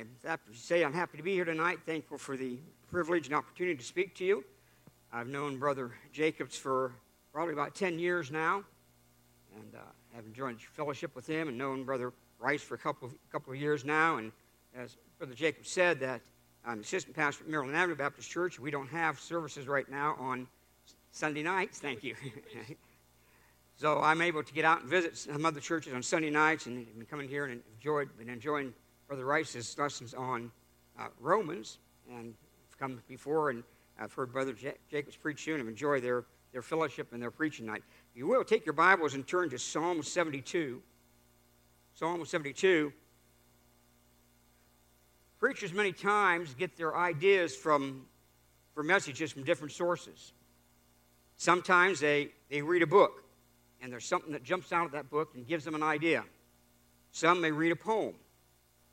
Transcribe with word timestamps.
I 0.00 0.28
have 0.30 0.42
to 0.46 0.54
say 0.54 0.82
I'm 0.82 0.94
happy 0.94 1.18
to 1.18 1.22
be 1.22 1.34
here 1.34 1.44
tonight. 1.44 1.80
Thankful 1.84 2.16
for 2.16 2.34
the 2.34 2.58
privilege 2.90 3.26
and 3.26 3.34
opportunity 3.34 3.76
to 3.76 3.84
speak 3.84 4.14
to 4.14 4.24
you. 4.24 4.42
I've 5.12 5.28
known 5.28 5.58
Brother 5.58 5.90
Jacobs 6.10 6.56
for 6.56 6.92
probably 7.34 7.52
about 7.52 7.74
10 7.74 7.98
years 7.98 8.30
now, 8.30 8.64
and 9.54 9.74
uh, 9.74 9.80
have 10.14 10.24
enjoyed 10.24 10.58
fellowship 10.58 11.14
with 11.14 11.26
him 11.26 11.48
and 11.48 11.58
known 11.58 11.84
Brother 11.84 12.14
Rice 12.38 12.62
for 12.62 12.76
a 12.76 12.78
couple 12.78 13.08
of, 13.08 13.14
couple 13.30 13.52
of 13.52 13.60
years 13.60 13.84
now. 13.84 14.16
And 14.16 14.32
as 14.74 14.96
Brother 15.18 15.34
Jacobs 15.34 15.68
said, 15.68 16.00
that 16.00 16.22
I'm 16.64 16.80
assistant 16.80 17.14
pastor 17.14 17.44
at 17.44 17.50
Maryland 17.50 17.76
Avenue 17.76 17.96
Baptist 17.96 18.30
Church. 18.30 18.58
We 18.58 18.70
don't 18.70 18.88
have 18.88 19.20
services 19.20 19.68
right 19.68 19.88
now 19.90 20.16
on 20.18 20.46
Sunday 21.10 21.42
nights. 21.42 21.78
Thank 21.78 22.02
you. 22.02 22.14
so 23.76 24.00
I'm 24.00 24.22
able 24.22 24.44
to 24.44 24.54
get 24.54 24.64
out 24.64 24.80
and 24.80 24.88
visit 24.88 25.18
some 25.18 25.44
other 25.44 25.60
churches 25.60 25.92
on 25.92 26.02
Sunday 26.02 26.30
nights 26.30 26.64
and, 26.64 26.86
and 26.96 27.06
coming 27.06 27.28
here 27.28 27.44
and 27.44 27.60
enjoyed 27.76 28.16
been 28.16 28.30
enjoying 28.30 28.72
Brother 29.10 29.24
Rice's 29.24 29.76
lessons 29.76 30.14
on 30.14 30.52
uh, 30.96 31.08
Romans, 31.18 31.78
and 32.08 32.32
I've 32.70 32.78
come 32.78 33.02
before 33.08 33.50
and 33.50 33.64
I've 33.98 34.12
heard 34.12 34.32
Brother 34.32 34.52
J- 34.52 34.76
Jacobs 34.88 35.16
preach 35.16 35.42
soon 35.42 35.58
and 35.58 35.68
enjoy 35.68 35.98
their, 36.00 36.26
their 36.52 36.62
fellowship 36.62 37.12
and 37.12 37.20
their 37.20 37.32
preaching 37.32 37.66
night. 37.66 37.82
If 38.12 38.16
you 38.16 38.28
will, 38.28 38.44
take 38.44 38.64
your 38.64 38.72
Bibles 38.72 39.14
and 39.14 39.26
turn 39.26 39.50
to 39.50 39.58
Psalm 39.58 40.04
72. 40.04 40.80
Psalm 41.92 42.24
72. 42.24 42.92
Preachers 45.40 45.72
many 45.72 45.90
times 45.90 46.54
get 46.54 46.76
their 46.76 46.96
ideas 46.96 47.56
from, 47.56 48.06
for 48.74 48.84
messages 48.84 49.32
from 49.32 49.42
different 49.42 49.72
sources. 49.72 50.34
Sometimes 51.36 51.98
they, 51.98 52.28
they 52.48 52.62
read 52.62 52.82
a 52.82 52.86
book, 52.86 53.24
and 53.82 53.92
there's 53.92 54.06
something 54.06 54.30
that 54.30 54.44
jumps 54.44 54.72
out 54.72 54.86
of 54.86 54.92
that 54.92 55.10
book 55.10 55.32
and 55.34 55.48
gives 55.48 55.64
them 55.64 55.74
an 55.74 55.82
idea. 55.82 56.22
Some 57.10 57.40
may 57.40 57.50
read 57.50 57.72
a 57.72 57.76
poem. 57.76 58.14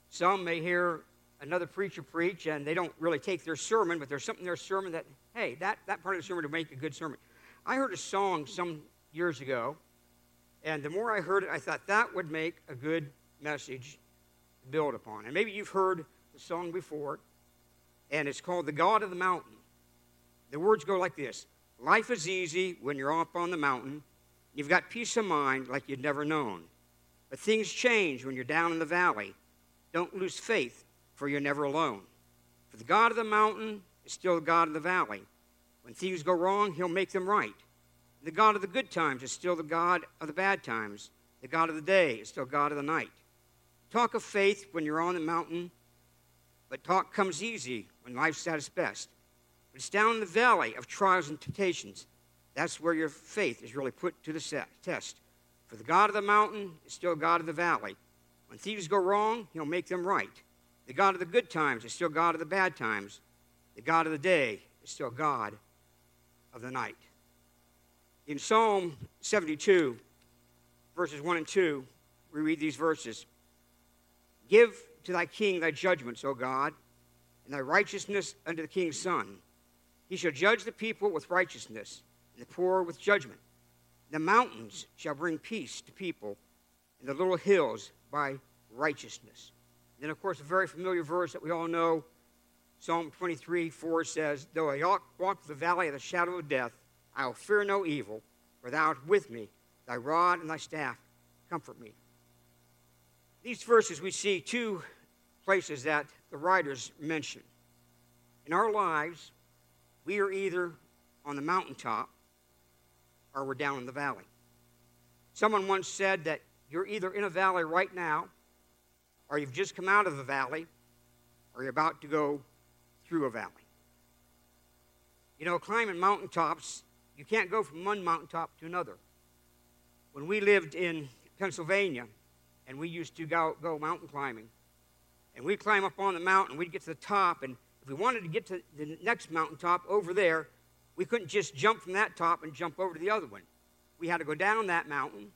Some 0.09 0.43
may 0.43 0.61
hear 0.61 1.01
another 1.41 1.67
preacher 1.67 2.01
preach 2.01 2.47
and 2.47 2.65
they 2.65 2.73
don't 2.73 2.93
really 2.99 3.19
take 3.19 3.43
their 3.43 3.55
sermon, 3.55 3.99
but 3.99 4.09
there's 4.09 4.23
something 4.23 4.43
in 4.43 4.45
their 4.47 4.55
sermon 4.55 4.91
that, 4.93 5.05
hey, 5.33 5.55
that, 5.55 5.77
that 5.87 6.01
part 6.01 6.15
of 6.15 6.21
the 6.21 6.27
sermon 6.27 6.43
would 6.43 6.51
make 6.51 6.71
a 6.71 6.75
good 6.75 6.95
sermon. 6.95 7.17
I 7.65 7.75
heard 7.75 7.93
a 7.93 7.97
song 7.97 8.45
some 8.45 8.81
years 9.11 9.41
ago, 9.41 9.77
and 10.63 10.81
the 10.81 10.89
more 10.89 11.15
I 11.15 11.21
heard 11.21 11.43
it, 11.43 11.49
I 11.51 11.59
thought 11.59 11.85
that 11.87 12.13
would 12.15 12.31
make 12.31 12.55
a 12.69 12.75
good 12.75 13.11
message 13.41 13.99
to 14.61 14.67
build 14.69 14.95
upon. 14.95 15.25
And 15.25 15.33
maybe 15.33 15.51
you've 15.51 15.69
heard 15.69 16.05
the 16.33 16.39
song 16.39 16.71
before, 16.71 17.19
and 18.09 18.27
it's 18.27 18.41
called 18.41 18.65
The 18.65 18.71
God 18.71 19.03
of 19.03 19.09
the 19.09 19.15
Mountain. 19.15 19.53
The 20.51 20.59
words 20.59 20.85
go 20.85 20.97
like 20.97 21.15
this 21.15 21.45
Life 21.79 22.09
is 22.09 22.27
easy 22.27 22.77
when 22.81 22.97
you're 22.97 23.19
up 23.19 23.35
on 23.35 23.51
the 23.51 23.57
mountain. 23.57 24.03
You've 24.53 24.69
got 24.69 24.89
peace 24.89 25.15
of 25.17 25.25
mind 25.25 25.67
like 25.67 25.87
you'd 25.87 26.01
never 26.01 26.25
known. 26.25 26.63
But 27.29 27.39
things 27.39 27.71
change 27.71 28.25
when 28.25 28.33
you're 28.33 28.43
down 28.43 28.71
in 28.71 28.79
the 28.79 28.85
valley. 28.85 29.35
Don't 29.97 30.15
lose 30.15 30.37
faith, 30.37 30.85
for 31.15 31.27
you're 31.27 31.39
never 31.39 31.63
alone. 31.63 32.01
For 32.69 32.77
the 32.77 32.83
God 32.83 33.09
of 33.09 33.17
the 33.17 33.23
mountain 33.23 33.81
is 34.05 34.11
still 34.11 34.35
the 34.35 34.41
God 34.41 34.67
of 34.67 34.75
the 34.75 34.79
valley. 34.79 35.23
When 35.81 35.95
things 35.95 36.21
go 36.21 36.33
wrong, 36.33 36.71
he'll 36.71 36.87
make 36.87 37.09
them 37.09 37.27
right. 37.27 37.55
The 38.21 38.29
God 38.29 38.55
of 38.55 38.61
the 38.61 38.67
good 38.67 38.91
times 38.91 39.23
is 39.23 39.31
still 39.31 39.55
the 39.55 39.63
God 39.63 40.01
of 40.21 40.27
the 40.27 40.33
bad 40.33 40.63
times. 40.63 41.09
The 41.41 41.47
God 41.47 41.69
of 41.69 41.75
the 41.75 41.81
day 41.81 42.17
is 42.17 42.29
still 42.29 42.45
God 42.45 42.71
of 42.71 42.77
the 42.77 42.83
night. 42.83 43.09
Talk 43.89 44.13
of 44.13 44.21
faith 44.21 44.67
when 44.71 44.85
you're 44.85 45.01
on 45.01 45.15
the 45.15 45.19
mountain, 45.19 45.71
but 46.69 46.83
talk 46.83 47.11
comes 47.11 47.41
easy 47.41 47.87
when 48.03 48.13
life's 48.13 48.45
at 48.45 48.53
its 48.53 48.69
best. 48.69 49.09
But 49.71 49.79
it's 49.79 49.89
down 49.89 50.13
in 50.13 50.19
the 50.19 50.27
valley 50.27 50.75
of 50.75 50.85
trials 50.85 51.29
and 51.29 51.41
temptations. 51.41 52.05
That's 52.53 52.79
where 52.79 52.93
your 52.93 53.09
faith 53.09 53.63
is 53.63 53.75
really 53.75 53.89
put 53.89 54.21
to 54.25 54.31
the 54.31 54.63
test. 54.83 55.17
For 55.65 55.75
the 55.75 55.83
God 55.83 56.11
of 56.11 56.13
the 56.13 56.21
mountain 56.21 56.73
is 56.85 56.93
still 56.93 57.15
God 57.15 57.39
of 57.41 57.47
the 57.47 57.51
valley. 57.51 57.95
When 58.47 58.57
things 58.57 58.87
go 58.87 58.97
wrong, 58.97 59.47
he'll 59.53 59.65
make 59.65 59.87
them 59.87 60.05
right. 60.05 60.29
The 60.87 60.93
God 60.93 61.13
of 61.13 61.19
the 61.19 61.25
good 61.25 61.49
times 61.49 61.83
is 61.83 61.93
still 61.93 62.09
God 62.09 62.33
of 62.33 62.39
the 62.39 62.45
bad 62.45 62.75
times. 62.75 63.19
The 63.75 63.81
God 63.81 64.05
of 64.05 64.11
the 64.11 64.17
day 64.17 64.61
is 64.83 64.89
still 64.89 65.09
God 65.09 65.53
of 66.53 66.61
the 66.61 66.71
night. 66.71 66.95
In 68.25 68.39
Psalm 68.39 68.97
72, 69.21 69.97
verses 70.95 71.21
1 71.21 71.37
and 71.37 71.47
2, 71.47 71.85
we 72.33 72.41
read 72.41 72.59
these 72.59 72.75
verses 72.75 73.25
Give 74.49 74.75
to 75.03 75.11
thy 75.11 75.25
king 75.25 75.59
thy 75.59 75.71
judgments, 75.71 76.23
O 76.23 76.33
God, 76.33 76.73
and 77.45 77.53
thy 77.53 77.59
righteousness 77.59 78.35
unto 78.45 78.61
the 78.61 78.67
king's 78.67 78.99
son. 78.99 79.37
He 80.09 80.15
shall 80.15 80.31
judge 80.31 80.63
the 80.63 80.71
people 80.71 81.11
with 81.11 81.29
righteousness, 81.29 82.01
and 82.33 82.41
the 82.45 82.53
poor 82.53 82.83
with 82.83 82.99
judgment. 82.99 83.39
The 84.11 84.19
mountains 84.19 84.87
shall 84.95 85.15
bring 85.15 85.37
peace 85.37 85.81
to 85.81 85.91
people, 85.91 86.37
and 86.99 87.09
the 87.09 87.13
little 87.13 87.37
hills 87.37 87.91
by 88.11 88.35
righteousness. 88.71 89.51
Then, 89.99 90.09
of 90.09 90.21
course, 90.21 90.39
a 90.39 90.43
very 90.43 90.67
familiar 90.67 91.03
verse 91.03 91.33
that 91.33 91.43
we 91.43 91.51
all 91.51 91.67
know 91.67 92.03
Psalm 92.79 93.11
23 93.17 93.69
4 93.69 94.03
says, 94.03 94.47
Though 94.53 94.69
I 94.69 94.81
walk 95.17 95.43
through 95.43 95.55
the 95.55 95.59
valley 95.59 95.87
of 95.87 95.93
the 95.93 95.99
shadow 95.99 96.37
of 96.37 96.47
death, 96.47 96.71
I 97.15 97.25
will 97.25 97.33
fear 97.33 97.63
no 97.63 97.85
evil, 97.85 98.21
for 98.61 98.69
thou 98.69 98.87
art 98.87 99.07
with 99.07 99.29
me. 99.31 99.49
Thy 99.87 99.95
rod 99.95 100.41
and 100.41 100.49
thy 100.49 100.57
staff 100.57 100.97
comfort 101.49 101.79
me. 101.79 101.93
These 103.41 103.63
verses, 103.63 104.01
we 104.01 104.11
see 104.11 104.41
two 104.41 104.83
places 105.45 105.83
that 105.83 106.05
the 106.29 106.37
writers 106.37 106.91
mention. 106.99 107.41
In 108.45 108.53
our 108.53 108.71
lives, 108.71 109.31
we 110.05 110.19
are 110.19 110.31
either 110.31 110.73
on 111.25 111.35
the 111.35 111.41
mountaintop 111.41 112.09
or 113.33 113.45
we're 113.45 113.53
down 113.53 113.79
in 113.79 113.85
the 113.85 113.91
valley. 113.91 114.23
Someone 115.33 115.67
once 115.67 115.87
said 115.87 116.25
that 116.25 116.41
you're 116.69 116.87
either 116.87 117.11
in 117.11 117.23
a 117.23 117.29
valley 117.29 117.63
right 117.63 117.93
now, 117.93 118.27
or 119.29 119.37
you've 119.37 119.53
just 119.53 119.75
come 119.75 119.87
out 119.87 120.07
of 120.07 120.17
a 120.17 120.23
valley, 120.23 120.65
or 121.53 121.63
you're 121.63 121.69
about 121.69 122.01
to 122.01 122.07
go 122.07 122.41
through 123.07 123.25
a 123.25 123.29
valley. 123.29 123.51
You 125.39 125.45
know, 125.45 125.59
climbing 125.59 125.99
mountaintops, 125.99 126.83
you 127.15 127.25
can't 127.25 127.49
go 127.49 127.63
from 127.63 127.85
one 127.85 128.03
mountaintop 128.03 128.57
to 128.59 128.65
another. 128.65 128.97
When 130.13 130.27
we 130.27 130.39
lived 130.39 130.75
in 130.75 131.09
Pennsylvania, 131.39 132.07
and 132.67 132.77
we 132.77 132.89
used 132.89 133.15
to 133.15 133.25
go, 133.25 133.55
go 133.61 133.79
mountain 133.79 134.07
climbing, 134.07 134.49
and 135.35 135.45
we'd 135.45 135.59
climb 135.59 135.85
up 135.85 135.99
on 135.99 136.13
the 136.13 136.19
mountain, 136.19 136.57
we'd 136.57 136.71
get 136.71 136.81
to 136.81 136.87
the 136.87 136.95
top, 136.95 137.43
and 137.43 137.55
if 137.81 137.87
we 137.87 137.93
wanted 137.93 138.21
to 138.23 138.27
get 138.27 138.45
to 138.47 138.61
the 138.77 138.97
next 139.03 139.31
mountaintop 139.31 139.83
over 139.87 140.13
there, 140.13 140.49
we 140.95 141.05
couldn't 141.05 141.27
just 141.27 141.55
jump 141.55 141.81
from 141.81 141.93
that 141.93 142.17
top 142.17 142.43
and 142.43 142.53
jump 142.53 142.79
over 142.79 142.95
to 142.95 142.99
the 142.99 143.09
other 143.09 143.27
one. 143.27 143.43
We 143.99 144.07
had 144.07 144.17
to 144.17 144.25
go 144.25 144.35
down 144.35 144.67
that 144.67 144.89
mountain 144.89 145.31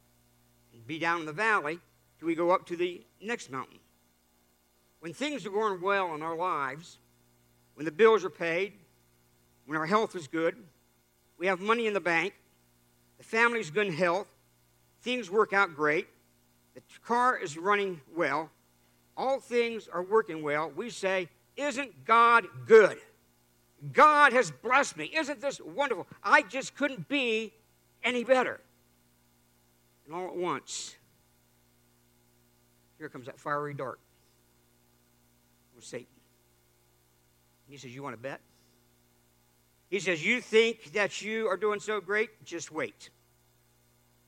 be 0.87 0.99
down 0.99 1.21
in 1.21 1.25
the 1.25 1.33
valley 1.33 1.79
till 2.19 2.27
we 2.27 2.35
go 2.35 2.51
up 2.51 2.65
to 2.67 2.75
the 2.75 3.03
next 3.21 3.51
mountain. 3.51 3.79
When 4.99 5.13
things 5.13 5.45
are 5.45 5.49
going 5.49 5.81
well 5.81 6.13
in 6.13 6.21
our 6.21 6.35
lives, 6.35 6.99
when 7.75 7.85
the 7.85 7.91
bills 7.91 8.23
are 8.23 8.29
paid, 8.29 8.73
when 9.65 9.77
our 9.77 9.85
health 9.85 10.15
is 10.15 10.27
good, 10.27 10.55
we 11.37 11.47
have 11.47 11.59
money 11.59 11.87
in 11.87 11.93
the 11.93 11.99
bank, 11.99 12.33
the 13.17 13.23
family's 13.23 13.71
good 13.71 13.87
in 13.87 13.93
health, 13.93 14.27
things 15.01 15.31
work 15.31 15.53
out 15.53 15.75
great, 15.75 16.07
the 16.75 16.81
car 17.03 17.37
is 17.37 17.57
running 17.57 17.99
well, 18.15 18.49
all 19.17 19.39
things 19.39 19.87
are 19.87 20.03
working 20.03 20.43
well, 20.43 20.71
we 20.75 20.89
say, 20.89 21.29
Isn't 21.57 22.05
God 22.05 22.45
good? 22.65 22.97
God 23.93 24.33
has 24.33 24.51
blessed 24.51 24.97
me. 24.97 25.11
Isn't 25.15 25.41
this 25.41 25.59
wonderful? 25.59 26.07
I 26.23 26.43
just 26.43 26.75
couldn't 26.75 27.07
be 27.07 27.53
any 28.03 28.23
better. 28.23 28.61
And 30.11 30.19
all 30.19 30.27
at 30.27 30.35
once, 30.35 30.97
here 32.97 33.07
comes 33.07 33.27
that 33.27 33.39
fiery 33.39 33.73
dart 33.73 33.97
with 35.73 35.85
Satan. 35.85 36.07
He 37.69 37.77
says, 37.77 37.95
You 37.95 38.03
want 38.03 38.17
to 38.17 38.21
bet? 38.21 38.41
He 39.89 40.01
says, 40.01 40.25
You 40.25 40.41
think 40.41 40.91
that 40.91 41.21
you 41.21 41.47
are 41.47 41.55
doing 41.55 41.79
so 41.79 42.01
great? 42.01 42.43
Just 42.43 42.73
wait. 42.73 43.09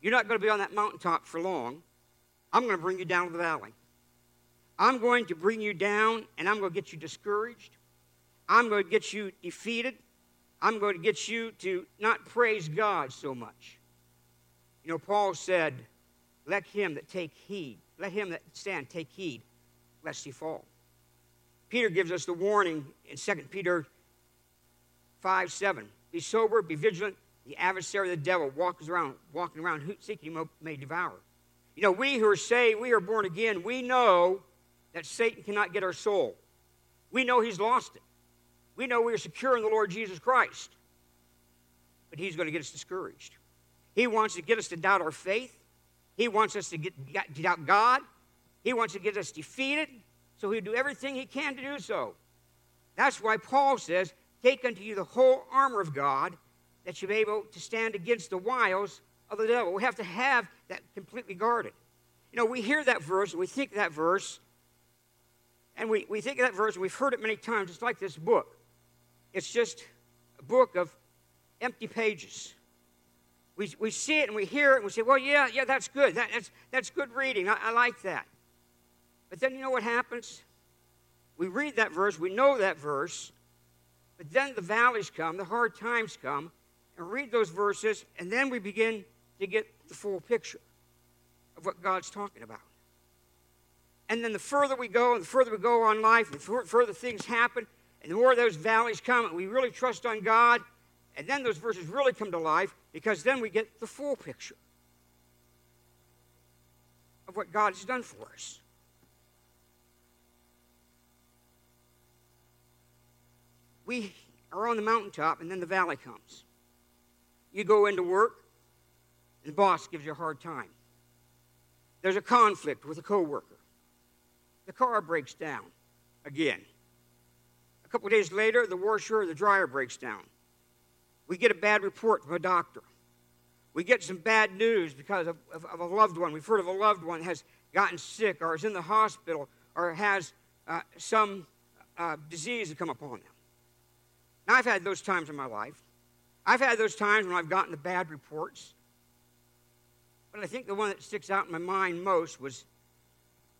You're 0.01 0.13
not 0.13 0.29
going 0.29 0.39
to 0.39 0.41
be 0.45 0.49
on 0.49 0.59
that 0.59 0.73
mountaintop 0.73 1.27
for 1.27 1.41
long. 1.41 1.83
I'm 2.53 2.61
going 2.61 2.77
to 2.77 2.81
bring 2.81 2.97
you 2.97 3.03
down 3.03 3.25
to 3.25 3.33
the 3.33 3.39
valley. 3.39 3.73
I'm 4.79 5.00
going 5.00 5.25
to 5.25 5.36
bring 5.36 5.59
you 5.59 5.74
down 5.74 6.24
and 6.38 6.47
I'm 6.47 6.59
going 6.59 6.71
to 6.71 6.75
get 6.75 6.94
you 6.94 6.97
discouraged. 6.97 7.75
I'm 8.47 8.69
going 8.69 8.86
to 8.86 8.89
get 8.89 9.12
you 9.12 9.33
defeated. 9.41 9.95
I'm 10.62 10.79
going 10.79 10.95
to 10.95 11.01
get 11.03 11.27
you 11.27 11.51
to 11.59 11.86
not 12.00 12.24
praise 12.24 12.69
God 12.69 13.12
so 13.12 13.36
much. 13.36 13.79
You 14.83 14.91
know, 14.91 15.00
Paul 15.00 15.33
said, 15.33 15.74
Let 16.45 16.65
him 16.65 16.95
that 16.95 17.07
take 17.09 17.33
heed, 17.33 17.80
let 17.97 18.12
him 18.12 18.30
that 18.31 18.41
stand 18.53 18.89
take 18.89 19.09
heed, 19.09 19.41
lest 20.03 20.24
he 20.24 20.31
fall. 20.31 20.65
Peter 21.69 21.89
gives 21.89 22.12
us 22.12 22.25
the 22.25 22.33
warning 22.33 22.85
in 23.09 23.18
2 23.18 23.35
Peter 23.50 23.85
5 25.21 25.51
7. 25.51 25.88
Be 26.12 26.19
sober, 26.19 26.62
be 26.62 26.75
vigilant. 26.75 27.15
The 27.47 27.57
adversary 27.57 28.12
of 28.12 28.19
the 28.19 28.24
devil 28.24 28.51
walks 28.56 28.88
around, 28.88 29.15
walking 29.33 29.63
around, 29.63 29.95
seeking 30.00 30.33
him 30.33 30.50
may 30.62 30.75
devour. 30.75 31.13
You 31.75 31.81
know, 31.81 31.91
we 31.91 32.18
who 32.18 32.29
are 32.29 32.36
saved, 32.36 32.79
we 32.79 32.91
are 32.91 33.00
born 33.00 33.25
again, 33.25 33.63
we 33.63 33.81
know 33.81 34.41
that 34.94 35.06
Satan 35.06 35.44
cannot 35.44 35.74
get 35.74 35.83
our 35.83 35.94
soul. 35.94 36.36
We 37.12 37.24
know 37.24 37.41
he's 37.41 37.59
lost 37.59 37.95
it. 37.95 38.01
We 38.75 38.88
know 38.88 39.01
we 39.01 39.13
are 39.13 39.18
secure 39.18 39.57
in 39.57 39.63
the 39.63 39.69
Lord 39.69 39.91
Jesus 39.91 40.19
Christ. 40.19 40.71
But 42.09 42.19
he's 42.19 42.36
going 42.36 42.45
to 42.45 42.51
get 42.51 42.62
us 42.62 42.69
discouraged. 42.71 43.36
He 43.94 44.07
wants 44.07 44.36
to 44.36 44.42
get 44.42 44.57
us 44.57 44.68
to 44.69 44.78
doubt 44.78 45.01
our 45.01 45.12
faith. 45.12 45.57
He 46.16 46.28
wants 46.28 46.56
us 46.56 46.69
to 46.69 46.78
get, 46.78 46.94
doubt 47.42 47.66
God. 47.66 48.01
He 48.63 48.74
wants 48.74 48.94
to 48.94 49.00
get 49.00 49.18
us 49.18 49.31
defeated 49.31 49.90
So 50.38 50.51
he'll 50.51 50.62
do 50.62 50.74
everything 50.74 51.16
he 51.16 51.25
can 51.25 51.56
to 51.56 51.62
do 51.62 51.80
so. 51.80 52.16
That's 52.95 53.22
why 53.22 53.38
Paul 53.38 53.78
says, 53.78 54.13
Take 54.42 54.66
unto 54.66 54.84
you 54.84 54.94
the 54.94 55.06
whole 55.06 55.45
armor 55.51 55.80
of 55.80 55.95
God, 55.95 56.36
that 56.86 57.01
you 57.01 57.07
may 57.07 57.24
be 57.24 57.31
able 57.31 57.44
to 57.54 57.60
stand 57.60 57.95
against 57.95 58.30
the 58.30 58.38
wiles 58.38 59.00
of 59.30 59.38
the 59.38 59.48
devil. 59.48 59.74
We 59.74 59.84
have 59.84 59.96
to 59.96 60.04
have 60.04 60.48
that 60.68 60.81
completely 60.94 61.34
guarded. 61.34 61.72
You 62.31 62.38
know, 62.38 62.46
we 62.46 62.62
hear 62.62 62.84
that 62.84 63.01
verse 63.01 63.31
and 63.31 63.39
we 63.39 63.48
think 63.48 63.74
that 63.75 63.94
verse, 63.94 64.39
and 65.78 65.89
we, 65.89 66.06
we 66.10 66.19
think 66.19 66.39
of 66.39 66.46
that 66.46 66.56
verse 66.56 66.75
and 66.75 66.81
we've 66.81 66.94
heard 66.94 67.13
it 67.13 67.22
many 67.22 67.38
times. 67.38 67.72
It's 67.72 67.81
like 67.81 68.00
this 68.00 68.18
book. 68.18 68.57
It's 69.31 69.50
just 69.51 69.86
a 70.39 70.44
book 70.44 70.75
of 70.75 70.94
empty 71.62 71.88
pages. 71.88 72.54
We, 73.55 73.73
we 73.79 73.91
see 73.91 74.19
it 74.19 74.27
and 74.27 74.35
we 74.35 74.45
hear 74.45 74.73
it 74.73 74.77
and 74.77 74.85
we 74.85 74.91
say, 74.91 75.03
well, 75.03 75.17
yeah, 75.17 75.47
yeah, 75.51 75.65
that's 75.65 75.88
good. 75.88 76.15
That, 76.15 76.29
that's, 76.33 76.51
that's 76.71 76.89
good 76.89 77.11
reading. 77.11 77.47
I, 77.47 77.57
I 77.61 77.71
like 77.71 78.01
that. 78.01 78.25
But 79.29 79.39
then 79.39 79.53
you 79.53 79.61
know 79.61 79.69
what 79.69 79.83
happens? 79.83 80.41
We 81.38 81.47
read 81.47 81.75
that 81.77 81.91
verse, 81.91 82.19
we 82.19 82.33
know 82.33 82.57
that 82.59 82.77
verse, 82.77 83.31
but 84.17 84.31
then 84.31 84.53
the 84.55 84.61
valleys 84.61 85.09
come, 85.09 85.38
the 85.38 85.44
hard 85.44 85.75
times 85.75 86.17
come, 86.21 86.51
and 86.97 87.09
read 87.09 87.31
those 87.31 87.50
verses, 87.50 88.05
and 88.19 88.31
then 88.31 88.50
we 88.50 88.59
begin 88.59 89.03
to 89.39 89.47
get 89.47 89.67
the 89.88 89.95
full 89.95 90.21
picture 90.21 90.59
of 91.57 91.65
what 91.65 91.81
God's 91.81 92.09
talking 92.09 92.44
about. 92.44 92.59
And 94.09 94.23
then 94.23 94.33
the 94.33 94.39
further 94.39 94.75
we 94.75 94.88
go, 94.88 95.13
and 95.13 95.23
the 95.23 95.27
further 95.27 95.51
we 95.51 95.57
go 95.57 95.83
on 95.83 96.01
life, 96.01 96.31
the 96.31 96.38
further 96.38 96.94
things 96.94 97.25
happen, 97.25 97.65
and 98.03 98.11
the 98.11 98.15
more 98.15 98.35
those 98.35 98.55
valleys 98.55 99.01
come, 99.01 99.25
and 99.25 99.35
we 99.35 99.47
really 99.47 99.71
trust 99.71 100.05
on 100.05 100.21
God, 100.21 100.61
and 101.15 101.27
then 101.27 101.44
those 101.44 101.57
verses 101.57 101.88
really 101.88 102.13
come 102.13 102.31
to 102.31 102.38
life 102.38 102.75
because 102.92 103.24
then 103.24 103.39
we 103.39 103.50
get 103.50 103.80
the 103.80 103.88
full 103.88 104.15
picture 104.15 104.56
of 107.27 107.36
what 107.36 107.51
God 107.51 107.74
has 107.74 107.86
done 107.86 108.04
for 108.04 108.27
us. 108.33 108.60
We 113.86 114.13
are 114.51 114.68
on 114.68 114.75
the 114.75 114.81
mountaintop, 114.81 115.42
and 115.42 115.51
then 115.51 115.60
the 115.60 115.65
valley 115.65 115.98
comes. 115.98 116.45
You 117.51 117.63
go 117.63 117.86
into 117.88 118.01
work, 118.01 118.33
and 119.44 119.51
the 119.51 119.56
boss 119.56 119.88
gives 119.88 120.06
you 120.06 120.12
a 120.12 120.15
hard 120.15 120.39
time. 120.39 120.69
There's 122.01 122.15
a 122.15 122.21
conflict 122.21 122.86
with 122.86 122.98
a 122.98 123.01
coworker. 123.01 123.60
The 124.65 124.74
car 124.74 125.01
breaks 125.01 125.33
down 125.33 125.65
again. 126.25 126.62
A 127.86 127.89
couple 127.89 128.10
days 128.10 128.31
later, 128.31 128.65
the 128.65 128.77
washer, 128.77 129.21
or 129.21 129.25
the 129.25 129.36
dryer 129.36 129.68
breaks 129.68 129.98
down. 129.98 130.21
We 131.28 131.38
get 131.38 131.52
a 131.52 131.56
bad 131.56 131.84
report 131.84 132.24
from 132.24 132.36
a 132.36 132.40
doctor. 132.40 132.81
We 133.74 133.84
get 133.84 134.04
some 134.04 134.18
bad 134.18 134.54
news 134.54 134.94
because 134.94 135.28
of, 135.28 135.38
of, 135.54 135.66
of 135.66 135.80
a 135.80 135.86
loved 135.86 136.18
one. 136.18 136.31
We've 136.31 136.46
heard 136.46 136.60
of 136.60 136.68
a 136.68 136.72
loved 136.72 137.04
one 137.04 137.24
has 137.24 137.44
gotten 137.74 137.98
sick 137.98 138.42
or 138.42 138.56
is 138.56 138.64
in 138.64 138.74
the 138.74 138.81
hospital 138.81 139.50
or 139.75 139.94
has 139.94 140.34
uh, 140.68 140.81
some 140.98 141.48
uh, 141.98 142.18
disease 142.30 142.74
come 142.78 142.90
upon 142.90 143.12
them. 143.12 143.34
Now, 144.48 144.56
I've 144.56 144.66
had 144.66 144.84
those 144.84 145.02
times 145.02 145.30
in 145.30 145.36
my 145.36 145.46
life. 145.46 145.81
I've 146.46 146.60
had 146.60 146.78
those 146.78 146.96
times 146.96 147.25
when 147.25 147.36
I've 147.36 147.50
gotten 147.50 147.72
the 147.72 147.78
bad 147.78 148.10
reports. 148.10 148.74
But 150.31 150.44
I 150.44 150.48
think 150.48 150.68
the 150.68 150.75
one 150.75 150.90
that 150.90 151.02
sticks 151.02 151.30
out 151.30 151.46
in 151.46 151.52
my 151.52 151.58
mind 151.58 152.04
most 152.04 152.42
was 152.42 152.66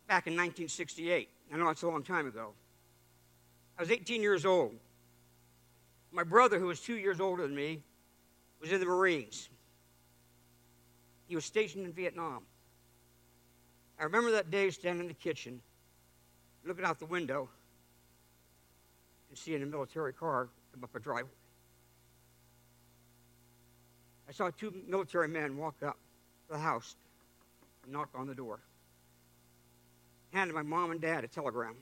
back 0.08 0.28
in 0.28 0.34
1968. 0.34 1.30
I 1.52 1.58
know 1.58 1.70
it's 1.70 1.84
a 1.84 1.88
long 1.88 2.04
time 2.04 2.28
ago. 2.28 2.50
I 3.78 3.82
was 3.82 3.92
18 3.92 4.22
years 4.22 4.46
old. 4.46 4.76
My 6.14 6.24
brother, 6.24 6.60
who 6.60 6.68
was 6.68 6.80
two 6.80 6.96
years 6.96 7.20
older 7.20 7.42
than 7.42 7.56
me, 7.56 7.82
was 8.62 8.72
in 8.72 8.80
the 8.80 8.86
Marines. 8.86 9.50
He 11.28 11.36
was 11.36 11.44
stationed 11.44 11.86
in 11.86 11.92
Vietnam. 11.92 12.44
I 14.00 14.04
remember 14.04 14.32
that 14.32 14.52
day 14.52 14.70
standing 14.70 15.02
in 15.02 15.08
the 15.08 15.16
kitchen, 15.16 15.60
looking 16.64 16.86
out 16.86 17.00
the 17.00 17.08
window, 17.08 17.50
and 19.30 19.38
seeing 19.38 19.64
a 19.64 19.66
military 19.66 20.14
car 20.14 20.50
come 20.72 20.84
up 20.84 20.96
a 20.96 21.00
driveway. 21.00 21.32
I 24.30 24.32
saw 24.32 24.52
two 24.52 24.72
military 24.88 25.28
men 25.28 25.58
walk 25.58 25.82
up 25.84 25.98
to 26.48 26.54
the 26.54 26.60
house 26.60 26.96
and 27.84 27.92
knock 27.92 28.10
on 28.14 28.28
the 28.28 28.36
door. 28.36 28.60
Handed 30.32 30.54
my 30.54 30.62
mom 30.62 30.92
and 30.92 31.02
dad 31.02 31.24
a 31.24 31.28
telegram. 31.28 31.76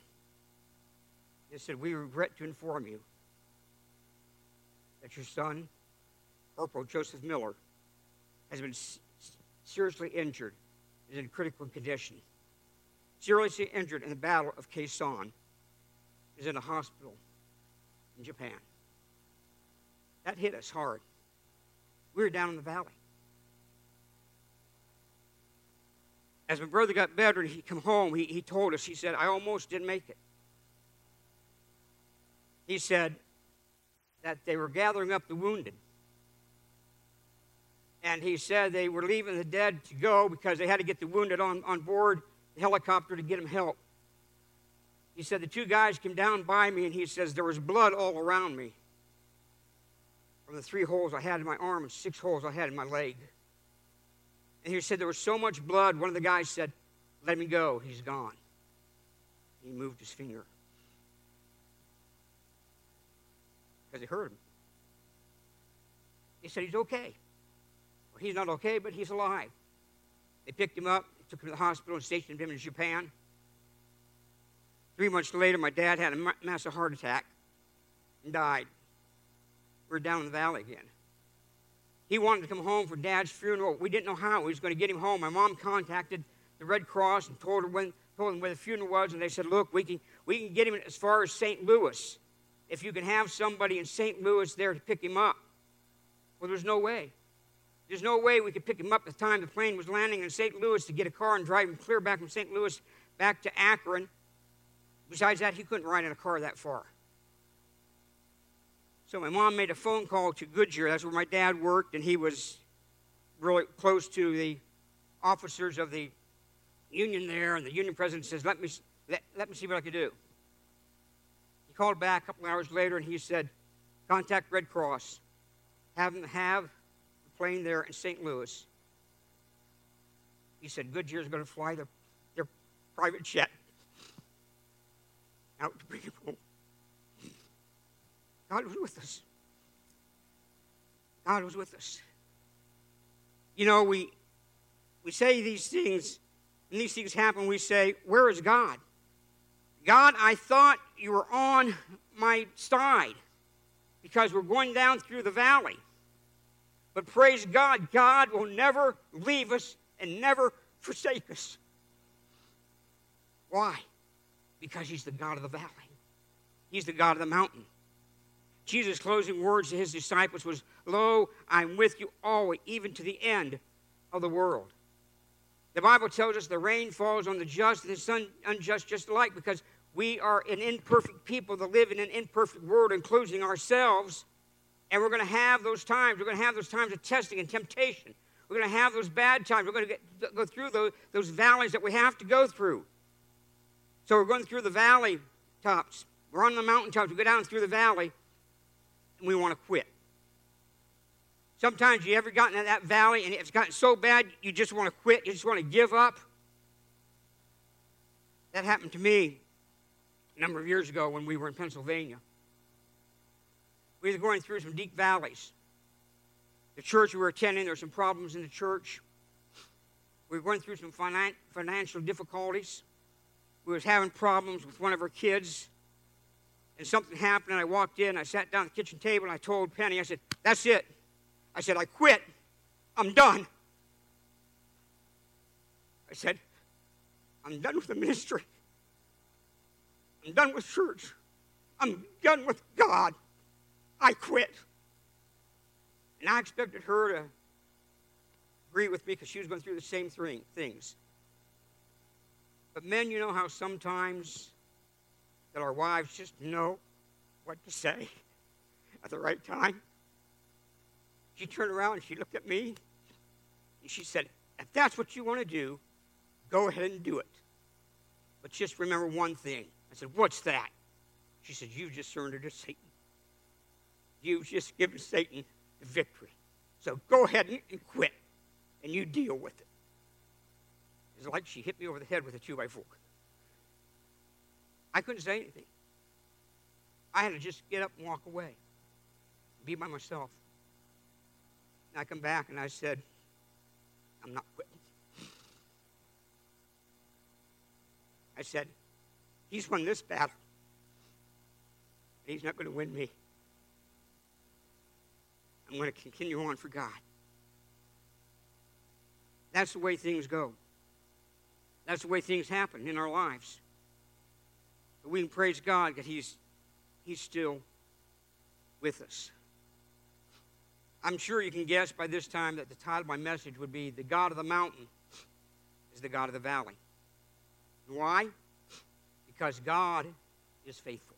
They 1.52 1.58
said, 1.58 1.80
We 1.80 1.94
regret 1.94 2.38
to 2.38 2.46
inform 2.46 2.88
you 2.88 3.02
that 5.02 5.16
your 5.16 5.26
son, 5.26 5.68
Corporal 6.56 6.84
Joseph 6.84 7.24
Miller, 7.24 7.56
has 8.50 8.62
been 8.62 8.74
seriously 9.64 10.10
injured, 10.10 10.54
is 11.12 11.18
in 11.18 11.28
critical 11.28 11.66
condition. 11.68 12.18
Seriously 13.20 13.70
injured 13.74 14.04
in 14.04 14.10
the 14.10 14.16
Battle 14.16 14.54
of 14.58 14.70
Khe 14.70 14.86
Sanh, 14.86 15.32
is 16.38 16.48
in 16.48 16.58
a 16.58 16.62
hospital 16.62 17.14
in 18.18 18.24
Japan. 18.24 18.52
That 20.26 20.38
hit 20.38 20.54
us 20.56 20.70
hard. 20.70 21.02
We 22.14 22.24
were 22.24 22.30
down 22.30 22.50
in 22.50 22.56
the 22.56 22.62
valley. 22.62 22.88
As 26.50 26.60
my 26.60 26.68
brother 26.68 26.94
got 26.94 27.16
better 27.16 27.40
and 27.40 27.50
he 27.50 27.62
come 27.62 27.82
home, 27.82 28.14
he, 28.14 28.26
he 28.26 28.42
told 28.42 28.74
us, 28.74 28.84
he 28.84 28.94
said, 28.94 29.16
I 29.16 29.28
almost 29.28 29.70
didn't 29.70 29.88
make 29.88 30.10
it. 30.10 30.18
He 32.68 32.78
said, 32.78 33.16
that 34.24 34.40
they 34.46 34.58
were 34.58 34.70
gathering 34.70 35.12
up 35.12 35.28
the 35.28 35.36
wounded. 35.36 35.74
And 38.04 38.22
he 38.24 38.38
said 38.38 38.74
they 38.74 38.90
were 38.90 39.04
leaving 39.04 39.38
the 39.38 39.44
dead 39.44 39.84
to 39.86 39.94
go 39.94 40.28
because 40.28 40.58
they 40.58 40.68
had 40.68 40.80
to 40.80 40.86
get 40.86 41.00
the 41.00 41.08
wounded 41.08 41.40
on, 41.40 41.64
on 41.66 41.82
board 41.82 42.22
the 42.56 42.62
helicopter 42.62 43.16
to 43.16 43.22
get 43.22 43.38
them 43.38 43.48
help. 43.48 43.78
He 45.16 45.24
said 45.24 45.42
the 45.42 45.48
two 45.48 45.66
guys 45.66 46.00
came 46.00 46.16
down 46.16 46.44
by 46.44 46.72
me 46.72 46.86
and 46.86 46.94
he 46.94 47.06
says 47.06 47.34
there 47.34 47.44
was 47.44 47.60
blood 47.60 47.94
all 47.94 48.18
around 48.18 48.56
me 48.56 48.74
from 50.46 50.56
the 50.56 50.62
three 50.62 50.84
holes 50.84 51.14
I 51.14 51.22
had 51.22 51.40
in 51.40 51.46
my 51.46 51.58
arm 51.58 51.84
and 51.84 51.92
six 51.92 52.20
holes 52.20 52.44
I 52.44 52.52
had 52.52 52.70
in 52.70 52.76
my 52.76 52.84
leg. 52.84 53.16
And 54.66 54.74
he 54.74 54.82
said 54.82 55.00
there 55.00 55.08
was 55.08 55.18
so 55.18 55.38
much 55.38 55.66
blood, 55.66 56.00
one 56.00 56.10
of 56.10 56.14
the 56.14 56.22
guys 56.22 56.50
said, 56.50 56.72
Let 57.26 57.38
me 57.38 57.46
go, 57.46 57.80
he's 57.80 58.02
gone. 58.02 58.34
He 59.64 59.72
moved 59.72 60.00
his 60.00 60.12
finger. 60.12 60.46
Because 63.92 64.02
he 64.02 64.08
heard 64.08 64.32
him. 64.32 64.38
He 66.42 66.48
said 66.48 66.64
he's 66.64 66.76
okay. 66.76 67.14
Well, 68.14 68.20
he's 68.20 68.36
not 68.36 68.50
okay, 68.50 68.80
but 68.80 68.94
he's 68.94 69.10
alive. 69.10 69.50
They 70.46 70.52
picked 70.52 70.78
him 70.78 70.88
up, 70.88 71.06
took 71.30 71.42
him 71.42 71.48
to 71.48 71.52
the 71.52 71.58
hospital, 71.58 71.96
and 71.96 72.04
stationed 72.04 72.40
him 72.40 72.50
in 72.50 72.58
Japan. 72.58 73.12
Three 74.98 75.10
months 75.10 75.34
later, 75.34 75.58
my 75.58 75.70
dad 75.70 76.00
had 76.00 76.14
a 76.14 76.34
massive 76.44 76.74
heart 76.74 76.94
attack 76.94 77.26
and 78.24 78.34
died. 78.34 78.68
We 79.90 79.98
are 79.98 80.00
down 80.00 80.20
in 80.20 80.26
the 80.26 80.32
valley 80.32 80.62
again. 80.62 80.86
He 82.08 82.18
wanted 82.18 82.42
to 82.42 82.48
come 82.48 82.64
home 82.64 82.88
for 82.88 82.96
dad's 82.96 83.32
funeral. 83.32 83.78
We 83.80 83.90
didn't 83.90 84.06
know 84.06 84.16
how 84.16 84.42
we 84.42 84.48
was 84.48 84.60
going 84.60 84.74
to 84.74 84.80
get 84.80 84.90
him 84.90 85.00
home. 85.00 85.22
My 85.22 85.30
mom 85.30 85.56
contacted 85.56 86.24
the 86.60 86.66
Red 86.66 86.88
Cross 86.88 87.30
and 87.30 87.40
told 87.40 87.64
her 87.64 87.70
when 87.70 87.94
told 88.18 88.34
them 88.34 88.40
where 88.42 88.50
the 88.50 88.56
funeral 88.56 88.90
was, 88.90 89.14
and 89.14 89.22
they 89.22 89.30
said, 89.30 89.46
"Look, 89.46 89.74
we 89.74 89.84
can 89.84 90.00
we 90.26 90.40
can 90.40 90.54
get 90.54 90.68
him 90.68 90.76
as 90.86 90.96
far 90.96 91.24
as 91.24 91.32
St. 91.32 91.66
Louis." 91.66 92.20
If 92.72 92.84
you 92.84 92.94
can 92.94 93.04
have 93.04 93.30
somebody 93.30 93.78
in 93.78 93.86
St. 93.86 94.24
Louis 94.24 94.56
there 94.56 94.74
to 94.74 94.80
pick 94.80 95.04
him 95.04 95.18
up. 95.18 95.36
Well, 96.40 96.48
there's 96.48 96.64
no 96.64 96.80
way. 96.80 97.12
There's 97.90 98.02
no 98.02 98.18
way 98.18 98.40
we 98.40 98.54
could 98.54 98.66
pick 98.66 98.80
him 98.80 98.94
up 98.94 99.04
at 99.06 99.14
the 99.14 99.20
time 99.20 99.42
the 99.42 99.48
plane 99.48 99.76
was 99.76 99.90
landing 99.90 100.24
in 100.24 100.30
St. 100.30 100.60
Louis 100.60 100.84
to 100.86 100.94
get 100.94 101.06
a 101.06 101.12
car 101.12 101.36
and 101.36 101.46
drive 101.46 101.68
him 101.68 101.76
clear 101.76 102.00
back 102.00 102.20
from 102.20 102.30
St. 102.30 102.52
Louis 102.54 102.82
back 103.18 103.42
to 103.42 103.60
Akron. 103.60 104.08
Besides 105.10 105.42
that, 105.42 105.54
he 105.54 105.64
couldn't 105.64 105.86
ride 105.86 106.06
in 106.06 106.14
a 106.14 106.16
car 106.16 106.40
that 106.40 106.58
far. 106.58 106.86
So 109.06 109.20
my 109.20 109.30
mom 109.30 109.58
made 109.58 109.70
a 109.70 109.76
phone 109.76 110.08
call 110.08 110.32
to 110.32 110.46
Goodyear. 110.46 110.90
That's 110.90 111.04
where 111.04 111.14
my 111.14 111.26
dad 111.26 111.62
worked, 111.62 111.94
and 111.94 112.02
he 112.02 112.16
was 112.16 112.58
really 113.42 113.66
close 113.76 114.08
to 114.10 114.38
the 114.38 114.58
officers 115.22 115.78
of 115.78 115.92
the 115.92 116.10
union 116.90 117.28
there. 117.28 117.58
And 117.58 117.66
the 117.66 117.74
union 117.74 117.94
president 117.94 118.26
says, 118.26 118.46
"Let 118.46 118.62
me 118.62 118.70
let, 119.10 119.22
let 119.36 119.50
me 119.50 119.56
see 119.56 119.68
what 119.68 119.76
I 119.76 119.82
can 119.82 119.92
do." 119.92 120.14
He 121.72 121.76
called 121.76 122.02
back 122.02 122.24
a 122.24 122.26
couple 122.26 122.46
hours 122.46 122.70
later 122.70 122.98
and 122.98 123.06
he 123.06 123.18
said, 123.18 123.50
Contact 124.10 124.52
Red 124.52 124.70
Cross. 124.70 125.22
Have 125.96 126.14
them 126.14 126.24
have 126.24 126.64
the 126.64 127.38
plane 127.38 127.64
there 127.64 127.84
in 127.84 127.94
St. 127.94 128.22
Louis. 128.22 128.66
He 130.60 130.68
said, 130.68 130.92
Goodyear's 130.92 131.30
going 131.30 131.42
to 131.42 131.50
fly 131.50 131.76
their, 131.76 131.88
their 132.36 132.46
private 132.98 133.24
jet 133.24 133.50
out 135.62 135.80
to 135.80 135.86
bring 135.86 136.02
him 136.02 136.12
home. 136.26 136.36
God 138.50 138.66
was 138.66 138.76
with 138.82 138.98
us. 138.98 139.22
God 141.26 141.46
was 141.46 141.56
with 141.56 141.74
us. 141.74 142.02
You 143.56 143.66
know, 143.66 143.84
we, 143.84 144.12
we 145.06 145.12
say 145.12 145.42
these 145.42 145.68
things, 145.68 146.20
and 146.70 146.82
these 146.82 146.92
things 146.92 147.14
happen, 147.14 147.48
we 147.48 147.58
say, 147.58 147.96
Where 148.06 148.28
is 148.28 148.42
God? 148.42 148.78
God, 149.86 150.14
I 150.20 150.36
thought 150.36 150.78
you 150.98 151.12
were 151.12 151.26
on 151.32 151.74
my 152.18 152.46
side 152.56 153.16
because 154.02 154.34
we're 154.34 154.42
going 154.42 154.74
down 154.74 155.00
through 155.00 155.24
the 155.24 155.32
valley. 155.32 155.78
But 156.94 157.06
praise 157.06 157.46
God, 157.46 157.92
God 157.92 158.32
will 158.32 158.46
never 158.46 158.98
leave 159.14 159.52
us 159.52 159.76
and 160.00 160.20
never 160.20 160.54
forsake 160.80 161.30
us. 161.32 161.58
Why? 163.50 163.78
Because 164.60 164.88
he's 164.88 165.04
the 165.04 165.12
God 165.12 165.38
of 165.38 165.44
the 165.44 165.50
valley. 165.50 165.68
He's 166.70 166.86
the 166.86 166.94
God 166.94 167.14
of 167.14 167.20
the 167.20 167.26
mountain. 167.26 167.66
Jesus' 168.66 169.00
closing 169.00 169.42
words 169.42 169.70
to 169.72 169.78
his 169.78 169.92
disciples 169.92 170.46
was, 170.46 170.64
Lo, 170.86 171.30
I'm 171.50 171.76
with 171.76 172.00
you 172.00 172.12
always, 172.24 172.60
even 172.66 172.94
to 172.94 173.04
the 173.04 173.22
end 173.22 173.60
of 174.14 174.22
the 174.22 174.30
world. 174.30 174.74
The 175.74 175.82
Bible 175.82 176.10
tells 176.10 176.36
us 176.36 176.48
the 176.48 176.60
rain 176.60 176.92
falls 176.92 177.28
on 177.28 177.38
the 177.38 177.46
just 177.46 177.86
and 177.86 177.94
the 177.94 178.00
sun 178.00 178.28
unjust 178.46 178.88
just 178.88 179.10
alike 179.10 179.34
because 179.34 179.64
we 179.94 180.20
are 180.20 180.44
an 180.50 180.60
imperfect 180.60 181.24
people 181.26 181.56
that 181.58 181.72
live 181.72 181.92
in 181.92 182.00
an 182.00 182.10
imperfect 182.10 182.64
world, 182.64 182.92
including 182.92 183.42
ourselves. 183.44 184.26
And 184.90 185.02
we're 185.02 185.10
going 185.10 185.22
to 185.22 185.28
have 185.28 185.64
those 185.64 185.84
times. 185.84 186.20
We're 186.20 186.26
going 186.26 186.38
to 186.38 186.44
have 186.44 186.56
those 186.56 186.68
times 186.68 186.92
of 186.92 187.02
testing 187.02 187.40
and 187.40 187.50
temptation. 187.50 188.14
We're 188.50 188.58
going 188.58 188.70
to 188.70 188.78
have 188.78 188.92
those 188.92 189.08
bad 189.08 189.46
times. 189.46 189.66
We're 189.66 189.72
going 189.74 189.88
to 189.88 190.28
go 190.36 190.46
through 190.46 190.72
those, 190.72 190.92
those 191.14 191.30
valleys 191.30 191.72
that 191.72 191.82
we 191.82 191.94
have 191.94 192.18
to 192.18 192.26
go 192.26 192.48
through. 192.48 192.86
So 194.06 194.18
we're 194.18 194.26
going 194.26 194.44
through 194.44 194.62
the 194.62 194.70
valley 194.70 195.20
tops. 195.64 196.06
We're 196.32 196.46
on 196.46 196.56
the 196.56 196.62
mountaintops. 196.62 197.10
We 197.10 197.16
go 197.16 197.24
down 197.24 197.46
through 197.46 197.62
the 197.62 197.68
valley, 197.68 198.12
and 199.20 199.28
we 199.28 199.36
want 199.36 199.52
to 199.52 199.68
quit. 199.68 199.88
Sometimes 201.62 202.08
you 202.08 202.16
ever 202.16 202.32
gotten 202.32 202.58
in 202.58 202.66
that 202.66 202.82
valley 202.82 203.24
and 203.24 203.36
it's 203.36 203.52
gotten 203.52 203.72
so 203.72 203.96
bad 203.96 204.26
you 204.42 204.52
just 204.52 204.74
want 204.74 204.88
to 204.88 205.02
quit, 205.04 205.28
you 205.28 205.32
just 205.32 205.46
want 205.46 205.60
to 205.60 205.64
give 205.64 205.94
up. 205.94 206.20
That 208.52 208.66
happened 208.66 208.94
to 208.94 208.98
me 208.98 209.38
a 210.36 210.42
number 210.42 210.60
of 210.60 210.68
years 210.68 210.90
ago 210.90 211.08
when 211.10 211.24
we 211.24 211.38
were 211.38 211.48
in 211.48 211.54
Pennsylvania. 211.54 212.18
We 214.02 214.12
were 214.12 214.18
going 214.18 214.42
through 214.42 214.62
some 214.62 214.76
deep 214.76 214.98
valleys. 214.98 215.52
The 216.78 216.82
church 216.82 217.14
we 217.14 217.20
were 217.20 217.28
attending, 217.28 217.66
there 217.66 217.74
were 217.74 217.78
some 217.78 217.90
problems 217.90 218.36
in 218.36 218.42
the 218.42 218.48
church. 218.48 219.00
We 220.30 220.40
were 220.40 220.44
going 220.44 220.62
through 220.62 220.78
some 220.78 220.92
finan- 220.92 221.36
financial 221.54 222.02
difficulties. 222.02 222.82
We 223.66 223.74
was 223.74 223.84
having 223.84 224.10
problems 224.10 224.66
with 224.66 224.80
one 224.80 224.94
of 224.94 225.02
our 225.04 225.10
kids. 225.10 225.70
And 226.80 226.88
something 226.88 227.16
happened, 227.16 227.52
and 227.52 227.62
I 227.62 227.66
walked 227.66 228.00
in, 228.00 228.18
I 228.18 228.24
sat 228.24 228.52
down 228.52 228.66
at 228.66 228.74
the 228.74 228.82
kitchen 228.82 228.98
table, 228.98 229.26
and 229.26 229.32
I 229.32 229.38
told 229.38 229.76
Penny, 229.76 230.00
I 230.00 230.04
said, 230.04 230.20
That's 230.42 230.66
it. 230.66 230.88
I 231.56 231.62
said, 231.62 231.78
I 231.78 231.86
quit. 231.86 232.22
I'm 232.98 233.14
done. 233.14 233.46
I 236.10 236.14
said, 236.14 236.40
I'm 237.46 237.60
done 237.60 237.76
with 237.76 237.88
the 237.88 237.96
ministry. 237.96 238.44
I'm 240.26 240.34
done 240.34 240.54
with 240.54 240.68
church. 240.68 241.14
I'm 241.80 242.06
done 242.22 242.46
with 242.46 242.62
God. 242.76 243.14
I 244.00 244.14
quit. 244.14 244.54
And 246.20 246.30
I 246.30 246.40
expected 246.40 246.84
her 246.84 247.14
to 247.14 247.24
agree 248.70 248.88
with 248.88 249.06
me 249.08 249.14
because 249.14 249.28
she 249.28 249.40
was 249.40 249.48
going 249.48 249.62
through 249.62 249.76
the 249.76 249.82
same 249.82 250.10
thing, 250.10 250.42
things. 250.56 250.96
But 252.74 252.86
men, 252.86 253.12
you 253.12 253.20
know 253.20 253.34
how 253.34 253.48
sometimes 253.48 254.52
that 255.54 255.62
our 255.62 255.74
wives 255.74 256.16
just 256.16 256.40
know 256.40 256.78
what 257.44 257.64
to 257.66 257.72
say 257.72 258.08
at 259.04 259.10
the 259.10 259.20
right 259.20 259.44
time? 259.44 259.82
She 261.42 261.48
turned 261.48 261.72
around 261.72 261.94
and 261.94 262.04
she 262.04 262.14
looked 262.14 262.36
at 262.36 262.48
me 262.48 262.76
and 263.82 263.90
she 263.90 264.04
said, 264.04 264.30
If 264.60 264.72
that's 264.74 264.96
what 264.96 265.16
you 265.16 265.24
want 265.24 265.40
to 265.40 265.46
do, 265.46 265.80
go 266.52 266.68
ahead 266.68 266.92
and 266.92 267.02
do 267.02 267.18
it. 267.18 267.26
But 268.44 268.52
just 268.52 268.78
remember 268.78 269.08
one 269.08 269.34
thing. 269.34 269.66
I 269.92 269.96
said, 269.96 270.10
What's 270.14 270.42
that? 270.42 270.70
She 271.42 271.54
said, 271.54 271.70
You've 271.74 271.94
just 271.94 272.14
surrendered 272.14 272.44
to 272.44 272.52
Satan. 272.52 272.86
You've 274.22 274.46
just 274.46 274.78
given 274.78 275.00
Satan 275.00 275.44
the 275.80 275.88
victory. 275.88 276.30
So 276.80 277.00
go 277.10 277.26
ahead 277.26 277.48
and 277.50 277.88
quit, 277.88 278.14
and 278.84 278.94
you 278.94 279.04
deal 279.04 279.36
with 279.36 279.60
it. 279.60 279.68
It's 281.18 281.28
like 281.28 281.48
she 281.48 281.62
hit 281.62 281.80
me 281.80 281.88
over 281.88 281.98
the 281.98 282.06
head 282.06 282.24
with 282.24 282.36
a 282.36 282.40
two 282.40 282.56
by 282.56 282.68
four. 282.68 282.84
I 284.94 285.02
couldn't 285.02 285.24
say 285.24 285.38
anything. 285.38 285.66
I 287.16 287.24
had 287.24 287.30
to 287.30 287.40
just 287.40 287.68
get 287.68 287.82
up 287.82 287.92
and 287.98 288.06
walk 288.06 288.28
away, 288.28 288.58
be 289.66 289.74
by 289.74 289.88
myself. 289.88 290.30
And 291.94 292.02
I 292.02 292.04
come 292.04 292.20
back 292.20 292.50
and 292.50 292.60
I 292.60 292.68
said, 292.68 293.02
I'm 294.24 294.34
not 294.34 294.46
quitting. 294.56 294.72
I 298.38 298.42
said, 298.44 298.68
He's 299.50 299.70
won 299.70 299.84
this 299.84 300.02
battle. 300.02 300.36
He's 302.26 302.44
not 302.44 302.56
going 302.56 302.66
to 302.66 302.72
win 302.72 302.94
me. 302.94 303.10
I'm 305.70 305.78
going 305.78 305.92
to 305.92 306.02
continue 306.02 306.42
on 306.44 306.56
for 306.56 306.70
God. 306.70 306.90
That's 309.52 309.74
the 309.74 309.80
way 309.80 309.98
things 309.98 310.28
go. 310.28 310.54
That's 311.86 312.04
the 312.04 312.08
way 312.08 312.22
things 312.22 312.48
happen 312.48 312.88
in 312.88 312.98
our 312.98 313.10
lives. 313.10 313.60
But 315.04 315.12
we 315.12 315.20
can 315.20 315.30
praise 315.30 315.60
God 315.60 315.96
that 315.98 316.06
He's, 316.06 316.38
He's 317.04 317.20
still 317.20 317.60
with 318.80 319.02
us. 319.02 319.32
I'm 321.04 321.18
sure 321.18 321.42
you 321.42 321.52
can 321.52 321.66
guess 321.66 321.92
by 321.92 322.08
this 322.08 322.28
time 322.28 322.56
that 322.58 322.70
the 322.70 322.76
title 322.76 323.02
of 323.02 323.08
my 323.08 323.18
message 323.18 323.58
would 323.58 323.72
be 323.72 323.90
The 323.90 324.04
God 324.04 324.32
of 324.32 324.38
the 324.38 324.44
Mountain 324.44 324.88
is 325.96 326.02
the 326.02 326.10
God 326.10 326.30
of 326.30 326.34
the 326.34 326.40
Valley. 326.40 326.74
Why? 327.88 328.28
Because 329.26 329.60
God 329.60 330.06
is 330.66 330.78
faithful. 330.78 331.18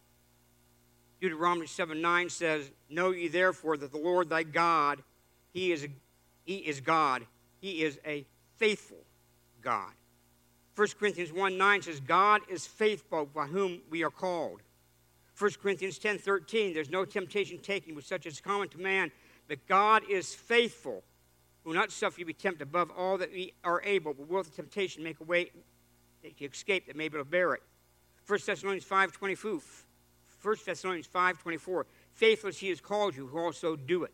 Deuteronomy 1.20 1.68
7 1.68 2.02
9 2.02 2.30
says, 2.30 2.72
Know 2.90 3.12
ye 3.12 3.28
therefore 3.28 3.78
that 3.78 3.92
the 3.92 3.98
Lord 3.98 4.30
thy 4.30 4.44
God, 4.44 5.02
he 5.54 5.72
is, 5.72 5.88
he 6.46 6.56
is 6.56 6.82
God. 6.82 7.26
He 7.60 7.84
is 7.84 8.00
a 8.06 8.26
faithful 8.58 9.04
God. 9.62 9.92
1 10.76 10.88
Corinthians 11.00 11.32
1 11.32 11.58
9 11.58 11.82
says, 11.84 12.00
God 12.00 12.42
is 12.50 12.66
faithful 12.66 13.26
by 13.26 13.46
whom 13.46 13.82
we 13.90 14.04
are 14.04 14.10
called. 14.10 14.62
1 15.38 15.52
Corinthians 15.62 15.98
10 15.98 16.18
13, 16.18 16.74
there's 16.74 16.90
no 16.90 17.06
temptation 17.06 17.58
taken 17.58 17.96
with 17.96 18.06
such 18.06 18.26
as 18.26 18.40
common 18.42 18.68
to 18.70 18.80
man, 18.80 19.12
but 19.48 19.66
God 19.68 20.04
is 20.10 20.34
faithful, 20.34 21.04
who 21.64 21.70
will 21.70 21.78
not 21.78 21.92
suffer 21.92 22.20
you 22.20 22.26
to 22.26 22.28
be 22.28 22.34
tempted 22.34 22.64
above 22.64 22.92
all 22.98 23.18
that 23.18 23.32
we 23.32 23.54
are 23.64 23.82
able, 23.84 24.14
but 24.14 24.28
will 24.28 24.44
the 24.44 24.50
temptation 24.50 25.04
make 25.04 25.20
a 25.20 25.24
way 25.24 25.52
that 26.24 26.40
you 26.40 26.50
escape 26.52 26.88
that 26.88 26.96
may 26.96 27.10
be 27.10 27.18
able 27.18 27.26
to 27.26 27.30
bear 27.30 27.54
it. 27.54 27.64
1 28.28 28.40
Thessalonians 28.46 28.86
5 28.86 29.12
24, 29.12 29.60
1 30.42 30.56
Thessalonians 30.66 31.08
5 31.08 31.40
24, 31.40 31.86
faithless 32.14 32.58
he 32.58 32.70
has 32.70 32.80
called 32.80 33.16
you, 33.16 33.28
who 33.28 33.38
also 33.38 33.76
do 33.76 34.04
it. 34.04 34.14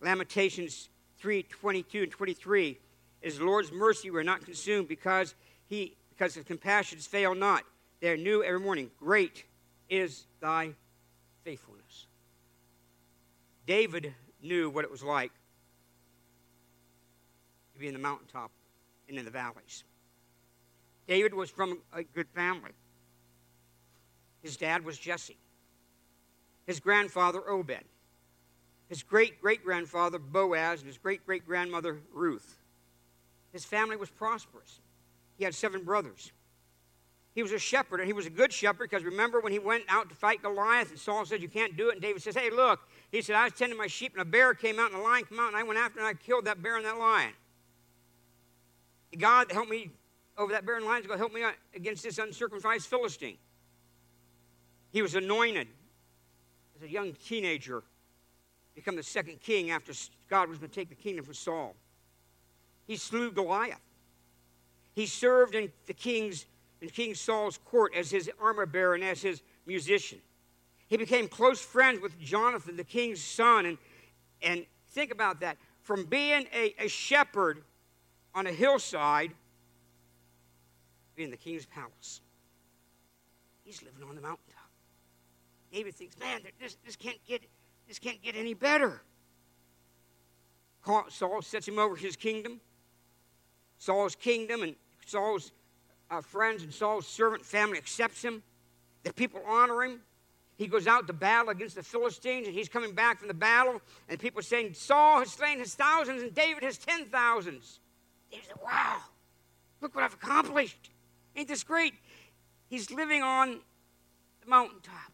Lamentations 0.00 0.88
3 1.18 1.42
22 1.42 2.02
and 2.04 2.12
23, 2.12 2.78
is 3.22 3.38
the 3.38 3.44
Lord's 3.44 3.72
mercy 3.72 4.10
we're 4.10 4.22
not 4.22 4.44
consumed 4.44 4.86
because 4.88 5.34
he 5.66 5.96
because 6.10 6.34
his 6.34 6.44
compassions 6.44 7.06
fail 7.06 7.34
not. 7.34 7.64
They 8.00 8.10
are 8.10 8.16
new 8.16 8.42
every 8.42 8.60
morning. 8.60 8.90
Great 8.98 9.44
is 9.90 10.26
thy 10.40 10.70
faithfulness. 11.44 12.06
David 13.66 14.14
knew 14.46 14.70
what 14.70 14.84
it 14.84 14.90
was 14.90 15.02
like 15.02 15.32
to 17.74 17.80
be 17.80 17.88
in 17.88 17.92
the 17.92 18.00
mountaintop 18.00 18.50
and 19.08 19.18
in 19.18 19.24
the 19.24 19.30
valleys. 19.30 19.84
David 21.06 21.34
was 21.34 21.50
from 21.50 21.78
a 21.92 22.02
good 22.02 22.28
family. 22.34 22.72
His 24.42 24.56
dad 24.56 24.84
was 24.84 24.98
Jesse. 24.98 25.36
His 26.66 26.80
grandfather, 26.80 27.48
Obed. 27.48 27.84
His 28.88 29.02
great 29.02 29.40
great 29.40 29.64
grandfather, 29.64 30.18
Boaz, 30.18 30.80
and 30.80 30.86
his 30.86 30.98
great 30.98 31.24
great 31.26 31.46
grandmother, 31.46 31.98
Ruth. 32.12 32.56
His 33.52 33.64
family 33.64 33.96
was 33.96 34.10
prosperous. 34.10 34.80
He 35.38 35.44
had 35.44 35.54
seven 35.54 35.82
brothers. 35.82 36.32
He 37.36 37.42
was 37.42 37.52
a 37.52 37.58
shepherd, 37.58 38.00
and 38.00 38.06
he 38.06 38.14
was 38.14 38.24
a 38.24 38.30
good 38.30 38.50
shepherd 38.50 38.88
because 38.88 39.04
remember 39.04 39.40
when 39.40 39.52
he 39.52 39.58
went 39.58 39.84
out 39.90 40.08
to 40.08 40.14
fight 40.14 40.40
Goliath, 40.40 40.88
and 40.88 40.98
Saul 40.98 41.26
said, 41.26 41.42
You 41.42 41.50
can't 41.50 41.76
do 41.76 41.90
it. 41.90 41.92
And 41.92 42.00
David 42.00 42.22
says, 42.22 42.34
Hey, 42.34 42.48
look. 42.48 42.80
He 43.12 43.20
said, 43.20 43.36
I 43.36 43.44
was 43.44 43.52
tending 43.52 43.76
my 43.76 43.88
sheep, 43.88 44.14
and 44.14 44.22
a 44.22 44.24
bear 44.24 44.54
came 44.54 44.78
out, 44.78 44.90
and 44.90 44.98
a 44.98 45.02
lion 45.02 45.26
came 45.26 45.38
out, 45.38 45.48
and 45.48 45.56
I 45.56 45.62
went 45.62 45.78
after 45.78 45.98
and 45.98 46.08
I 46.08 46.14
killed 46.14 46.46
that 46.46 46.62
bear 46.62 46.78
and 46.78 46.86
that 46.86 46.96
lion. 46.96 47.34
God 49.18 49.52
help 49.52 49.68
me 49.68 49.90
over 50.38 50.50
that 50.52 50.64
bear 50.64 50.76
and 50.76 50.86
lion, 50.86 51.04
God 51.06 51.18
help 51.18 51.34
me 51.34 51.42
against 51.74 52.02
this 52.04 52.16
uncircumcised 52.16 52.86
Philistine. 52.86 53.36
He 54.90 55.02
was 55.02 55.14
anointed 55.14 55.68
as 56.74 56.88
a 56.88 56.90
young 56.90 57.12
teenager, 57.12 57.82
become 58.74 58.96
the 58.96 59.02
second 59.02 59.42
king 59.42 59.70
after 59.70 59.92
God 60.30 60.48
was 60.48 60.56
going 60.56 60.70
to 60.70 60.74
take 60.74 60.88
the 60.88 60.94
kingdom 60.94 61.26
from 61.26 61.34
Saul. 61.34 61.76
He 62.86 62.96
slew 62.96 63.30
Goliath. 63.30 63.80
He 64.94 65.04
served 65.04 65.54
in 65.54 65.70
the 65.84 65.92
king's 65.92 66.46
in 66.80 66.88
King 66.88 67.14
Saul's 67.14 67.58
court 67.58 67.94
as 67.94 68.10
his 68.10 68.30
armor 68.40 68.66
bearer 68.66 68.94
and 68.94 69.04
as 69.04 69.22
his 69.22 69.42
musician. 69.66 70.18
He 70.88 70.96
became 70.96 71.28
close 71.28 71.60
friends 71.60 72.00
with 72.00 72.18
Jonathan, 72.18 72.76
the 72.76 72.84
king's 72.84 73.22
son. 73.22 73.66
And, 73.66 73.78
and 74.42 74.66
think 74.90 75.10
about 75.12 75.40
that. 75.40 75.56
From 75.82 76.04
being 76.04 76.46
a, 76.54 76.74
a 76.78 76.88
shepherd 76.88 77.62
on 78.34 78.46
a 78.46 78.52
hillside, 78.52 79.32
being 81.14 81.30
the 81.30 81.36
king's 81.36 81.66
palace, 81.66 82.20
he's 83.64 83.82
living 83.82 84.02
on 84.08 84.14
the 84.14 84.20
mountaintop. 84.20 84.70
David 85.72 85.94
thinks, 85.94 86.18
man, 86.18 86.40
this, 86.60 86.76
this, 86.84 86.96
can't, 86.96 87.18
get, 87.26 87.42
this 87.88 87.98
can't 87.98 88.22
get 88.22 88.36
any 88.36 88.54
better. 88.54 89.02
Saul 91.08 91.42
sets 91.42 91.66
him 91.66 91.78
over 91.78 91.96
his 91.96 92.14
kingdom. 92.14 92.60
Saul's 93.78 94.14
kingdom 94.14 94.62
and 94.62 94.76
Saul's 95.04 95.52
uh, 96.10 96.20
friends 96.20 96.62
and 96.62 96.72
Saul's 96.72 97.06
servant 97.06 97.44
family 97.44 97.78
accepts 97.78 98.22
him. 98.22 98.42
The 99.02 99.12
people 99.12 99.40
honor 99.46 99.82
him. 99.82 100.00
He 100.56 100.66
goes 100.66 100.86
out 100.86 101.06
to 101.06 101.12
battle 101.12 101.50
against 101.50 101.74
the 101.76 101.82
Philistines, 101.82 102.46
and 102.46 102.56
he's 102.56 102.68
coming 102.68 102.92
back 102.92 103.18
from 103.18 103.28
the 103.28 103.34
battle, 103.34 103.80
and 104.08 104.18
people 104.18 104.40
are 104.40 104.42
saying, 104.42 104.72
Saul 104.72 105.18
has 105.18 105.30
slain 105.30 105.58
his 105.58 105.74
thousands, 105.74 106.22
and 106.22 106.34
David 106.34 106.62
has 106.62 106.78
ten 106.78 107.04
thousands. 107.04 107.80
David 108.30 108.46
said, 108.46 108.56
Wow, 108.64 108.98
look 109.82 109.94
what 109.94 110.04
I've 110.04 110.14
accomplished. 110.14 110.90
Ain't 111.36 111.48
this 111.48 111.62
great? 111.62 111.92
He's 112.68 112.90
living 112.90 113.22
on 113.22 113.60
the 114.40 114.48
mountaintop. 114.48 115.12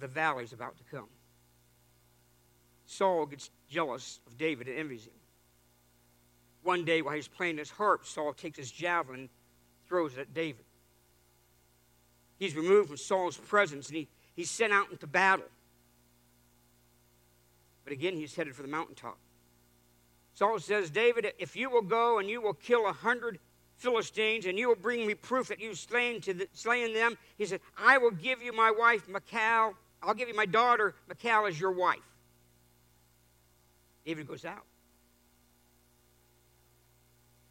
The 0.00 0.08
valley's 0.08 0.52
about 0.52 0.76
to 0.78 0.84
come. 0.90 1.08
Saul 2.86 3.26
gets 3.26 3.50
jealous 3.68 4.18
of 4.26 4.36
David 4.36 4.66
and 4.66 4.76
envies 4.76 5.06
him. 5.06 5.12
One 6.62 6.84
day 6.84 7.02
while 7.02 7.14
he's 7.14 7.28
playing 7.28 7.58
his 7.58 7.70
harp, 7.70 8.06
Saul 8.06 8.32
takes 8.32 8.58
his 8.58 8.70
javelin, 8.70 9.28
throws 9.88 10.14
it 10.14 10.20
at 10.20 10.34
David. 10.34 10.64
He's 12.38 12.56
removed 12.56 12.88
from 12.88 12.96
Saul's 12.96 13.36
presence 13.36 13.88
and 13.88 13.96
he, 13.96 14.08
he's 14.34 14.50
sent 14.50 14.72
out 14.72 14.90
into 14.90 15.06
battle. 15.06 15.46
But 17.84 17.92
again, 17.92 18.14
he's 18.14 18.34
headed 18.34 18.54
for 18.54 18.62
the 18.62 18.68
mountaintop. 18.68 19.18
Saul 20.34 20.58
says, 20.58 20.90
David, 20.90 21.32
if 21.38 21.56
you 21.56 21.68
will 21.68 21.82
go 21.82 22.18
and 22.18 22.28
you 22.28 22.40
will 22.40 22.54
kill 22.54 22.86
a 22.86 22.92
hundred 22.92 23.38
Philistines 23.76 24.46
and 24.46 24.58
you 24.58 24.68
will 24.68 24.76
bring 24.76 25.06
me 25.06 25.14
proof 25.14 25.48
that 25.48 25.60
you've 25.60 25.78
slain, 25.78 26.20
to 26.22 26.34
the, 26.34 26.48
slain 26.52 26.94
them, 26.94 27.18
he 27.36 27.44
said, 27.44 27.60
I 27.76 27.98
will 27.98 28.12
give 28.12 28.42
you 28.42 28.52
my 28.52 28.70
wife, 28.70 29.08
Michal. 29.08 29.74
I'll 30.02 30.14
give 30.14 30.28
you 30.28 30.34
my 30.34 30.46
daughter, 30.46 30.94
Michal, 31.08 31.46
as 31.46 31.60
your 31.60 31.72
wife. 31.72 31.98
David 34.04 34.26
goes 34.26 34.44
out. 34.44 34.64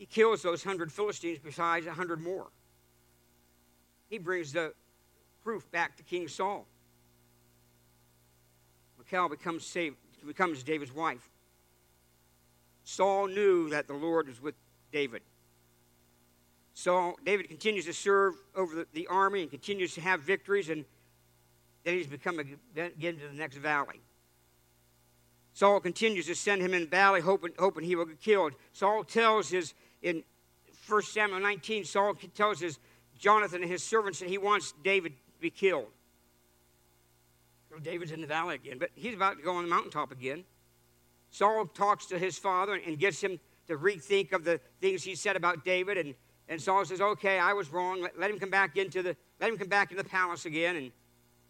He 0.01 0.07
kills 0.07 0.41
those 0.41 0.63
hundred 0.63 0.91
Philistines 0.91 1.37
besides 1.37 1.85
a 1.85 1.91
hundred 1.91 2.21
more. 2.21 2.47
He 4.09 4.17
brings 4.17 4.51
the 4.51 4.73
proof 5.43 5.69
back 5.69 5.95
to 5.97 6.01
King 6.01 6.27
Saul. 6.27 6.65
Michal 8.97 9.29
becomes, 9.29 9.63
saved, 9.63 9.97
becomes 10.25 10.63
David's 10.63 10.91
wife. 10.91 11.29
Saul 12.83 13.27
knew 13.27 13.69
that 13.69 13.85
the 13.85 13.93
Lord 13.93 14.27
was 14.27 14.41
with 14.41 14.55
David. 14.91 15.21
So 16.73 17.15
David 17.23 17.47
continues 17.47 17.85
to 17.85 17.93
serve 17.93 18.33
over 18.55 18.73
the, 18.73 18.87
the 18.93 19.05
army 19.05 19.43
and 19.43 19.51
continues 19.51 19.93
to 19.93 20.01
have 20.01 20.21
victories, 20.21 20.69
and 20.71 20.83
then 21.83 21.93
he's 21.93 22.07
become 22.07 22.39
again 22.39 23.17
to 23.19 23.27
the 23.27 23.35
next 23.35 23.57
valley. 23.57 24.01
Saul 25.53 25.79
continues 25.79 26.25
to 26.25 26.33
send 26.33 26.59
him 26.61 26.73
in 26.73 26.81
the 26.81 26.87
valley, 26.87 27.21
hoping, 27.21 27.51
hoping 27.59 27.83
he 27.83 27.95
will 27.95 28.05
get 28.05 28.19
killed. 28.19 28.53
Saul 28.73 29.03
tells 29.03 29.49
his, 29.49 29.75
in 30.01 30.23
1 30.87 31.01
Samuel 31.03 31.39
19, 31.39 31.85
Saul 31.85 32.15
tells 32.35 32.59
his 32.59 32.79
Jonathan 33.17 33.61
and 33.61 33.71
his 33.71 33.83
servants 33.83 34.19
that 34.19 34.29
he 34.29 34.37
wants 34.37 34.73
David 34.83 35.11
to 35.11 35.41
be 35.41 35.49
killed. 35.49 35.87
So 37.69 37.79
David's 37.79 38.11
in 38.11 38.19
the 38.19 38.27
valley 38.27 38.55
again, 38.55 38.77
but 38.77 38.89
he's 38.95 39.13
about 39.13 39.37
to 39.37 39.43
go 39.43 39.55
on 39.55 39.63
the 39.63 39.69
mountaintop 39.69 40.11
again. 40.11 40.43
Saul 41.29 41.65
talks 41.65 42.07
to 42.07 42.19
his 42.19 42.37
father 42.37 42.73
and 42.73 42.99
gets 42.99 43.21
him 43.21 43.39
to 43.67 43.77
rethink 43.77 44.33
of 44.33 44.43
the 44.43 44.59
things 44.81 45.03
he 45.03 45.15
said 45.15 45.37
about 45.37 45.63
David, 45.63 45.97
and, 45.97 46.13
and 46.49 46.61
Saul 46.61 46.83
says, 46.83 46.99
"Okay, 46.99 47.39
I 47.39 47.53
was 47.53 47.71
wrong. 47.71 48.01
Let, 48.01 48.19
let 48.19 48.29
him 48.29 48.39
come 48.39 48.49
back 48.49 48.75
into 48.75 49.01
the 49.01 49.15
let 49.39 49.49
him 49.49 49.57
come 49.57 49.69
back 49.69 49.91
into 49.91 50.03
the 50.03 50.09
palace 50.09 50.45
again." 50.45 50.75
And 50.75 50.91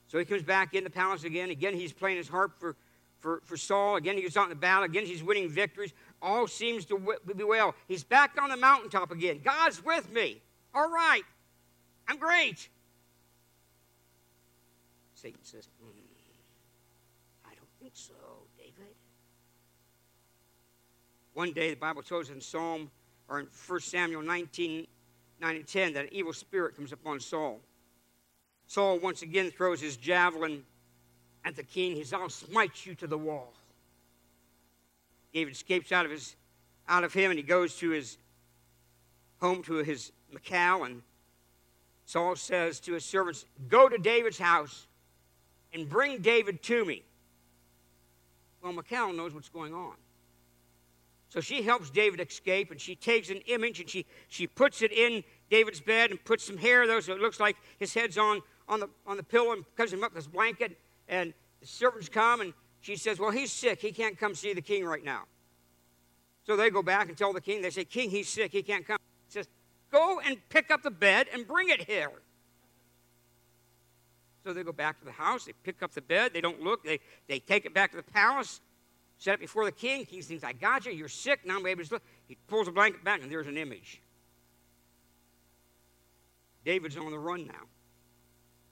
so 0.08 0.20
he 0.20 0.26
comes 0.26 0.44
back 0.44 0.76
in 0.76 0.84
the 0.84 0.90
palace 0.92 1.24
again. 1.24 1.50
Again, 1.50 1.74
he's 1.74 1.94
playing 1.94 2.18
his 2.18 2.28
harp 2.28 2.60
for 2.60 2.76
for, 3.22 3.42
for 3.46 3.56
Saul. 3.56 3.96
Again, 3.96 4.18
he 4.18 4.24
goes 4.24 4.36
out 4.36 4.44
in 4.44 4.50
the 4.50 4.56
battle. 4.56 4.84
Again, 4.84 5.06
he's 5.06 5.24
winning 5.24 5.50
victories. 5.50 5.94
All 6.22 6.48
seems 6.48 6.86
to 6.86 7.00
be 7.36 7.44
well. 7.44 7.74
He's 7.88 8.04
back 8.04 8.36
on 8.42 8.50
the 8.50 8.58
mountaintop 8.58 9.12
again. 9.12 9.40
God's 9.44 9.84
with 9.84 10.12
me. 10.12 10.42
All 10.74 10.90
right. 10.90 11.24
I'm 12.08 12.18
great. 12.18 12.68
Satan 15.14 15.40
says, 15.44 15.70
mm, 15.84 15.88
I 17.46 17.54
don't 17.54 17.70
think 17.80 17.94
so, 17.94 18.14
David. 18.58 18.94
One 21.34 21.54
day, 21.54 21.70
the 21.70 21.76
Bible 21.76 22.02
tells 22.02 22.30
us 22.30 22.36
in 22.36 22.42
Psalm, 22.42 22.90
or 23.30 23.40
in 23.40 23.48
1 23.68 23.80
Samuel 23.82 24.24
19, 24.24 24.88
9 25.40 25.56
and 25.56 25.68
10, 25.68 25.94
that 25.94 26.06
an 26.06 26.10
evil 26.12 26.34
spirit 26.34 26.76
comes 26.76 26.92
upon 26.92 27.20
Saul. 27.20 27.60
Saul 28.66 29.00
once 29.00 29.22
again 29.22 29.52
throws 29.52 29.80
his 29.80 29.96
javelin 29.96 30.64
at 31.44 31.56
the 31.56 31.64
king. 31.64 31.96
He 31.96 32.04
says, 32.04 32.14
I'll 32.14 32.30
smite 32.30 32.86
you 32.86 32.96
to 32.96 33.08
the 33.08 33.18
wall. 33.18 33.54
David 35.34 35.54
escapes 35.54 35.92
out 35.92 36.06
of 36.06 36.12
his 36.12 36.36
out 36.88 37.04
of 37.04 37.14
him 37.14 37.32
and 37.32 37.38
he 37.40 37.44
goes 37.44 37.78
to 37.78 37.90
his 37.90 38.18
home 39.40 39.64
to 39.64 39.76
his 39.76 40.12
Michal 40.32 40.84
and 40.84 41.02
Saul 42.06 42.36
says 42.36 42.80
to 42.82 42.94
his 42.94 43.06
servants, 43.06 43.46
Go 43.70 43.88
to 43.88 43.98
David's 43.98 44.38
house 44.38 44.88
and 45.74 45.88
bring 45.88 46.20
David 46.20 46.62
to 46.64 46.84
me. 46.84 47.04
Well, 48.62 48.74
Michal 48.74 49.14
knows 49.14 49.34
what's 49.34 49.50
going 49.50 49.74
on. 49.74 49.94
So 51.30 51.40
she 51.40 51.62
helps 51.62 51.90
David 51.90 52.20
escape 52.20 52.72
and 52.72 52.82
she 52.82 52.96
takes 52.96 53.30
an 53.30 53.38
image 53.48 53.80
and 53.80 53.90
she, 53.90 54.06
she 54.28 54.48
puts 54.48 54.82
it 54.82 54.92
in 54.92 55.24
David's 55.50 55.80
bed 55.80 56.12
and 56.12 56.24
puts 56.26 56.44
some 56.44 56.58
hair 56.58 56.86
though 56.86 57.00
so 57.00 57.14
it 57.14 57.22
looks 57.22 57.40
like 57.40 57.56
his 57.80 57.94
head's 57.94 58.18
on, 58.18 58.42
on, 58.68 58.82
the, 58.82 58.90
on 59.08 59.16
the 59.16 59.24
pillow 59.24 59.54
and 59.54 59.64
covers 59.78 59.94
him 59.94 60.04
up 60.04 60.12
with 60.14 60.26
his 60.26 60.28
blanket 60.28 60.78
and 61.12 61.34
the 61.60 61.68
servants 61.68 62.10
come, 62.10 62.42
and 62.42 62.54
she 62.80 62.96
says, 62.96 63.20
Well, 63.20 63.30
he's 63.30 63.52
sick. 63.52 63.80
He 63.80 63.92
can't 63.92 64.18
come 64.18 64.34
see 64.34 64.54
the 64.54 64.62
king 64.62 64.86
right 64.86 65.04
now. 65.04 65.26
So 66.48 66.56
they 66.58 66.72
go 66.72 66.82
back 66.82 67.10
and 67.10 67.18
tell 67.18 67.34
the 67.34 67.42
king, 67.42 67.62
They 67.62 67.70
say, 67.70 67.86
King, 67.86 68.10
he's 68.10 68.28
sick. 68.28 68.52
He 68.52 68.64
can't 68.64 68.88
come. 68.88 68.98
He 69.28 69.34
says, 69.34 69.48
Go 69.92 70.20
and 70.26 70.38
pick 70.50 70.72
up 70.72 70.82
the 70.82 70.90
bed 70.90 71.28
and 71.32 71.46
bring 71.46 71.70
it 71.70 71.84
here. 71.84 72.12
So 74.44 74.54
they 74.54 74.64
go 74.64 74.72
back 74.72 74.98
to 75.00 75.06
the 75.06 75.12
house. 75.12 75.46
They 75.46 75.54
pick 75.64 75.84
up 75.84 75.92
the 75.92 76.02
bed. 76.02 76.34
They 76.34 76.42
don't 76.42 76.62
look. 76.62 76.84
They, 76.84 77.00
they 77.28 77.38
take 77.38 77.66
it 77.66 77.76
back 77.76 77.92
to 77.92 77.98
the 77.98 78.04
palace, 78.04 78.60
set 79.20 79.36
it 79.36 79.40
before 79.40 79.66
the 79.66 79.72
king. 79.72 80.06
King 80.06 80.22
thinks, 80.24 80.44
I 80.44 80.54
got 80.54 80.86
you. 80.88 80.94
You're 80.94 81.10
sick. 81.10 81.46
Now 81.46 81.60
I'm 81.60 81.68
able 81.68 81.84
to 81.84 81.94
look. 81.94 82.04
He 82.28 82.38
pulls 82.48 82.66
the 82.66 82.72
blanket 82.72 83.04
back, 83.04 83.22
and 83.22 83.32
there's 83.32 83.46
an 83.46 83.58
image. 83.58 84.02
David's 86.66 86.98
on 86.98 87.12
the 87.12 87.20
run 87.20 87.46
now. 87.46 87.68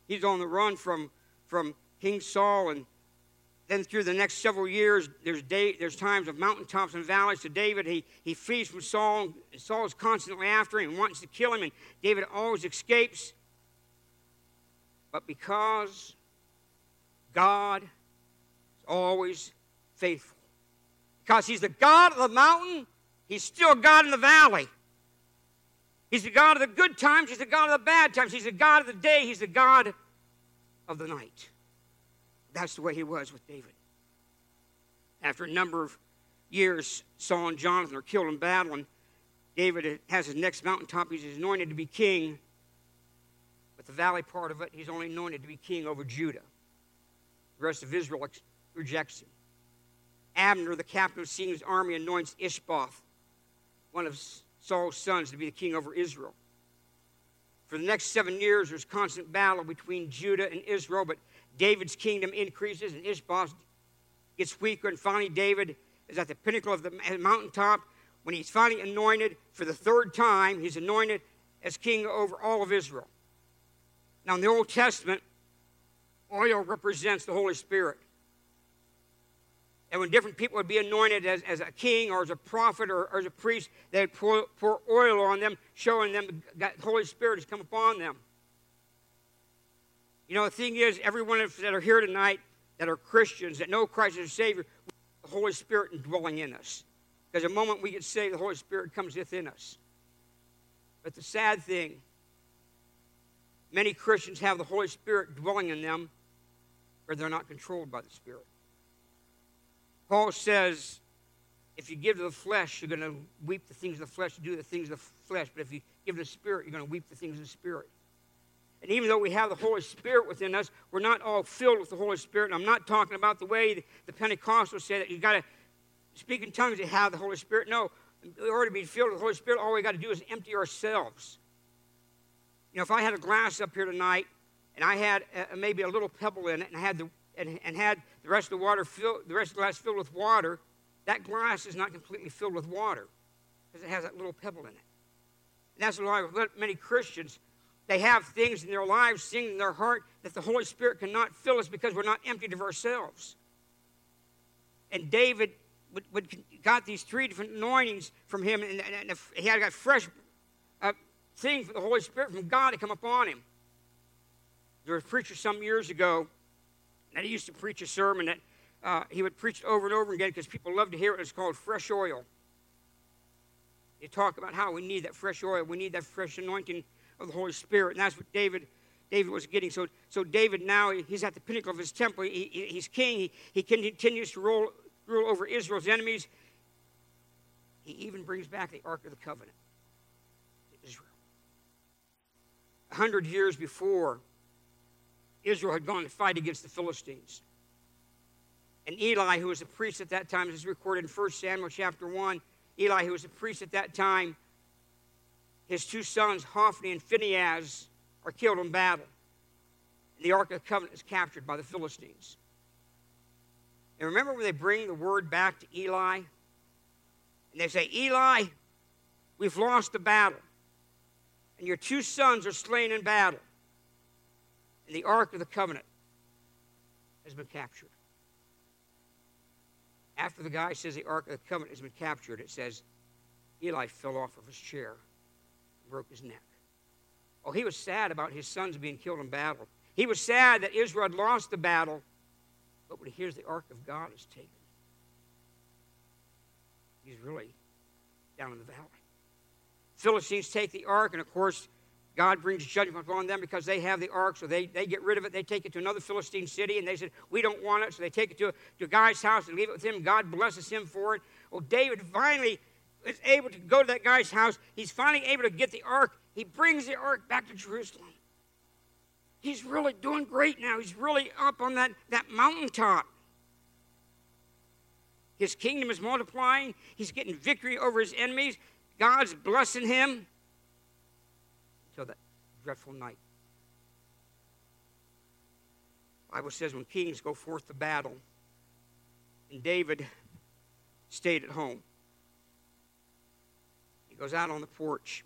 He's 0.07 0.23
on 0.23 0.39
the 0.39 0.47
run 0.47 0.75
from, 0.75 1.11
from 1.45 1.75
King 2.01 2.21
Saul, 2.21 2.69
and 2.69 2.85
then 3.67 3.83
through 3.83 4.03
the 4.03 4.13
next 4.13 4.35
several 4.35 4.67
years, 4.67 5.09
there's, 5.23 5.43
day, 5.43 5.75
there's 5.79 5.95
times 5.95 6.27
of 6.27 6.37
mountaintops 6.37 6.95
and 6.95 7.05
valleys 7.05 7.41
to 7.41 7.49
David. 7.49 7.85
He, 7.85 8.03
he 8.23 8.33
flees 8.33 8.67
from 8.67 8.81
Saul. 8.81 9.29
Saul 9.57 9.85
is 9.85 9.93
constantly 9.93 10.47
after 10.47 10.79
him 10.79 10.91
and 10.91 10.99
wants 10.99 11.19
to 11.21 11.27
kill 11.27 11.53
him, 11.53 11.63
and 11.63 11.71
David 12.01 12.25
always 12.33 12.65
escapes. 12.65 13.33
But 15.11 15.27
because 15.27 16.15
God 17.33 17.83
is 17.83 17.89
always 18.87 19.51
faithful, 19.95 20.37
because 21.23 21.45
He's 21.45 21.61
the 21.61 21.69
God 21.69 22.13
of 22.13 22.17
the 22.17 22.29
mountain, 22.29 22.87
He's 23.27 23.43
still 23.43 23.75
God 23.75 24.05
in 24.05 24.11
the 24.11 24.17
valley. 24.17 24.67
He's 26.09 26.23
the 26.23 26.31
God 26.31 26.57
of 26.57 26.61
the 26.61 26.75
good 26.75 26.97
times, 26.97 27.29
He's 27.29 27.37
the 27.37 27.45
God 27.45 27.69
of 27.69 27.79
the 27.79 27.85
bad 27.85 28.13
times, 28.13 28.33
He's 28.33 28.45
the 28.45 28.51
God 28.51 28.81
of 28.81 28.87
the 28.87 28.93
day, 28.93 29.25
He's 29.25 29.39
the 29.39 29.47
God 29.47 29.93
of 30.87 30.97
the 30.97 31.07
night. 31.07 31.49
That's 32.59 32.75
the 32.75 32.81
way 32.81 32.93
he 32.93 33.03
was 33.03 33.31
with 33.31 33.47
David. 33.47 33.71
After 35.21 35.45
a 35.45 35.49
number 35.49 35.83
of 35.83 35.97
years, 36.49 37.03
Saul 37.17 37.47
and 37.47 37.57
Jonathan 37.57 37.95
are 37.95 38.01
killed 38.01 38.27
in 38.27 38.35
battle, 38.35 38.73
and 38.73 38.85
David 39.55 39.99
has 40.07 40.25
his 40.25 40.35
next 40.35 40.65
mountaintop. 40.65 41.09
He's 41.09 41.37
anointed 41.37 41.69
to 41.69 41.75
be 41.75 41.85
king. 41.85 42.37
But 43.77 43.85
the 43.85 43.93
valley 43.93 44.23
part 44.23 44.51
of 44.51 44.59
it, 44.61 44.71
he's 44.73 44.89
only 44.89 45.07
anointed 45.07 45.41
to 45.41 45.47
be 45.47 45.55
king 45.55 45.87
over 45.87 46.03
Judah. 46.03 46.41
The 47.59 47.65
rest 47.65 47.81
of 47.81 47.93
Israel 47.93 48.27
rejects 48.73 49.21
him. 49.21 49.29
Abner, 50.35 50.75
the 50.75 50.83
captain 50.83 51.21
of 51.21 51.29
Saul's 51.29 51.61
army, 51.65 51.95
anoints 51.95 52.35
Ishbosheth, 52.39 53.01
one 53.93 54.05
of 54.05 54.19
Saul's 54.59 54.97
sons, 54.97 55.31
to 55.31 55.37
be 55.37 55.45
the 55.45 55.51
king 55.51 55.75
over 55.75 55.93
Israel. 55.93 56.33
For 57.67 57.77
the 57.77 57.85
next 57.85 58.07
seven 58.07 58.41
years, 58.41 58.69
there's 58.69 58.83
constant 58.83 59.31
battle 59.31 59.63
between 59.63 60.09
Judah 60.09 60.51
and 60.51 60.61
Israel, 60.63 61.05
but 61.05 61.17
David's 61.59 61.95
kingdom 61.95 62.31
increases 62.33 62.93
and 62.93 63.05
Ishbosheth 63.05 63.53
gets 64.37 64.59
weaker, 64.59 64.87
and 64.87 64.99
finally 64.99 65.29
David 65.29 65.75
is 66.07 66.17
at 66.17 66.27
the 66.27 66.33
pinnacle 66.33 66.73
of 66.73 66.81
the 66.81 66.91
mountaintop. 67.19 67.81
When 68.23 68.33
he's 68.33 68.49
finally 68.49 68.81
anointed 68.81 69.35
for 69.51 69.65
the 69.65 69.73
third 69.73 70.13
time, 70.13 70.59
he's 70.59 70.77
anointed 70.77 71.21
as 71.61 71.77
king 71.77 72.05
over 72.07 72.41
all 72.41 72.63
of 72.63 72.71
Israel. 72.71 73.07
Now, 74.25 74.35
in 74.35 74.41
the 74.41 74.47
Old 74.47 74.69
Testament, 74.69 75.21
oil 76.33 76.61
represents 76.61 77.25
the 77.25 77.33
Holy 77.33 77.53
Spirit. 77.53 77.97
And 79.91 79.99
when 79.99 80.11
different 80.11 80.37
people 80.37 80.57
would 80.57 80.67
be 80.67 80.77
anointed 80.77 81.25
as, 81.25 81.41
as 81.47 81.61
a 81.61 81.71
king 81.71 82.11
or 82.11 82.21
as 82.21 82.29
a 82.29 82.35
prophet 82.35 82.89
or, 82.91 83.05
or 83.05 83.19
as 83.19 83.25
a 83.25 83.31
priest, 83.31 83.69
they'd 83.91 84.13
pour, 84.13 84.45
pour 84.59 84.81
oil 84.89 85.21
on 85.21 85.39
them, 85.39 85.57
showing 85.73 86.13
them 86.13 86.43
that 86.57 86.77
the 86.77 86.83
Holy 86.83 87.05
Spirit 87.05 87.39
has 87.39 87.45
come 87.45 87.61
upon 87.61 87.99
them. 87.99 88.15
You 90.29 90.35
know, 90.35 90.45
the 90.45 90.51
thing 90.51 90.75
is, 90.75 90.99
everyone 91.03 91.39
that 91.39 91.73
are 91.73 91.79
here 91.79 91.99
tonight 91.99 92.39
that 92.77 92.87
are 92.87 92.95
Christians, 92.95 93.57
that 93.57 93.69
know 93.69 93.87
Christ 93.87 94.19
as 94.19 94.31
Savior, 94.31 94.63
the 95.23 95.27
Holy 95.27 95.51
Spirit 95.51 95.91
indwelling 95.91 96.37
in 96.37 96.53
us. 96.53 96.83
Because 97.31 97.43
the 97.43 97.53
moment 97.53 97.81
we 97.81 97.89
get 97.89 98.03
saved, 98.03 98.35
the 98.35 98.37
Holy 98.37 98.53
Spirit 98.53 98.93
comes 98.93 99.15
within 99.15 99.47
us. 99.47 99.79
But 101.03 101.15
the 101.15 101.23
sad 101.23 101.63
thing, 101.63 101.95
many 103.71 103.91
Christians 103.91 104.39
have 104.39 104.59
the 104.59 104.63
Holy 104.63 104.87
Spirit 104.87 105.35
dwelling 105.35 105.69
in 105.69 105.81
them, 105.81 106.11
but 107.07 107.17
they're 107.17 107.27
not 107.27 107.47
controlled 107.47 107.89
by 107.89 108.01
the 108.01 108.09
Spirit. 108.11 108.45
Paul 110.09 110.31
says, 110.31 110.99
if 111.75 111.89
you 111.89 111.95
give 111.95 112.17
to 112.17 112.23
the 112.23 112.31
flesh, 112.31 112.83
you're 112.83 112.95
going 112.95 113.01
to 113.01 113.15
weep 113.47 113.67
the 113.67 113.73
things 113.73 113.95
of 113.95 114.07
the 114.07 114.13
flesh, 114.13 114.37
do 114.37 114.55
the 114.55 114.61
things 114.61 114.91
of 114.91 114.99
the 114.99 115.05
flesh. 115.25 115.47
But 115.55 115.61
if 115.61 115.73
you 115.73 115.81
give 116.05 116.17
to 116.17 116.21
the 116.21 116.25
Spirit, 116.25 116.65
you're 116.65 116.71
going 116.71 116.85
to 116.85 116.91
weep 116.91 117.09
the 117.09 117.15
things 117.15 117.39
of 117.39 117.41
the 117.41 117.49
Spirit. 117.49 117.89
And 118.81 118.91
even 118.91 119.09
though 119.09 119.17
we 119.17 119.31
have 119.31 119.49
the 119.49 119.55
Holy 119.55 119.81
Spirit 119.81 120.27
within 120.27 120.55
us, 120.55 120.71
we're 120.91 120.99
not 121.01 121.21
all 121.21 121.43
filled 121.43 121.79
with 121.79 121.89
the 121.89 121.97
Holy 121.97 122.17
Spirit. 122.17 122.45
And 122.51 122.55
I'm 122.55 122.65
not 122.65 122.87
talking 122.87 123.15
about 123.15 123.39
the 123.39 123.45
way 123.45 123.83
the 124.05 124.13
Pentecostals 124.13 124.81
say 124.81 124.99
that 124.99 125.09
you've 125.09 125.21
got 125.21 125.33
to 125.33 125.43
speak 126.13 126.43
in 126.43 126.51
tongues 126.51 126.77
to 126.77 126.87
have 126.87 127.11
the 127.11 127.17
Holy 127.17 127.35
Spirit. 127.35 127.67
No, 127.69 127.91
in 128.23 128.49
order 128.49 128.69
to 128.69 128.73
be 128.73 128.83
filled 128.83 129.09
with 129.09 129.19
the 129.19 129.21
Holy 129.21 129.33
Spirit, 129.33 129.59
all 129.59 129.73
we 129.73 129.81
got 129.81 129.91
to 129.91 129.97
do 129.97 130.11
is 130.11 130.23
empty 130.29 130.55
ourselves. 130.55 131.39
You 132.73 132.77
know, 132.77 132.83
if 132.83 132.91
I 132.91 133.01
had 133.01 133.13
a 133.13 133.17
glass 133.17 133.59
up 133.59 133.73
here 133.73 133.85
tonight 133.85 134.27
and 134.75 134.85
I 134.85 134.95
had 134.95 135.23
a, 135.51 135.57
maybe 135.57 135.81
a 135.81 135.87
little 135.87 136.09
pebble 136.09 136.47
in 136.47 136.61
it 136.61 136.69
and 136.69 136.77
I 136.77 136.81
had 136.81 136.97
the 136.97 137.09
and, 137.39 137.59
and 137.63 137.75
had 137.75 138.01
the 138.21 138.29
rest 138.29 138.51
of 138.51 138.59
the 138.59 138.63
water 138.63 138.83
filled, 138.83 139.21
the 139.27 139.33
rest 139.33 139.51
of 139.51 139.55
the 139.55 139.61
glass 139.61 139.77
filled 139.77 139.97
with 139.97 140.13
water, 140.13 140.59
that 141.05 141.23
glass 141.23 141.65
is 141.65 141.75
not 141.75 141.93
completely 141.93 142.29
filled 142.29 142.53
with 142.53 142.67
water 142.67 143.07
because 143.71 143.85
it 143.87 143.89
has 143.89 144.03
that 144.03 144.17
little 144.17 144.33
pebble 144.33 144.61
in 144.61 144.67
it. 144.67 144.83
And 145.75 145.87
that's 145.87 145.99
why 145.99 146.27
many 146.57 146.75
Christians 146.75 147.39
they 147.89 147.97
have 147.97 148.23
things 148.23 148.63
in 148.63 148.69
their 148.69 148.85
lives, 148.85 149.25
things 149.25 149.49
in 149.49 149.57
their 149.57 149.73
heart 149.73 150.03
that 150.21 150.35
the 150.35 150.41
Holy 150.41 150.63
Spirit 150.63 150.99
cannot 150.99 151.35
fill 151.35 151.57
us 151.57 151.67
because 151.67 151.95
we're 151.95 152.03
not 152.03 152.19
emptied 152.23 152.53
of 152.53 152.61
ourselves. 152.61 153.35
And 154.91 155.09
David 155.09 155.49
would, 155.95 156.03
would, 156.13 156.37
got 156.61 156.85
these 156.85 157.01
three 157.01 157.27
different 157.27 157.53
anointings 157.53 158.11
from 158.27 158.43
him, 158.43 158.61
and, 158.61 158.79
and, 158.79 159.09
and 159.09 159.19
he 159.35 159.47
had 159.47 159.59
got 159.59 159.73
fresh 159.73 160.07
uh, 160.83 160.93
thing 161.37 161.63
for 161.63 161.73
the 161.73 161.81
Holy 161.81 161.99
Spirit 161.99 162.31
from 162.31 162.47
God 162.47 162.71
to 162.71 162.77
come 162.77 162.91
upon 162.91 163.27
him. 163.27 163.41
There 164.85 164.93
was 164.93 165.03
a 165.03 165.07
preacher 165.07 165.33
some 165.33 165.63
years 165.63 165.89
ago 165.89 166.27
that 167.15 167.23
he 167.23 167.31
used 167.31 167.47
to 167.47 167.53
preach 167.53 167.81
a 167.81 167.87
sermon 167.87 168.27
that 168.27 168.37
uh, 168.83 169.03
he 169.09 169.23
would 169.23 169.35
preach 169.35 169.63
over 169.63 169.87
and 169.87 169.95
over 169.95 170.13
again 170.13 170.29
because 170.29 170.45
people 170.45 170.75
love 170.75 170.91
to 170.91 170.97
hear 170.97 171.15
it. 171.15 171.21
It's 171.21 171.31
called 171.31 171.55
fresh 171.55 171.89
oil. 171.89 172.23
He 173.97 174.07
talk 174.07 174.37
about 174.37 174.53
how 174.53 174.71
we 174.71 174.85
need 174.85 175.05
that 175.05 175.15
fresh 175.15 175.43
oil, 175.43 175.63
we 175.63 175.75
need 175.75 175.93
that 175.93 176.03
fresh 176.03 176.37
anointing 176.37 176.83
of 177.19 177.27
the 177.27 177.33
Holy 177.33 177.51
Spirit. 177.51 177.91
And 177.91 177.99
that's 177.99 178.17
what 178.17 178.31
David, 178.33 178.67
David 179.11 179.31
was 179.31 179.47
getting. 179.47 179.69
So, 179.69 179.87
so 180.09 180.23
David 180.23 180.61
now, 180.61 180.91
he's 180.91 181.23
at 181.23 181.33
the 181.33 181.39
pinnacle 181.39 181.71
of 181.71 181.77
his 181.77 181.91
temple. 181.91 182.23
He, 182.23 182.49
he, 182.51 182.65
he's 182.67 182.87
king. 182.87 183.19
He, 183.19 183.31
he 183.53 183.63
continues 183.63 184.31
to 184.31 184.39
rule, 184.39 184.67
rule 185.05 185.29
over 185.29 185.45
Israel's 185.45 185.87
enemies. 185.87 186.27
He 187.83 187.93
even 187.93 188.23
brings 188.23 188.47
back 188.47 188.71
the 188.71 188.81
Ark 188.85 189.01
of 189.05 189.11
the 189.11 189.17
Covenant 189.17 189.55
to 190.71 190.87
Israel. 190.87 191.07
A 192.91 192.95
hundred 192.95 193.25
years 193.25 193.55
before, 193.55 194.19
Israel 195.43 195.73
had 195.73 195.85
gone 195.85 196.03
to 196.03 196.09
fight 196.09 196.37
against 196.37 196.63
the 196.63 196.69
Philistines. 196.69 197.41
And 198.87 198.99
Eli, 198.99 199.39
who 199.39 199.47
was 199.47 199.61
a 199.61 199.65
priest 199.65 200.01
at 200.01 200.09
that 200.09 200.29
time, 200.29 200.49
is 200.49 200.65
recorded 200.65 201.03
in 201.03 201.09
1 201.09 201.29
Samuel 201.31 201.69
chapter 201.69 202.07
1. 202.07 202.41
Eli, 202.79 203.05
who 203.05 203.11
was 203.11 203.23
a 203.23 203.29
priest 203.29 203.61
at 203.61 203.71
that 203.71 203.93
time, 203.93 204.35
his 205.69 205.85
two 205.85 206.01
sons, 206.01 206.43
Hophni 206.43 206.91
and 206.91 207.01
Phinehas, 207.01 207.87
are 208.25 208.31
killed 208.31 208.57
in 208.57 208.71
battle. 208.71 209.05
And 210.17 210.25
the 210.25 210.31
Ark 210.31 210.51
of 210.51 210.61
the 210.61 210.67
Covenant 210.67 210.95
is 210.95 211.03
captured 211.03 211.45
by 211.45 211.57
the 211.57 211.63
Philistines. 211.63 212.37
And 213.99 214.07
remember 214.07 214.33
when 214.33 214.43
they 214.43 214.51
bring 214.51 214.87
the 214.87 214.95
word 214.95 215.29
back 215.29 215.59
to 215.59 215.67
Eli? 215.77 216.15
And 216.15 217.61
they 217.61 217.67
say, 217.67 217.87
Eli, 217.93 218.45
we've 219.37 219.57
lost 219.57 219.93
the 219.93 219.99
battle. 219.99 220.39
And 221.59 221.67
your 221.67 221.77
two 221.77 222.01
sons 222.01 222.47
are 222.47 222.51
slain 222.51 222.91
in 222.91 223.01
battle. 223.01 223.39
And 224.87 224.95
the 224.95 225.03
Ark 225.03 225.33
of 225.33 225.39
the 225.39 225.45
Covenant 225.45 225.85
has 227.25 227.35
been 227.35 227.45
captured. 227.45 227.89
After 230.17 230.41
the 230.41 230.49
guy 230.49 230.73
says 230.73 230.95
the 230.95 231.05
Ark 231.05 231.27
of 231.27 231.33
the 231.33 231.47
Covenant 231.47 231.69
has 231.69 231.81
been 231.81 231.91
captured, 231.91 232.39
it 232.39 232.49
says 232.49 232.81
Eli 233.61 233.85
fell 233.85 234.17
off 234.17 234.35
of 234.35 234.47
his 234.47 234.55
chair 234.55 234.95
broke 235.89 236.09
his 236.09 236.23
neck. 236.23 236.41
Oh, 237.45 237.51
he 237.51 237.63
was 237.63 237.75
sad 237.75 238.11
about 238.11 238.31
his 238.31 238.47
sons 238.47 238.77
being 238.77 238.97
killed 238.97 239.19
in 239.19 239.29
battle. 239.29 239.67
He 239.95 240.05
was 240.05 240.19
sad 240.21 240.63
that 240.63 240.73
Israel 240.75 241.03
had 241.03 241.13
lost 241.13 241.51
the 241.51 241.57
battle. 241.57 242.01
But 242.87 242.99
when 242.99 243.09
he 243.09 243.15
hears 243.15 243.35
the 243.35 243.45
ark 243.45 243.65
of 243.69 243.85
God 243.85 244.09
is 244.15 244.25
taken, 244.25 244.49
he's 247.03 247.19
really 247.19 247.53
down 248.37 248.51
in 248.51 248.57
the 248.57 248.63
valley. 248.63 248.87
Philistines 249.95 250.49
take 250.49 250.71
the 250.71 250.85
ark, 250.85 251.13
and 251.13 251.21
of 251.21 251.31
course, 251.33 251.67
God 252.15 252.41
brings 252.41 252.65
judgment 252.65 253.05
upon 253.07 253.27
them 253.27 253.39
because 253.39 253.65
they 253.65 253.79
have 253.81 253.99
the 253.99 254.09
ark, 254.09 254.37
so 254.37 254.47
they, 254.47 254.65
they 254.65 254.85
get 254.85 255.03
rid 255.03 255.17
of 255.17 255.25
it. 255.25 255.31
They 255.31 255.43
take 255.43 255.65
it 255.65 255.73
to 255.73 255.79
another 255.79 255.99
Philistine 255.99 256.47
city, 256.47 256.77
and 256.77 256.87
they 256.87 256.95
said, 256.95 257.11
We 257.29 257.41
don't 257.41 257.63
want 257.63 257.83
it. 257.83 257.93
So 257.93 258.01
they 258.01 258.09
take 258.09 258.31
it 258.31 258.37
to, 258.39 258.53
to 258.79 258.85
a 258.85 258.87
guy's 258.87 259.21
house 259.21 259.47
and 259.47 259.55
leave 259.55 259.69
it 259.69 259.73
with 259.73 259.85
him. 259.85 260.01
God 260.01 260.31
blesses 260.31 260.69
him 260.69 260.85
for 260.85 261.15
it. 261.15 261.21
Well, 261.51 261.61
David 261.61 262.01
finally 262.01 262.59
is 263.05 263.19
able 263.23 263.49
to 263.49 263.59
go 263.59 263.81
to 263.81 263.87
that 263.87 264.03
guy's 264.03 264.31
house. 264.31 264.59
He's 264.75 264.91
finally 264.91 265.25
able 265.25 265.43
to 265.43 265.49
get 265.49 265.71
the 265.71 265.83
ark. 265.83 266.17
He 266.33 266.43
brings 266.43 266.85
the 266.85 266.95
ark 266.95 267.27
back 267.29 267.47
to 267.47 267.53
Jerusalem. 267.55 268.13
He's 269.39 269.63
really 269.63 269.93
doing 269.93 270.25
great 270.25 270.59
now. 270.59 270.79
He's 270.79 270.95
really 270.95 271.31
up 271.39 271.61
on 271.61 271.75
that, 271.75 271.91
that 272.09 272.29
mountaintop. 272.29 273.05
His 275.37 275.55
kingdom 275.55 275.89
is 275.89 276.01
multiplying. 276.01 276.75
He's 276.95 277.11
getting 277.11 277.33
victory 277.33 277.77
over 277.77 278.01
his 278.01 278.13
enemies. 278.17 278.57
God's 278.99 279.33
blessing 279.33 279.87
him 279.87 280.27
until 281.91 282.05
that 282.05 282.17
dreadful 282.63 282.91
night. 282.91 283.17
Bible 286.31 286.51
says 286.51 286.75
when 286.75 286.83
kings 286.85 287.21
go 287.21 287.33
forth 287.33 287.65
to 287.67 287.73
battle, 287.73 288.15
and 289.49 289.63
David 289.63 290.05
stayed 291.09 291.43
at 291.45 291.49
home 291.49 291.81
goes 294.19 294.33
out 294.33 294.49
on 294.49 294.61
the 294.61 294.67
porch, 294.67 295.23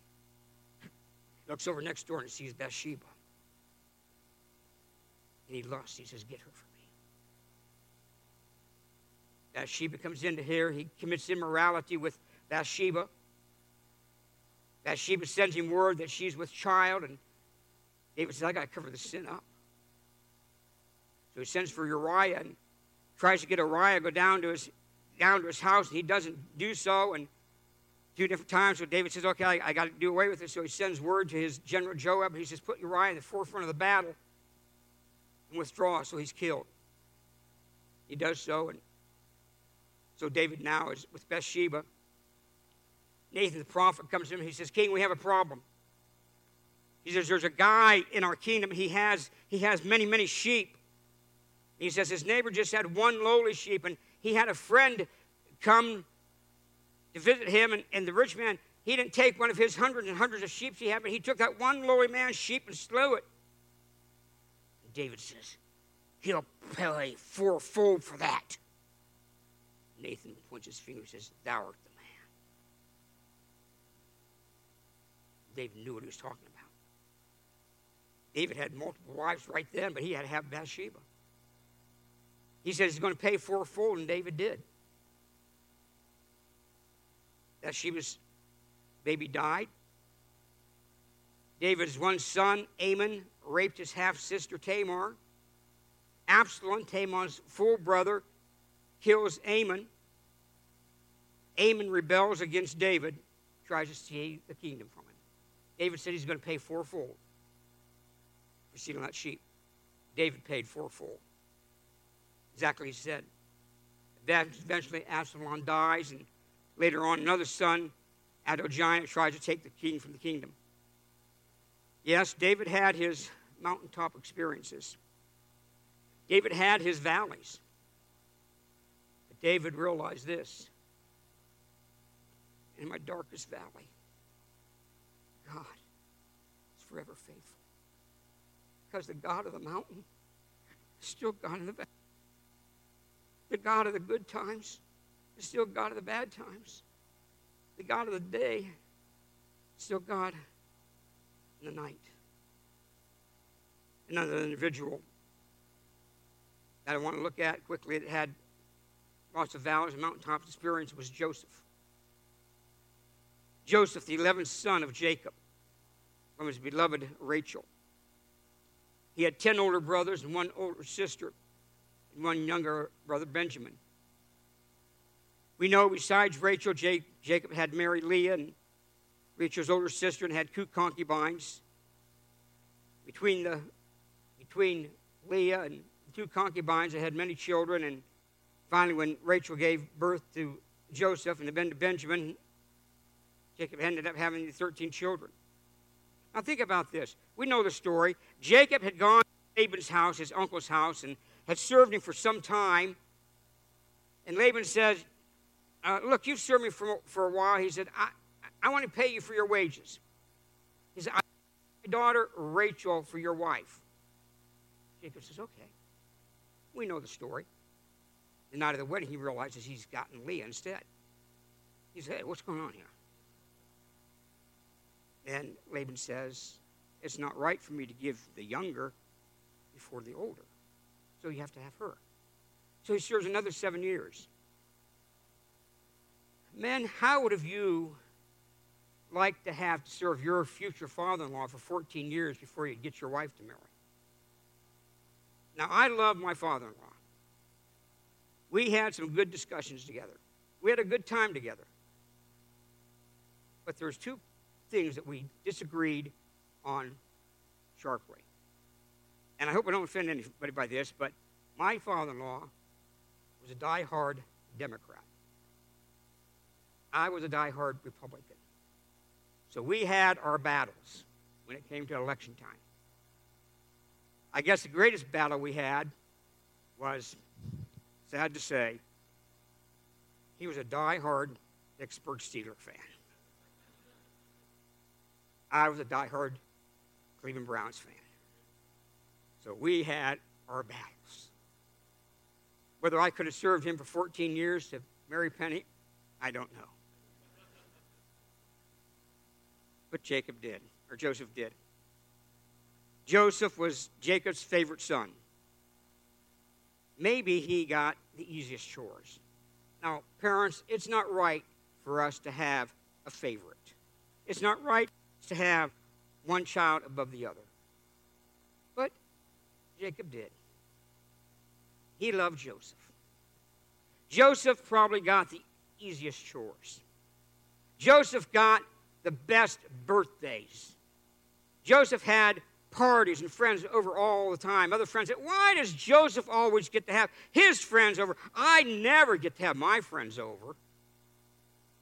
looks 1.48 1.68
over 1.68 1.82
next 1.82 2.08
door 2.08 2.22
and 2.22 2.30
sees 2.30 2.54
Bathsheba. 2.54 3.06
And 5.48 5.58
he 5.58 5.64
lusts. 5.64 5.98
He 5.98 6.06
says, 6.06 6.24
Get 6.24 6.40
her 6.40 6.52
for 6.52 6.68
me. 6.78 6.84
Bathsheba 9.54 9.98
comes 9.98 10.24
into 10.24 10.44
here. 10.44 10.72
He 10.72 10.90
commits 11.00 11.30
immorality 11.30 11.98
with 11.98 12.18
Bathsheba. 12.50 13.08
Bathsheba 14.84 15.26
sends 15.26 15.56
him 15.56 15.70
word 15.70 15.98
that 16.00 16.10
she's 16.10 16.36
with 16.36 16.52
child, 16.52 17.04
and 17.04 17.18
David 18.18 18.36
says, 18.36 18.44
I 18.44 18.52
got 18.52 18.62
to 18.62 18.68
cover 18.68 18.90
the 18.90 18.98
sin 18.98 19.28
up. 19.28 19.44
So 21.34 21.40
he 21.42 21.46
sends 21.46 21.72
for 21.72 21.88
Uriah 21.88 22.40
and 22.40 22.56
tries 23.18 23.42
to 23.42 23.48
get 23.48 23.60
Uriah 23.60 23.96
to 23.96 24.02
go 24.02 24.10
down 24.12 24.42
to 24.44 24.50
his 24.50 24.70
down 25.20 25.42
to 25.42 25.48
his 25.48 25.60
house, 25.60 25.88
and 25.88 25.96
he 25.96 26.04
doesn't 26.04 26.58
do 26.58 26.74
so. 26.74 27.14
And 27.14 27.28
two 28.16 28.28
different 28.28 28.50
times 28.50 28.80
where 28.80 28.88
David 28.88 29.12
says, 29.12 29.26
Okay, 29.26 29.44
I, 29.44 29.60
I 29.64 29.74
got 29.74 29.86
to 29.86 29.92
do 29.92 30.10
away 30.10 30.30
with 30.30 30.40
this. 30.40 30.54
So 30.54 30.62
he 30.62 30.68
sends 30.68 31.02
word 31.02 31.30
to 31.30 31.40
his 31.40 31.58
general 31.60 31.96
Joab. 31.96 32.36
He 32.36 32.46
says, 32.46 32.60
Put 32.60 32.80
Uriah 32.80 33.12
in 33.12 33.16
the 33.16 33.22
forefront 33.22 33.64
of 33.64 33.68
the 33.68 33.74
battle 33.74 34.14
and 35.50 35.60
withdraw. 35.60 36.04
So 36.04 36.18
he's 36.18 36.32
killed. 36.32 36.66
He 38.08 38.16
does 38.16 38.40
so. 38.40 38.70
And 38.70 38.80
so 40.16 40.30
David 40.30 40.62
now 40.62 40.90
is 40.90 41.08
with 41.12 41.28
Bathsheba. 41.30 41.84
Nathan 43.32 43.60
the 43.60 43.66
prophet 43.66 44.10
comes 44.12 44.30
to 44.30 44.36
him. 44.36 44.42
He 44.42 44.52
says, 44.52 44.70
King, 44.70 44.92
we 44.92 45.02
have 45.02 45.12
a 45.12 45.16
problem. 45.16 45.62
He 47.04 47.12
says, 47.12 47.28
There's 47.28 47.44
a 47.44 47.50
guy 47.50 48.04
in 48.12 48.24
our 48.24 48.36
kingdom. 48.36 48.72
He 48.72 48.90
has, 48.90 49.30
he 49.48 49.60
has 49.60 49.84
many, 49.84 50.06
many 50.06 50.26
sheep. 50.26 50.78
He 51.78 51.90
says, 51.90 52.10
His 52.10 52.26
neighbor 52.26 52.52
just 52.52 52.72
had 52.72 52.96
one 52.96 53.24
lowly 53.24 53.54
sheep, 53.54 53.86
and 53.86 53.98
he 54.22 54.36
had 54.36 54.48
a 54.48 54.54
friend 54.54 55.08
come 55.60 56.06
to 57.14 57.20
visit 57.20 57.48
him, 57.48 57.74
and, 57.74 57.84
and 57.94 58.08
the 58.08 58.14
rich 58.14 58.36
man, 58.36 58.58
he 58.84 58.96
didn't 58.96 59.14
take 59.14 59.40
one 59.40 59.50
of 59.50 59.58
his 59.58 59.76
hundreds 59.76 60.08
and 60.08 60.18
hundreds 60.18 60.44
of 60.44 60.50
sheep 60.50 60.76
he 60.78 60.88
had, 60.88 61.02
but 61.02 61.12
he 61.12 61.20
took 61.20 61.38
that 61.38 61.60
one 61.60 61.86
lowly 61.86 62.08
man's 62.08 62.36
sheep 62.36 62.64
and 62.68 62.76
slew 62.76 63.16
it. 63.16 63.24
And 64.84 64.94
David 64.94 65.20
says, 65.20 65.58
He'll 66.20 66.46
pay 66.76 67.16
fourfold 67.18 68.04
for 68.04 68.18
that. 68.18 68.58
Nathan 70.02 70.32
points 70.50 70.68
his 70.68 70.80
finger 70.80 71.02
and 71.02 71.10
says, 71.10 71.32
Thou 71.44 71.66
art 71.66 71.76
the 71.84 71.90
man. 71.98 72.08
David 75.56 75.84
knew 75.84 75.94
what 75.94 76.04
he 76.04 76.08
was 76.08 76.18
talking 76.18 76.48
about. 76.48 76.70
David 78.34 78.58
had 78.58 78.74
multiple 78.74 79.14
wives 79.16 79.48
right 79.48 79.68
then, 79.74 79.94
but 79.94 80.02
he 80.02 80.14
had 80.14 80.24
to 80.24 80.28
have 80.28 80.50
Bathsheba. 80.50 80.98
He 82.64 82.72
says 82.72 82.94
he's 82.94 83.00
going 83.00 83.14
to 83.14 83.20
pay 83.20 83.38
fourfold, 83.38 84.00
and 84.00 84.08
David 84.08 84.38
did 84.38 84.62
that 87.64 87.74
she 87.74 87.92
was 87.92 88.20
baby 89.04 89.28
died. 89.28 89.68
David's 91.60 91.98
one 91.98 92.20
son, 92.20 92.68
Amnon, 92.80 93.24
raped 93.46 93.78
his 93.78 93.92
half 93.92 94.18
sister 94.18 94.58
Tamar. 94.58 95.16
Absalom, 96.28 96.86
Tamar's 96.86 97.42
full 97.48 97.78
brother, 97.78 98.24
kills 99.02 99.40
Amnon. 99.46 99.86
Amnon 101.58 101.90
rebels 101.90 102.42
against 102.42 102.80
David, 102.80 103.16
tries 103.66 103.90
to 103.90 103.96
steal 103.96 104.40
the 104.48 104.56
kingdom 104.56 104.88
from 104.94 105.04
him. 105.04 105.16
David 105.78 106.00
said 106.00 106.14
he's 106.14 106.26
going 106.26 106.40
to 106.40 106.46
pay 106.46 106.58
fourfold 106.58 107.16
for 108.72 108.78
stealing 108.78 109.04
that 109.04 109.16
sheep. 109.16 109.42
David 110.16 110.44
paid 110.44 110.68
fourfold. 110.68 111.20
Exactly 112.54 112.88
he 112.88 112.94
said. 112.94 113.24
Eventually, 114.28 115.06
Absalom 115.10 115.64
dies, 115.64 116.12
and 116.12 116.26
later 116.78 117.06
on, 117.06 117.20
another 117.20 117.46
son, 117.46 117.92
Adonijah, 118.48 119.08
tries 119.08 119.34
to 119.34 119.42
take 119.42 119.64
the 119.64 119.70
king 119.70 120.00
from 120.00 120.12
the 120.12 120.18
kingdom. 120.18 120.54
Yes, 122.04 122.34
David 122.34 122.68
had 122.68 122.96
his 122.96 123.30
mountaintop 123.62 124.16
experiences. 124.18 124.98
David 126.28 126.52
had 126.52 126.82
his 126.82 127.00
valleys. 127.00 127.60
But 129.30 129.40
David 129.42 129.76
realized 129.76 130.28
this 130.28 130.70
in 132.78 132.90
my 132.90 132.98
darkest 132.98 133.50
valley, 133.50 133.88
God 135.52 135.66
is 136.78 136.84
forever 136.90 137.14
faithful. 137.16 137.58
Because 138.90 139.08
the 139.08 139.14
God 139.14 139.46
of 139.46 139.54
the 139.54 139.60
mountain 139.60 140.04
is 141.02 141.08
still 141.08 141.32
God 141.32 141.60
in 141.60 141.66
the 141.66 141.72
valley. 141.72 141.88
The 143.50 143.58
God 143.58 143.88
of 143.88 143.94
the 143.94 144.00
good 144.00 144.28
times 144.28 144.80
is 145.38 145.46
still 145.46 145.66
God 145.66 145.92
of 145.92 145.96
the 145.96 146.02
bad 146.02 146.32
times. 146.32 146.84
The 147.78 147.84
God 147.84 148.08
of 148.08 148.14
the 148.14 148.20
day 148.20 148.68
is 149.78 149.84
still 149.84 150.00
God 150.00 150.34
in 151.62 151.74
the 151.74 151.82
night. 151.82 152.00
Another 154.10 154.38
individual 154.38 155.02
that 156.86 156.96
I 156.96 156.98
want 156.98 157.16
to 157.16 157.22
look 157.22 157.40
at 157.40 157.64
quickly 157.66 157.98
that 158.00 158.10
had 158.10 158.34
lots 159.34 159.56
of 159.56 159.62
valleys 159.62 159.94
and 159.94 160.02
mountaintops 160.02 160.48
experience 160.48 160.96
was 160.96 161.10
Joseph. 161.10 161.64
Joseph, 163.66 164.06
the 164.06 164.18
11th 164.18 164.48
son 164.48 164.84
of 164.84 164.94
Jacob, 164.94 165.34
from 166.38 166.48
his 166.48 166.60
beloved 166.60 167.08
Rachel. 167.20 167.64
He 169.16 169.24
had 169.24 169.40
10 169.40 169.60
older 169.60 169.80
brothers 169.80 170.24
and 170.24 170.34
one 170.34 170.50
older 170.58 170.84
sister, 170.84 171.34
and 172.16 172.24
one 172.24 172.46
younger 172.46 172.92
brother, 173.08 173.26
Benjamin. 173.26 173.74
We 175.64 175.70
know 175.70 175.88
besides 175.88 176.42
Rachel, 176.42 176.74
Jacob 176.74 177.54
had 177.54 177.74
married 177.74 178.04
Leah 178.04 178.34
and 178.34 178.52
Rachel's 179.38 179.70
older 179.70 179.88
sister 179.88 180.26
and 180.26 180.34
had 180.34 180.54
two 180.54 180.66
concubines. 180.66 181.62
Between, 183.06 183.46
the, 183.46 183.62
between 184.38 184.90
Leah 185.30 185.62
and 185.62 185.80
two 186.14 186.28
concubines, 186.28 186.92
they 186.92 187.00
had 187.00 187.16
many 187.16 187.34
children. 187.34 187.86
And 187.86 188.02
finally, 188.70 188.94
when 188.94 189.16
Rachel 189.24 189.56
gave 189.56 189.88
birth 189.98 190.24
to 190.34 190.60
Joseph 190.92 191.40
and 191.40 191.48
then 191.48 191.70
to 191.70 191.76
Benjamin, 191.78 192.36
Jacob 193.58 193.80
ended 193.80 194.06
up 194.06 194.18
having 194.18 194.52
13 194.52 194.92
children. 194.92 195.32
Now, 196.36 196.42
think 196.42 196.60
about 196.60 196.92
this. 196.92 197.16
We 197.38 197.46
know 197.46 197.64
the 197.64 197.72
story. 197.72 198.18
Jacob 198.42 198.84
had 198.84 199.00
gone 199.00 199.22
to 199.22 199.62
Laban's 199.62 199.88
house, 199.88 200.18
his 200.18 200.34
uncle's 200.36 200.68
house, 200.68 201.06
and 201.06 201.16
had 201.48 201.58
served 201.58 201.94
him 201.94 202.02
for 202.02 202.12
some 202.12 202.42
time. 202.42 202.98
And 204.28 204.38
Laban 204.38 204.66
says, 204.66 205.06
uh, 205.84 206.00
Look, 206.04 206.28
you've 206.28 206.40
served 206.40 206.64
me 206.64 206.70
for, 206.70 207.00
for 207.06 207.28
a 207.28 207.32
while. 207.32 207.60
He 207.60 207.70
said, 207.70 207.88
I, 207.98 208.10
I 208.62 208.70
want 208.70 208.84
to 208.86 208.90
pay 208.90 209.08
you 209.08 209.22
for 209.22 209.34
your 209.34 209.48
wages. 209.48 210.00
He 210.96 211.02
said, 211.02 211.14
I 211.16 211.20
my 211.86 211.92
daughter 211.92 212.30
Rachel 212.38 213.04
for 213.04 213.18
your 213.18 213.34
wife. 213.34 213.80
Jacob 215.02 215.24
says, 215.24 215.40
Okay. 215.40 215.68
We 216.74 216.86
know 216.86 217.00
the 217.00 217.08
story. 217.08 217.46
The 218.52 218.58
night 218.58 218.72
of 218.72 218.80
the 218.80 218.86
wedding, 218.86 219.08
he 219.08 219.18
realizes 219.18 219.64
he's 219.64 219.86
gotten 219.86 220.26
Leah 220.26 220.46
instead. 220.46 220.82
He 221.94 222.02
said, 222.02 222.18
Hey, 222.18 222.24
what's 222.24 222.42
going 222.42 222.62
on 222.62 222.74
here? 222.74 222.86
And 225.26 225.54
Laban 225.72 225.96
says, 225.96 226.54
It's 227.02 227.20
not 227.20 227.38
right 227.38 227.62
for 227.62 227.74
me 227.74 227.86
to 227.86 227.94
give 227.94 228.20
the 228.36 228.44
younger 228.44 228.94
before 229.74 230.02
the 230.02 230.14
older. 230.14 230.46
So 231.22 231.30
you 231.30 231.42
have 231.42 231.52
to 231.54 231.60
have 231.60 231.74
her. 231.80 231.98
So 232.84 232.94
he 232.94 233.00
serves 233.00 233.26
another 233.26 233.52
seven 233.52 233.82
years. 233.82 234.28
Men, 236.56 236.86
how 237.00 237.22
would 237.24 237.32
have 237.32 237.46
you 237.46 237.96
liked 239.12 239.46
to 239.46 239.54
have 239.54 239.84
to 239.84 239.92
serve 239.92 240.24
your 240.24 240.46
future 240.46 240.88
father 240.88 241.26
in 241.26 241.34
law 241.34 241.48
for 241.48 241.58
14 241.58 242.12
years 242.12 242.38
before 242.38 242.68
you 242.68 242.76
get 242.76 243.02
your 243.02 243.10
wife 243.10 243.36
to 243.38 243.44
marry? 243.44 243.60
Now, 245.58 245.68
I 245.70 245.88
love 245.88 246.18
my 246.18 246.34
father 246.34 246.68
in 246.68 246.74
law. 246.74 246.94
We 248.50 248.72
had 248.72 248.94
some 248.94 249.10
good 249.10 249.32
discussions 249.32 249.86
together, 249.86 250.20
we 250.62 250.70
had 250.70 250.80
a 250.80 250.86
good 250.86 251.06
time 251.06 251.34
together. 251.34 251.64
But 253.66 253.78
there's 253.78 253.98
two 253.98 254.20
things 254.70 254.96
that 254.96 255.08
we 255.08 255.26
disagreed 255.46 256.12
on 256.66 256.92
sharply. 257.78 258.20
And 259.40 259.50
I 259.50 259.54
hope 259.54 259.68
I 259.68 259.72
don't 259.72 259.84
offend 259.84 260.10
anybody 260.10 260.52
by 260.52 260.68
this, 260.68 260.92
but 260.92 261.12
my 261.58 261.78
father 261.78 262.12
in 262.12 262.20
law 262.20 262.44
was 263.42 263.52
a 263.52 263.56
die-hard 263.56 264.22
Democrat. 264.58 265.04
I 266.94 267.10
was 267.10 267.24
a 267.24 267.28
die-hard 267.28 267.78
Republican. 267.84 268.38
So 269.50 269.62
we 269.62 269.84
had 269.84 270.18
our 270.24 270.38
battles 270.38 271.06
when 271.46 271.58
it 271.58 271.68
came 271.68 271.86
to 271.88 271.96
election 271.96 272.36
time. 272.36 272.50
I 274.34 274.42
guess 274.42 274.62
the 274.62 274.70
greatest 274.70 275.12
battle 275.12 275.40
we 275.40 275.54
had 275.54 275.90
was, 276.80 277.16
sad 278.10 278.34
to 278.36 278.40
say, 278.40 278.80
he 280.38 280.48
was 280.48 280.58
a 280.58 280.64
die-hard 280.64 281.32
Pittsburgh 281.80 282.20
Steeler 282.20 282.58
fan. 282.58 282.76
I 285.52 285.70
was 285.70 285.80
a 285.80 285.86
die-hard 285.86 286.38
Cleveland 287.22 287.48
Browns 287.48 287.78
fan. 287.78 287.94
So 289.44 289.54
we 289.54 289.84
had 289.84 290.20
our 290.50 290.64
battles. 290.64 291.30
Whether 292.80 293.00
I 293.00 293.10
could 293.10 293.28
have 293.28 293.36
served 293.36 293.66
him 293.66 293.78
for 293.78 293.84
14 293.84 294.36
years 294.36 294.68
to 294.70 294.82
marry 295.10 295.30
Penny, 295.30 295.64
I 296.22 296.32
don't 296.32 296.52
know. 296.54 296.73
But 299.94 300.02
Jacob 300.02 300.42
did, 300.42 300.60
or 300.90 300.98
Joseph 300.98 301.36
did. 301.36 301.54
Joseph 303.06 303.60
was 303.60 303.92
Jacob's 304.02 304.42
favorite 304.42 304.82
son. 304.82 305.10
Maybe 306.98 307.40
he 307.40 307.64
got 307.64 307.96
the 308.18 308.26
easiest 308.36 308.68
chores. 308.68 309.20
Now, 309.84 310.02
parents, 310.20 310.64
it's 310.68 310.90
not 310.90 311.14
right 311.14 311.44
for 311.84 312.02
us 312.02 312.18
to 312.22 312.32
have 312.32 312.74
a 313.06 313.12
favorite. 313.12 313.56
It's 314.26 314.42
not 314.42 314.64
right 314.64 314.90
to 315.28 315.36
have 315.36 315.70
one 316.26 316.44
child 316.44 316.82
above 316.88 317.12
the 317.12 317.28
other. 317.28 317.46
But 318.76 318.92
Jacob 319.80 320.10
did. 320.10 320.32
He 322.00 322.12
loved 322.12 322.40
Joseph. 322.40 322.80
Joseph 324.10 324.68
probably 324.68 325.02
got 325.02 325.30
the 325.30 325.42
easiest 325.80 326.26
chores. 326.26 326.80
Joseph 327.78 328.32
got 328.32 328.64
the 329.04 329.12
best 329.12 329.60
birthdays. 329.86 330.74
Joseph 331.64 332.04
had 332.04 332.42
parties 332.72 333.22
and 333.22 333.32
friends 333.32 333.64
over 333.72 333.96
all 333.98 334.32
the 334.32 334.38
time. 334.38 334.74
Other 334.74 334.86
friends 334.86 335.10
said, 335.10 335.18
Why 335.22 335.54
does 335.56 335.72
Joseph 335.72 336.28
always 336.30 336.70
get 336.70 336.88
to 336.88 336.94
have 336.94 337.10
his 337.32 337.60
friends 337.60 338.00
over? 338.00 338.18
I 338.36 338.64
never 338.64 339.16
get 339.16 339.38
to 339.38 339.44
have 339.44 339.56
my 339.56 339.82
friends 339.82 340.20
over. 340.20 340.56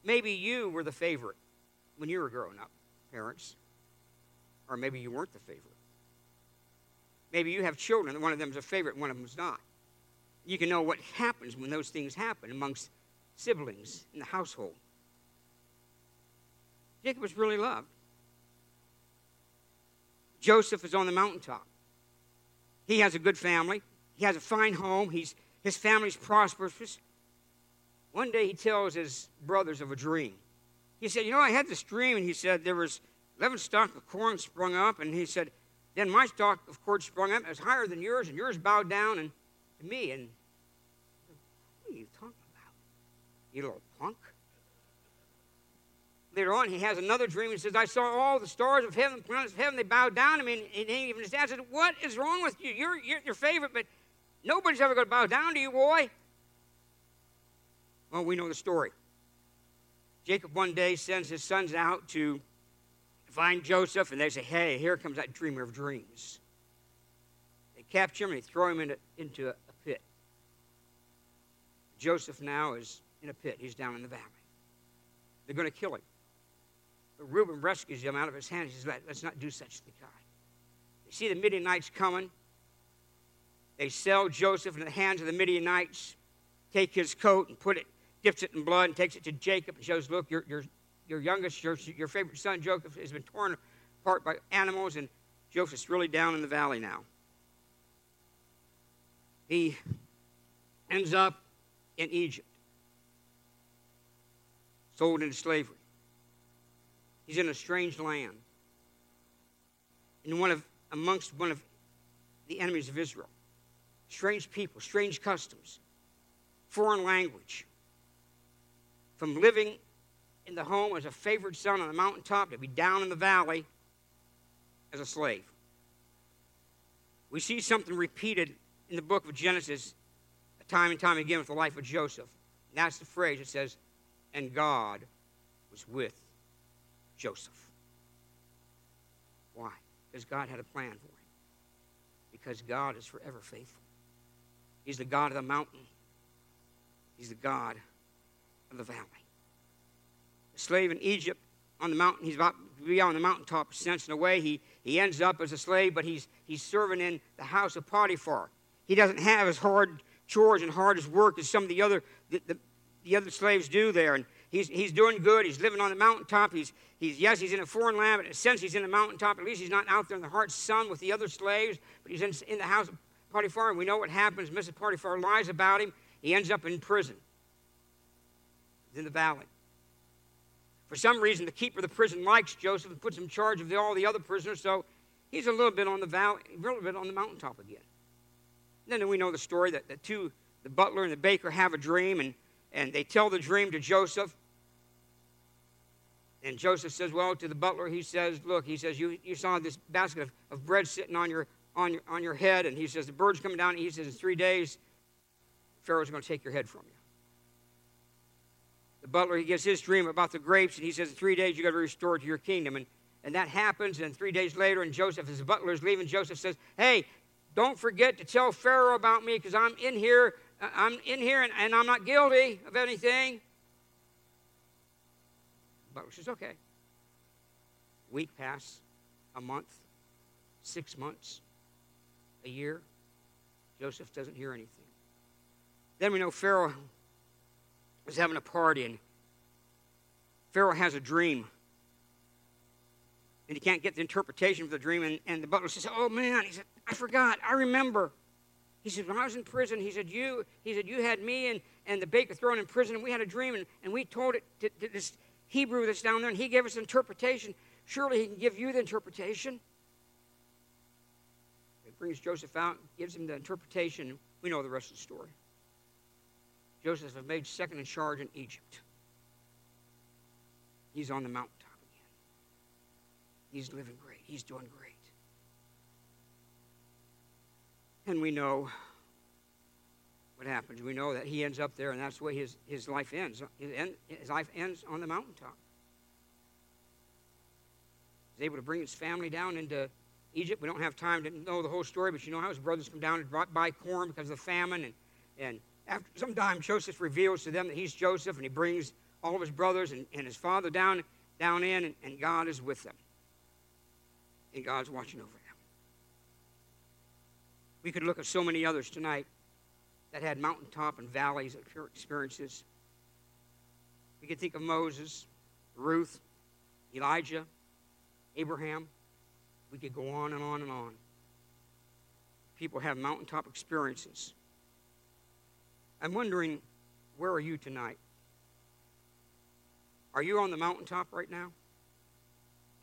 Maybe 0.03 0.31
you 0.31 0.69
were 0.69 0.83
the 0.83 0.91
favorite 0.91 1.37
when 1.97 2.09
you 2.09 2.19
were 2.19 2.29
growing 2.29 2.59
up 2.59 2.71
parents. 3.11 3.55
Or 4.67 4.77
maybe 4.77 4.99
you 4.99 5.11
weren't 5.11 5.33
the 5.33 5.39
favorite. 5.39 5.65
Maybe 7.31 7.51
you 7.51 7.63
have 7.63 7.77
children, 7.77 8.15
and 8.15 8.23
one 8.23 8.33
of 8.33 8.39
them 8.39 8.49
is 8.49 8.57
a 8.57 8.61
favorite, 8.61 8.97
one 8.97 9.09
of 9.09 9.17
them 9.17 9.25
is 9.25 9.37
not. 9.37 9.59
You 10.45 10.57
can 10.57 10.69
know 10.69 10.81
what 10.81 10.99
happens 11.13 11.55
when 11.55 11.69
those 11.69 11.89
things 11.89 12.15
happen 12.15 12.51
amongst 12.51 12.89
siblings 13.35 14.05
in 14.13 14.19
the 14.19 14.25
household. 14.25 14.73
Jacob 17.03 17.21
was 17.21 17.35
really 17.37 17.57
loved. 17.57 17.87
Joseph 20.39 20.83
is 20.83 20.95
on 20.95 21.05
the 21.05 21.11
mountaintop. 21.11 21.65
He 22.87 22.99
has 22.99 23.15
a 23.15 23.19
good 23.19 23.37
family. 23.37 23.81
He 24.15 24.25
has 24.25 24.35
a 24.35 24.39
fine 24.39 24.73
home. 24.73 25.09
He's, 25.09 25.35
his 25.63 25.77
family's 25.77 26.15
prosperous. 26.15 26.99
One 28.11 28.31
day 28.31 28.47
he 28.47 28.53
tells 28.53 28.93
his 28.93 29.29
brothers 29.45 29.81
of 29.81 29.91
a 29.91 29.95
dream. 29.95 30.33
He 30.99 31.07
said, 31.07 31.25
You 31.25 31.31
know, 31.31 31.39
I 31.39 31.51
had 31.51 31.67
this 31.67 31.83
dream, 31.83 32.17
and 32.17 32.25
he 32.25 32.33
said 32.33 32.63
there 32.63 32.75
was 32.75 33.01
11 33.39 33.59
stalks 33.59 33.95
of 33.95 34.05
corn 34.07 34.37
sprung 34.37 34.75
up, 34.75 34.99
and 34.99 35.13
he 35.13 35.25
said, 35.25 35.51
Then 35.95 36.09
my 36.09 36.25
stalk 36.25 36.59
of 36.67 36.83
corn 36.83 37.01
sprung 37.01 37.31
up, 37.31 37.43
it 37.43 37.49
was 37.49 37.59
higher 37.59 37.87
than 37.87 38.01
yours, 38.01 38.27
and 38.27 38.37
yours 38.37 38.57
bowed 38.57 38.89
down 38.89 39.19
and, 39.19 39.31
to 39.79 39.85
me. 39.85 40.11
And 40.11 40.29
what 41.83 41.95
are 41.95 41.97
you 41.97 42.07
talking 42.13 42.33
about? 42.53 42.73
You 43.53 43.63
little 43.63 43.81
punk. 43.99 44.17
Later 46.35 46.53
on, 46.53 46.69
he 46.69 46.79
has 46.79 46.97
another 46.97 47.27
dream. 47.27 47.51
He 47.51 47.57
says, 47.57 47.75
I 47.75 47.85
saw 47.85 48.03
all 48.03 48.39
the 48.39 48.47
stars 48.47 48.85
of 48.85 48.95
heaven, 48.95 49.21
planets 49.21 49.51
of 49.51 49.59
heaven, 49.59 49.75
they 49.75 49.83
bowed 49.83 50.15
down 50.15 50.37
to 50.37 50.45
me. 50.45 50.65
And, 50.75 50.87
and 50.87 50.89
even 50.89 51.21
his 51.21 51.31
dad 51.31 51.49
said, 51.49 51.59
What 51.69 51.95
is 52.03 52.17
wrong 52.17 52.41
with 52.41 52.55
you? 52.61 52.71
You're, 52.71 52.97
you're 52.97 53.19
your 53.25 53.33
favorite, 53.33 53.71
but 53.73 53.85
nobody's 54.43 54.79
ever 54.79 54.95
going 54.95 55.05
to 55.05 55.09
bow 55.09 55.25
down 55.25 55.53
to 55.53 55.59
you, 55.59 55.71
boy. 55.71 56.09
Well, 58.11 58.23
we 58.23 58.35
know 58.35 58.47
the 58.47 58.55
story. 58.55 58.91
Jacob 60.23 60.55
one 60.55 60.73
day 60.73 60.95
sends 60.95 61.27
his 61.27 61.43
sons 61.43 61.73
out 61.73 62.07
to 62.09 62.39
find 63.25 63.63
Joseph, 63.63 64.11
and 64.13 64.21
they 64.21 64.29
say, 64.29 64.41
Hey, 64.41 64.77
here 64.77 64.95
comes 64.95 65.17
that 65.17 65.33
dreamer 65.33 65.63
of 65.63 65.73
dreams. 65.73 66.39
They 67.75 67.83
capture 67.83 68.23
him 68.23 68.31
and 68.31 68.37
they 68.37 68.45
throw 68.45 68.69
him 68.69 68.79
into, 68.79 68.97
into 69.17 69.47
a, 69.47 69.51
a 69.51 69.73
pit. 69.83 70.01
Joseph 71.97 72.41
now 72.41 72.73
is 72.73 73.01
in 73.21 73.29
a 73.29 73.33
pit. 73.33 73.57
He's 73.59 73.75
down 73.75 73.95
in 73.95 74.01
the 74.01 74.07
valley. 74.07 74.21
They're 75.45 75.55
going 75.55 75.67
to 75.67 75.77
kill 75.77 75.95
him. 75.95 76.01
Reuben 77.25 77.61
rescues 77.61 78.03
him 78.03 78.15
out 78.15 78.27
of 78.27 78.33
his 78.33 78.47
hand. 78.47 78.69
He 78.69 78.75
says, 78.75 78.87
Let, 78.87 79.01
us 79.09 79.23
not 79.23 79.39
do 79.39 79.49
such 79.49 79.81
to 79.81 79.91
God. 79.99 80.09
They 81.05 81.11
see 81.11 81.27
the 81.29 81.39
Midianites 81.39 81.89
coming. 81.89 82.29
They 83.77 83.89
sell 83.89 84.29
Joseph 84.29 84.77
in 84.77 84.85
the 84.85 84.91
hands 84.91 85.21
of 85.21 85.27
the 85.27 85.33
Midianites, 85.33 86.15
take 86.71 86.93
his 86.93 87.15
coat 87.15 87.49
and 87.49 87.59
put 87.59 87.77
it, 87.77 87.87
dips 88.23 88.43
it 88.43 88.53
in 88.53 88.63
blood, 88.63 88.85
and 88.85 88.95
takes 88.95 89.15
it 89.15 89.23
to 89.23 89.31
Jacob 89.31 89.75
and 89.75 89.83
shows, 89.83 90.09
Look, 90.09 90.29
your, 90.29 90.43
your, 90.47 90.63
your 91.07 91.19
youngest, 91.19 91.63
your, 91.63 91.75
your 91.97 92.07
favorite 92.07 92.37
son, 92.37 92.61
Joseph, 92.61 92.95
has 92.95 93.11
been 93.11 93.23
torn 93.23 93.57
apart 94.01 94.23
by 94.23 94.35
animals, 94.51 94.95
and 94.95 95.09
Joseph's 95.49 95.89
really 95.89 96.07
down 96.07 96.35
in 96.35 96.41
the 96.41 96.47
valley 96.47 96.79
now. 96.79 97.01
He 99.47 99.77
ends 100.89 101.13
up 101.13 101.41
in 101.97 102.09
Egypt, 102.09 102.47
sold 104.95 105.21
into 105.21 105.35
slavery. 105.35 105.75
He's 107.31 107.37
in 107.37 107.47
a 107.47 107.53
strange 107.53 107.97
land, 107.97 108.35
in 110.25 110.37
one 110.37 110.51
of 110.51 110.61
amongst 110.91 111.33
one 111.39 111.49
of 111.49 111.61
the 112.49 112.59
enemies 112.59 112.89
of 112.89 112.97
Israel. 112.97 113.29
Strange 114.09 114.51
people, 114.51 114.81
strange 114.81 115.21
customs, 115.21 115.79
foreign 116.67 117.05
language. 117.05 117.65
From 119.15 119.39
living 119.39 119.75
in 120.45 120.55
the 120.55 120.63
home 120.65 120.97
as 120.97 121.05
a 121.05 121.11
favored 121.11 121.55
son 121.55 121.79
on 121.79 121.87
the 121.87 121.93
mountaintop 121.93 122.51
to 122.51 122.57
be 122.57 122.67
down 122.67 123.01
in 123.01 123.07
the 123.07 123.15
valley 123.15 123.63
as 124.91 124.99
a 124.99 125.05
slave. 125.05 125.45
We 127.29 127.39
see 127.39 127.61
something 127.61 127.95
repeated 127.95 128.53
in 128.89 128.97
the 128.97 129.01
book 129.01 129.23
of 129.23 129.33
Genesis 129.33 129.93
time 130.67 130.91
and 130.91 130.99
time 130.99 131.17
again 131.17 131.37
with 131.37 131.47
the 131.47 131.53
life 131.53 131.77
of 131.77 131.85
Joseph. 131.85 132.27
And 132.71 132.77
that's 132.77 132.97
the 132.97 133.05
phrase 133.05 133.39
that 133.39 133.47
says, 133.47 133.77
and 134.33 134.53
God 134.53 134.99
was 135.71 135.87
with 135.87 136.21
Joseph. 137.21 137.69
Why? 139.53 139.69
Because 140.11 140.25
God 140.25 140.49
had 140.49 140.59
a 140.59 140.63
plan 140.63 140.89
for 140.89 141.07
him. 141.07 141.25
Because 142.31 142.63
God 142.63 142.97
is 142.97 143.05
forever 143.05 143.39
faithful. 143.43 143.83
He's 144.83 144.97
the 144.97 145.05
God 145.05 145.27
of 145.27 145.35
the 145.35 145.43
mountain, 145.43 145.81
He's 147.17 147.29
the 147.29 147.35
God 147.35 147.75
of 148.71 148.77
the 148.77 148.83
valley. 148.83 149.05
A 150.55 150.59
slave 150.59 150.89
in 150.89 150.97
Egypt 150.97 151.39
on 151.79 151.91
the 151.91 151.95
mountain, 151.95 152.25
he's 152.25 152.35
about 152.35 152.55
to 152.79 152.83
be 152.83 152.99
on 152.99 153.13
the 153.13 153.19
mountaintop, 153.19 153.75
sense 153.75 154.07
in 154.07 154.13
a 154.13 154.17
way. 154.17 154.41
He, 154.41 154.59
he 154.83 154.99
ends 154.99 155.21
up 155.21 155.39
as 155.41 155.51
a 155.51 155.57
slave, 155.57 155.93
but 155.93 156.03
he's, 156.03 156.27
he's 156.45 156.63
serving 156.63 157.01
in 157.01 157.21
the 157.37 157.43
house 157.43 157.75
of 157.75 157.85
Potiphar. 157.85 158.49
He 158.87 158.95
doesn't 158.95 159.19
have 159.19 159.47
as 159.47 159.57
hard 159.59 160.01
chores 160.25 160.63
and 160.63 160.71
hard 160.71 160.97
as 160.97 161.07
work 161.07 161.37
as 161.37 161.47
some 161.47 161.61
of 161.61 161.69
the 161.69 161.83
other, 161.83 162.03
the, 162.31 162.41
the, 162.47 162.57
the 163.03 163.15
other 163.15 163.29
slaves 163.29 163.67
do 163.67 163.91
there. 163.91 164.15
And 164.15 164.25
he's, 164.51 164.67
he's 164.67 164.91
doing 164.91 165.21
good. 165.23 165.45
He's 165.45 165.59
living 165.59 165.81
on 165.81 165.89
the 165.89 165.95
mountaintop. 165.95 166.53
He's, 166.53 166.73
he's, 166.99 167.19
yes, 167.19 167.39
he's 167.39 167.53
in 167.53 167.59
a 167.59 167.65
foreign 167.65 167.97
land, 167.97 168.19
but 168.19 168.25
in 168.25 168.31
a 168.31 168.35
sense, 168.35 168.61
he's 168.61 168.75
in 168.75 168.83
the 168.83 168.87
mountaintop. 168.87 169.39
At 169.39 169.45
least 169.45 169.61
he's 169.61 169.69
not 169.69 169.85
out 169.87 170.07
there 170.07 170.17
in 170.17 170.21
the 170.21 170.29
hot 170.29 170.51
sun 170.51 170.89
with 170.89 170.99
the 170.99 171.11
other 171.11 171.27
slaves, 171.27 171.79
but 172.03 172.11
he's 172.11 172.21
in, 172.21 172.31
in 172.47 172.57
the 172.57 172.63
house 172.63 172.87
of 172.87 172.97
Potiphar. 173.31 173.69
And 173.69 173.77
we 173.77 173.85
know 173.85 173.97
what 173.97 174.09
happens. 174.09 174.49
Mrs. 174.49 174.75
Potiphar 174.75 175.19
lies 175.19 175.49
about 175.49 175.81
him. 175.81 175.93
He 176.21 176.35
ends 176.35 176.51
up 176.51 176.65
in 176.65 176.79
prison. 176.79 177.15
He's 178.91 178.99
in 178.99 179.05
the 179.05 179.11
valley. 179.11 179.45
For 180.91 180.97
some 180.97 181.21
reason, 181.21 181.45
the 181.45 181.53
keeper 181.53 181.79
of 181.79 181.83
the 181.83 181.95
prison 181.95 182.25
likes 182.25 182.53
Joseph 182.55 182.91
and 182.91 183.01
puts 183.01 183.17
him 183.17 183.23
in 183.23 183.29
charge 183.29 183.61
of 183.61 183.69
the, 183.69 183.77
all 183.77 183.95
the 183.95 184.05
other 184.05 184.19
prisoners, 184.19 184.59
so 184.59 184.83
he's 185.31 185.47
a 185.47 185.51
little 185.51 185.71
bit 185.71 185.87
on 185.87 186.01
the 186.01 186.05
valley, 186.05 186.41
a 186.53 186.61
little 186.61 186.81
bit 186.81 186.97
on 186.97 187.07
the 187.07 187.13
mountaintop 187.13 187.59
again. 187.59 187.79
And 188.89 189.01
then 189.01 189.07
we 189.07 189.15
know 189.15 189.31
the 189.31 189.37
story 189.37 189.71
that 189.71 189.87
the 189.87 189.95
two, 189.95 190.33
the 190.63 190.69
butler 190.69 191.03
and 191.03 191.11
the 191.11 191.15
baker, 191.17 191.49
have 191.49 191.73
a 191.73 191.77
dream, 191.77 192.19
and, 192.19 192.33
and 192.73 192.91
they 192.91 193.05
tell 193.05 193.29
the 193.29 193.39
dream 193.39 193.71
to 193.71 193.79
Joseph. 193.79 194.35
And 196.43 196.57
Joseph 196.57 196.91
says, 196.91 197.11
Well, 197.11 197.35
to 197.35 197.47
the 197.47 197.55
butler, 197.55 197.87
he 197.87 198.01
says, 198.01 198.41
Look, 198.43 198.65
he 198.65 198.77
says, 198.77 198.99
You, 198.99 199.17
you 199.23 199.35
saw 199.35 199.59
this 199.59 199.77
basket 199.77 200.23
of, 200.23 200.31
of 200.49 200.65
bread 200.65 200.87
sitting 200.87 201.15
on 201.15 201.29
your, 201.29 201.47
on, 201.75 201.93
your, 201.93 202.01
on 202.09 202.23
your 202.23 202.33
head. 202.33 202.65
And 202.65 202.77
he 202.77 202.87
says, 202.87 203.05
The 203.05 203.11
bird's 203.11 203.39
coming 203.39 203.57
down. 203.57 203.71
And 203.71 203.79
he 203.79 203.89
says, 203.89 204.07
In 204.07 204.13
three 204.13 204.35
days, 204.35 204.77
Pharaoh's 205.81 206.09
going 206.09 206.21
to 206.21 206.27
take 206.27 206.43
your 206.43 206.53
head 206.53 206.67
from 206.67 206.81
you. 206.85 206.93
The 209.01 209.07
butler, 209.07 209.37
he 209.37 209.43
gives 209.43 209.63
his 209.63 209.81
dream 209.81 210.07
about 210.07 210.31
the 210.31 210.39
grapes. 210.39 210.77
And 210.77 210.85
he 210.85 210.91
says, 210.91 211.09
In 211.09 211.15
three 211.15 211.35
days, 211.35 211.57
you 211.57 211.63
got 211.63 211.71
to 211.71 211.77
restore 211.77 212.17
to 212.17 212.25
your 212.25 212.39
kingdom. 212.39 212.75
And, 212.75 212.85
and 213.23 213.35
that 213.35 213.47
happens. 213.47 213.99
And 213.99 214.15
three 214.15 214.31
days 214.31 214.55
later, 214.55 214.81
and 214.81 214.91
Joseph, 214.91 215.29
as 215.29 215.37
the 215.39 215.45
butler 215.45 215.71
is 215.73 215.83
leaving, 215.83 216.07
Joseph 216.07 216.39
says, 216.39 216.55
Hey, 216.77 217.05
don't 217.53 217.77
forget 217.77 218.17
to 218.17 218.23
tell 218.23 218.51
Pharaoh 218.51 218.95
about 218.95 219.23
me 219.23 219.37
because 219.37 219.53
I'm 219.53 219.75
in 219.83 219.95
here. 219.95 220.35
Uh, 220.61 220.69
I'm 220.75 220.97
in 221.05 221.19
here 221.19 221.43
and, 221.43 221.51
and 221.59 221.75
I'm 221.75 221.85
not 221.85 222.05
guilty 222.05 222.61
of 222.67 222.75
anything. 222.75 223.41
Butler 225.93 226.11
says, 226.11 226.27
okay. 226.27 226.53
Week 228.09 228.29
pass, 228.37 228.81
a 229.35 229.41
month, 229.41 229.73
six 230.63 230.97
months, 230.97 231.41
a 232.45 232.49
year. 232.49 232.81
Joseph 233.79 234.13
doesn't 234.13 234.35
hear 234.35 234.53
anything. 234.53 234.85
Then 235.99 236.11
we 236.11 236.19
know 236.19 236.31
Pharaoh 236.31 236.73
is 238.07 238.17
having 238.17 238.37
a 238.37 238.41
party 238.41 238.85
and 238.85 238.97
Pharaoh 240.51 240.73
has 240.73 240.95
a 240.95 240.99
dream. 240.99 241.47
And 243.47 243.55
he 243.55 243.59
can't 243.59 243.81
get 243.81 243.95
the 243.95 244.01
interpretation 244.01 244.65
of 244.65 244.71
the 244.71 244.79
dream. 244.79 245.03
And, 245.03 245.19
and 245.25 245.43
the 245.43 245.47
butler 245.47 245.69
says, 245.69 245.87
Oh 245.89 246.09
man, 246.09 246.43
he 246.45 246.51
said, 246.51 246.65
I 246.87 246.93
forgot. 246.93 247.39
I 247.47 247.53
remember. 247.53 248.11
He 248.81 248.89
said, 248.89 249.07
when 249.07 249.17
I 249.17 249.23
was 249.23 249.35
in 249.35 249.43
prison, 249.43 249.79
he 249.79 249.91
said, 249.91 250.09
you, 250.09 250.43
he 250.63 250.73
said, 250.73 250.87
you 250.87 251.03
had 251.03 251.21
me 251.21 251.51
and, 251.51 251.61
and 251.85 252.01
the 252.01 252.07
baker 252.07 252.33
thrown 252.33 252.57
in 252.57 252.65
prison, 252.65 252.95
and 252.95 253.03
we 253.03 253.11
had 253.11 253.21
a 253.21 253.25
dream, 253.25 253.53
and, 253.53 253.65
and 253.83 253.93
we 253.93 254.05
told 254.05 254.33
it 254.33 254.43
to, 254.59 254.69
to 254.69 254.91
this 254.91 255.13
Hebrew 255.51 255.85
that's 255.85 256.01
down 256.01 256.21
there, 256.21 256.29
and 256.29 256.37
he 256.37 256.47
gave 256.47 256.65
us 256.65 256.77
interpretation. 256.77 257.53
Surely 257.83 258.19
he 258.19 258.27
can 258.27 258.37
give 258.37 258.57
you 258.57 258.71
the 258.71 258.79
interpretation. 258.79 259.59
It 261.85 261.99
brings 261.99 262.21
Joseph 262.21 262.55
out, 262.55 262.77
gives 262.97 263.17
him 263.17 263.27
the 263.27 263.35
interpretation. 263.35 264.17
We 264.41 264.49
know 264.49 264.63
the 264.63 264.69
rest 264.69 264.91
of 264.91 264.95
the 264.95 265.03
story. 265.03 265.27
Joseph 266.85 267.17
is 267.17 267.27
made 267.27 267.45
second 267.45 267.79
in 267.79 267.83
charge 267.83 268.21
in 268.21 268.29
Egypt. 268.33 268.79
He's 270.93 271.11
on 271.11 271.21
the 271.21 271.27
mountaintop 271.27 271.79
again. 271.81 272.07
He's 273.51 273.73
living 273.73 273.97
great. 274.01 274.21
He's 274.23 274.43
doing 274.43 274.69
great. 274.77 274.95
And 278.07 278.21
we 278.21 278.31
know 278.31 278.69
what 280.41 280.49
happens. 280.49 280.81
We 280.81 280.93
know 280.93 281.13
that 281.13 281.27
he 281.27 281.43
ends 281.43 281.59
up 281.59 281.75
there, 281.75 281.91
and 281.91 282.01
that's 282.01 282.19
way 282.19 282.33
his, 282.33 282.57
his 282.65 282.89
life 282.89 283.13
ends. 283.13 283.43
His, 283.59 283.71
end, 283.75 283.91
his 284.07 284.27
life 284.27 284.47
ends 284.55 284.83
on 284.89 284.99
the 284.99 285.05
mountaintop. 285.05 285.55
He's 288.35 288.45
able 288.45 288.55
to 288.55 288.63
bring 288.63 288.81
his 288.81 288.91
family 288.91 289.29
down 289.29 289.55
into 289.55 289.87
Egypt. 290.33 290.59
We 290.59 290.67
don't 290.67 290.81
have 290.81 290.95
time 290.95 291.23
to 291.25 291.29
know 291.29 291.61
the 291.61 291.69
whole 291.69 291.83
story, 291.83 292.11
but 292.11 292.25
you 292.25 292.31
know 292.31 292.41
how 292.41 292.49
his 292.49 292.57
brothers 292.57 292.89
come 292.89 292.99
down 292.99 293.19
and 293.19 293.29
brought 293.29 293.53
by 293.53 293.69
corn 293.69 294.07
because 294.07 294.31
of 294.31 294.37
the 294.37 294.43
famine. 294.43 294.83
And, 294.85 294.93
and 295.39 295.59
after 295.87 296.09
some 296.15 296.33
time, 296.33 296.59
Joseph 296.59 296.99
reveals 297.01 297.43
to 297.43 297.51
them 297.51 297.67
that 297.67 297.77
he's 297.77 297.93
Joseph, 297.93 298.35
and 298.35 298.43
he 298.43 298.49
brings 298.49 298.93
all 299.23 299.35
of 299.35 299.41
his 299.41 299.51
brothers 299.51 299.91
and, 299.91 300.07
and 300.15 300.25
his 300.25 300.35
father 300.35 300.71
down, 300.71 301.03
down 301.39 301.63
in, 301.63 301.85
and, 301.85 301.95
and 302.03 302.19
God 302.19 302.47
is 302.47 302.63
with 302.63 302.81
them. 302.81 302.95
And 304.55 304.65
God's 304.65 304.89
watching 304.89 305.19
over 305.19 305.29
them. 305.29 305.55
We 307.83 307.91
could 307.91 308.01
look 308.01 308.17
at 308.17 308.25
so 308.25 308.43
many 308.43 308.65
others 308.65 308.89
tonight 308.89 309.27
that 310.11 310.21
had 310.21 310.37
mountaintop 310.37 310.99
and 310.99 311.09
valleys 311.09 311.55
of 311.55 311.61
experiences. 311.87 312.63
We 314.21 314.27
could 314.27 314.39
think 314.39 314.55
of 314.55 314.61
Moses, 314.61 315.25
Ruth, 315.75 316.19
Elijah, 316.93 317.45
Abraham. 318.35 318.87
We 319.71 319.77
could 319.77 319.93
go 319.93 320.09
on 320.09 320.33
and 320.33 320.43
on 320.43 320.61
and 320.61 320.71
on. 320.71 320.93
People 322.57 322.79
have 322.79 322.97
mountaintop 322.97 323.47
experiences. 323.47 324.33
I'm 326.01 326.13
wondering, 326.13 326.59
where 327.17 327.31
are 327.31 327.39
you 327.39 327.57
tonight? 327.57 327.97
Are 330.13 330.21
you 330.21 330.39
on 330.39 330.51
the 330.51 330.57
mountaintop 330.57 331.07
right 331.11 331.29
now? 331.29 331.51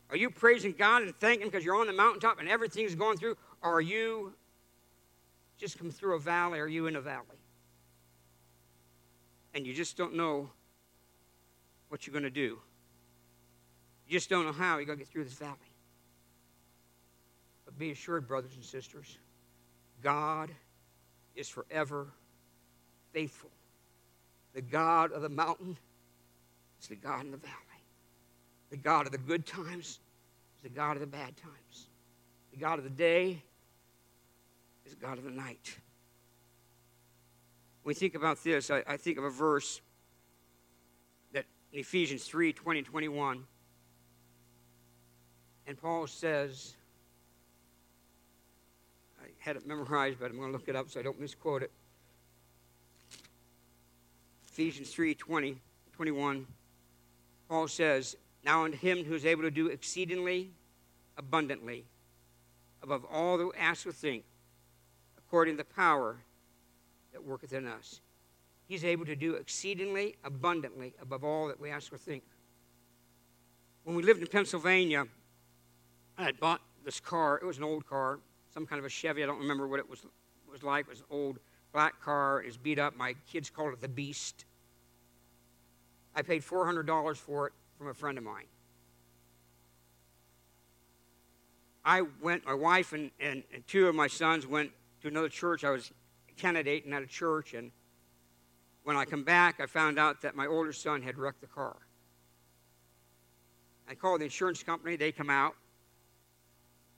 Are 0.09 0.17
you 0.17 0.31
praising 0.31 0.73
God 0.77 1.03
and 1.03 1.15
thanking 1.15 1.47
because 1.47 1.63
you're 1.63 1.75
on 1.75 1.85
the 1.85 1.93
mountaintop 1.93 2.39
and 2.39 2.49
everything's 2.49 2.95
going 2.95 3.17
through? 3.17 3.37
Or 3.61 3.73
are 3.73 3.81
you 3.81 4.33
just 5.59 5.77
come 5.77 5.91
through 5.91 6.15
a 6.15 6.19
valley, 6.19 6.59
are 6.59 6.67
you 6.67 6.87
in 6.87 6.95
a 6.95 7.01
valley? 7.01 7.25
And 9.53 9.67
you 9.67 9.73
just 9.73 9.97
don't 9.97 10.15
know 10.15 10.49
what 11.89 12.07
you're 12.07 12.13
going 12.13 12.23
to 12.23 12.29
do. 12.29 12.59
You 14.07 14.13
just 14.13 14.29
don't 14.29 14.45
know 14.45 14.53
how 14.53 14.77
you're 14.77 14.85
going 14.85 14.97
to 14.97 15.03
get 15.03 15.11
through 15.11 15.25
this 15.25 15.33
valley. 15.33 15.57
But 17.65 17.77
be 17.77 17.91
assured, 17.91 18.27
brothers 18.27 18.55
and 18.55 18.63
sisters, 18.63 19.17
God 20.01 20.49
is 21.35 21.49
forever 21.49 22.07
faithful. 23.11 23.51
The 24.53 24.61
God 24.61 25.11
of 25.11 25.21
the 25.21 25.29
mountain 25.29 25.77
is 26.81 26.87
the 26.87 26.95
God 26.95 27.25
in 27.25 27.31
the 27.31 27.37
valley. 27.37 27.53
The 28.69 28.77
God 28.77 29.05
of 29.05 29.11
the 29.11 29.17
good 29.17 29.45
times 29.45 29.99
is 30.55 30.63
the 30.63 30.69
God 30.69 30.95
of 30.95 31.01
the 31.01 31.07
bad 31.07 31.35
times. 31.37 31.87
The 32.51 32.57
God 32.57 32.77
of 32.77 32.83
the 32.83 32.89
day 32.89 33.43
is 34.89 34.95
God 34.95 35.17
of 35.17 35.23
the 35.23 35.29
night. 35.29 35.75
When 37.83 37.91
we 37.91 37.93
think 37.93 38.15
about 38.15 38.43
this, 38.43 38.71
I, 38.71 38.83
I 38.87 38.97
think 38.97 39.17
of 39.17 39.23
a 39.23 39.29
verse 39.29 39.81
that 41.31 41.45
in 41.71 41.79
Ephesians 41.79 42.23
3 42.25 42.53
20 42.53 42.79
and 42.79 42.87
21. 42.87 43.43
And 45.67 45.79
Paul 45.79 46.07
says, 46.07 46.73
I 49.21 49.27
had 49.37 49.55
it 49.55 49.67
memorized, 49.67 50.19
but 50.19 50.31
I'm 50.31 50.37
going 50.37 50.51
to 50.51 50.57
look 50.57 50.67
it 50.67 50.75
up 50.75 50.89
so 50.89 50.99
I 50.99 51.03
don't 51.03 51.19
misquote 51.19 51.61
it. 51.61 51.71
Ephesians 54.51 54.89
3 54.89 55.13
20, 55.13 55.57
21. 55.93 56.47
Paul 57.47 57.67
says, 57.67 58.17
Now 58.43 58.65
unto 58.65 58.77
him 58.77 59.03
who 59.03 59.13
is 59.13 59.25
able 59.25 59.43
to 59.43 59.51
do 59.51 59.67
exceedingly 59.67 60.49
abundantly 61.15 61.85
above 62.81 63.05
all 63.11 63.37
that 63.37 63.45
we 63.45 63.51
ask 63.59 63.85
or 63.85 63.91
think, 63.91 64.23
according 65.29 65.53
to 65.53 65.57
the 65.59 65.73
power 65.75 66.17
that 67.11 67.23
worketh 67.23 67.53
in 67.53 67.67
us. 67.67 68.01
He's 68.67 68.83
able 68.83 69.05
to 69.05 69.15
do 69.15 69.35
exceedingly 69.35 70.15
abundantly 70.23 70.95
above 70.99 71.23
all 71.23 71.47
that 71.49 71.59
we 71.59 71.69
ask 71.69 71.93
or 71.93 71.99
think. 71.99 72.23
When 73.83 73.95
we 73.95 74.01
lived 74.01 74.21
in 74.21 74.27
Pennsylvania, 74.27 75.05
I 76.17 76.23
had 76.23 76.39
bought 76.39 76.61
this 76.83 76.99
car. 76.99 77.37
It 77.39 77.45
was 77.45 77.59
an 77.59 77.63
old 77.63 77.87
car, 77.87 78.19
some 78.51 78.65
kind 78.65 78.79
of 78.79 78.85
a 78.85 78.89
Chevy. 78.89 79.21
I 79.21 79.27
don't 79.27 79.37
remember 79.37 79.67
what 79.67 79.79
it 79.79 79.87
was, 79.87 80.03
was 80.51 80.63
like. 80.63 80.85
It 80.85 80.89
was 80.89 81.01
an 81.01 81.05
old 81.11 81.37
black 81.73 82.01
car. 82.01 82.41
It 82.41 82.47
was 82.47 82.57
beat 82.57 82.79
up. 82.79 82.97
My 82.97 83.13
kids 83.31 83.51
called 83.51 83.73
it 83.73 83.81
the 83.81 83.87
Beast. 83.87 84.45
I 86.15 86.23
paid 86.23 86.41
$400 86.41 87.17
for 87.17 87.45
it 87.45 87.53
from 87.77 87.89
a 87.89 87.93
friend 87.93 88.17
of 88.17 88.23
mine. 88.23 88.45
I 91.85 92.01
went, 92.19 92.47
my 92.47 92.55
wife 92.55 92.93
and, 92.93 93.11
and, 93.19 93.43
and 93.53 93.65
two 93.67 93.87
of 93.87 93.93
my 93.93 94.07
sons 94.07 94.47
went 94.47 94.71
to 95.01 95.07
another 95.07 95.29
church. 95.29 95.63
I 95.63 95.69
was 95.69 95.91
a 96.29 96.33
candidate 96.33 96.85
at 96.91 97.01
a 97.01 97.07
church, 97.07 97.53
and 97.53 97.71
when 98.83 98.97
I 98.97 99.05
come 99.05 99.23
back, 99.23 99.59
I 99.59 99.65
found 99.65 99.99
out 99.99 100.21
that 100.21 100.35
my 100.35 100.47
older 100.47 100.73
son 100.73 101.01
had 101.01 101.17
wrecked 101.17 101.41
the 101.41 101.47
car. 101.47 101.77
I 103.89 103.95
called 103.95 104.21
the 104.21 104.25
insurance 104.25 104.61
company. 104.61 104.95
They 104.95 105.11
come 105.11 105.29
out. 105.29 105.55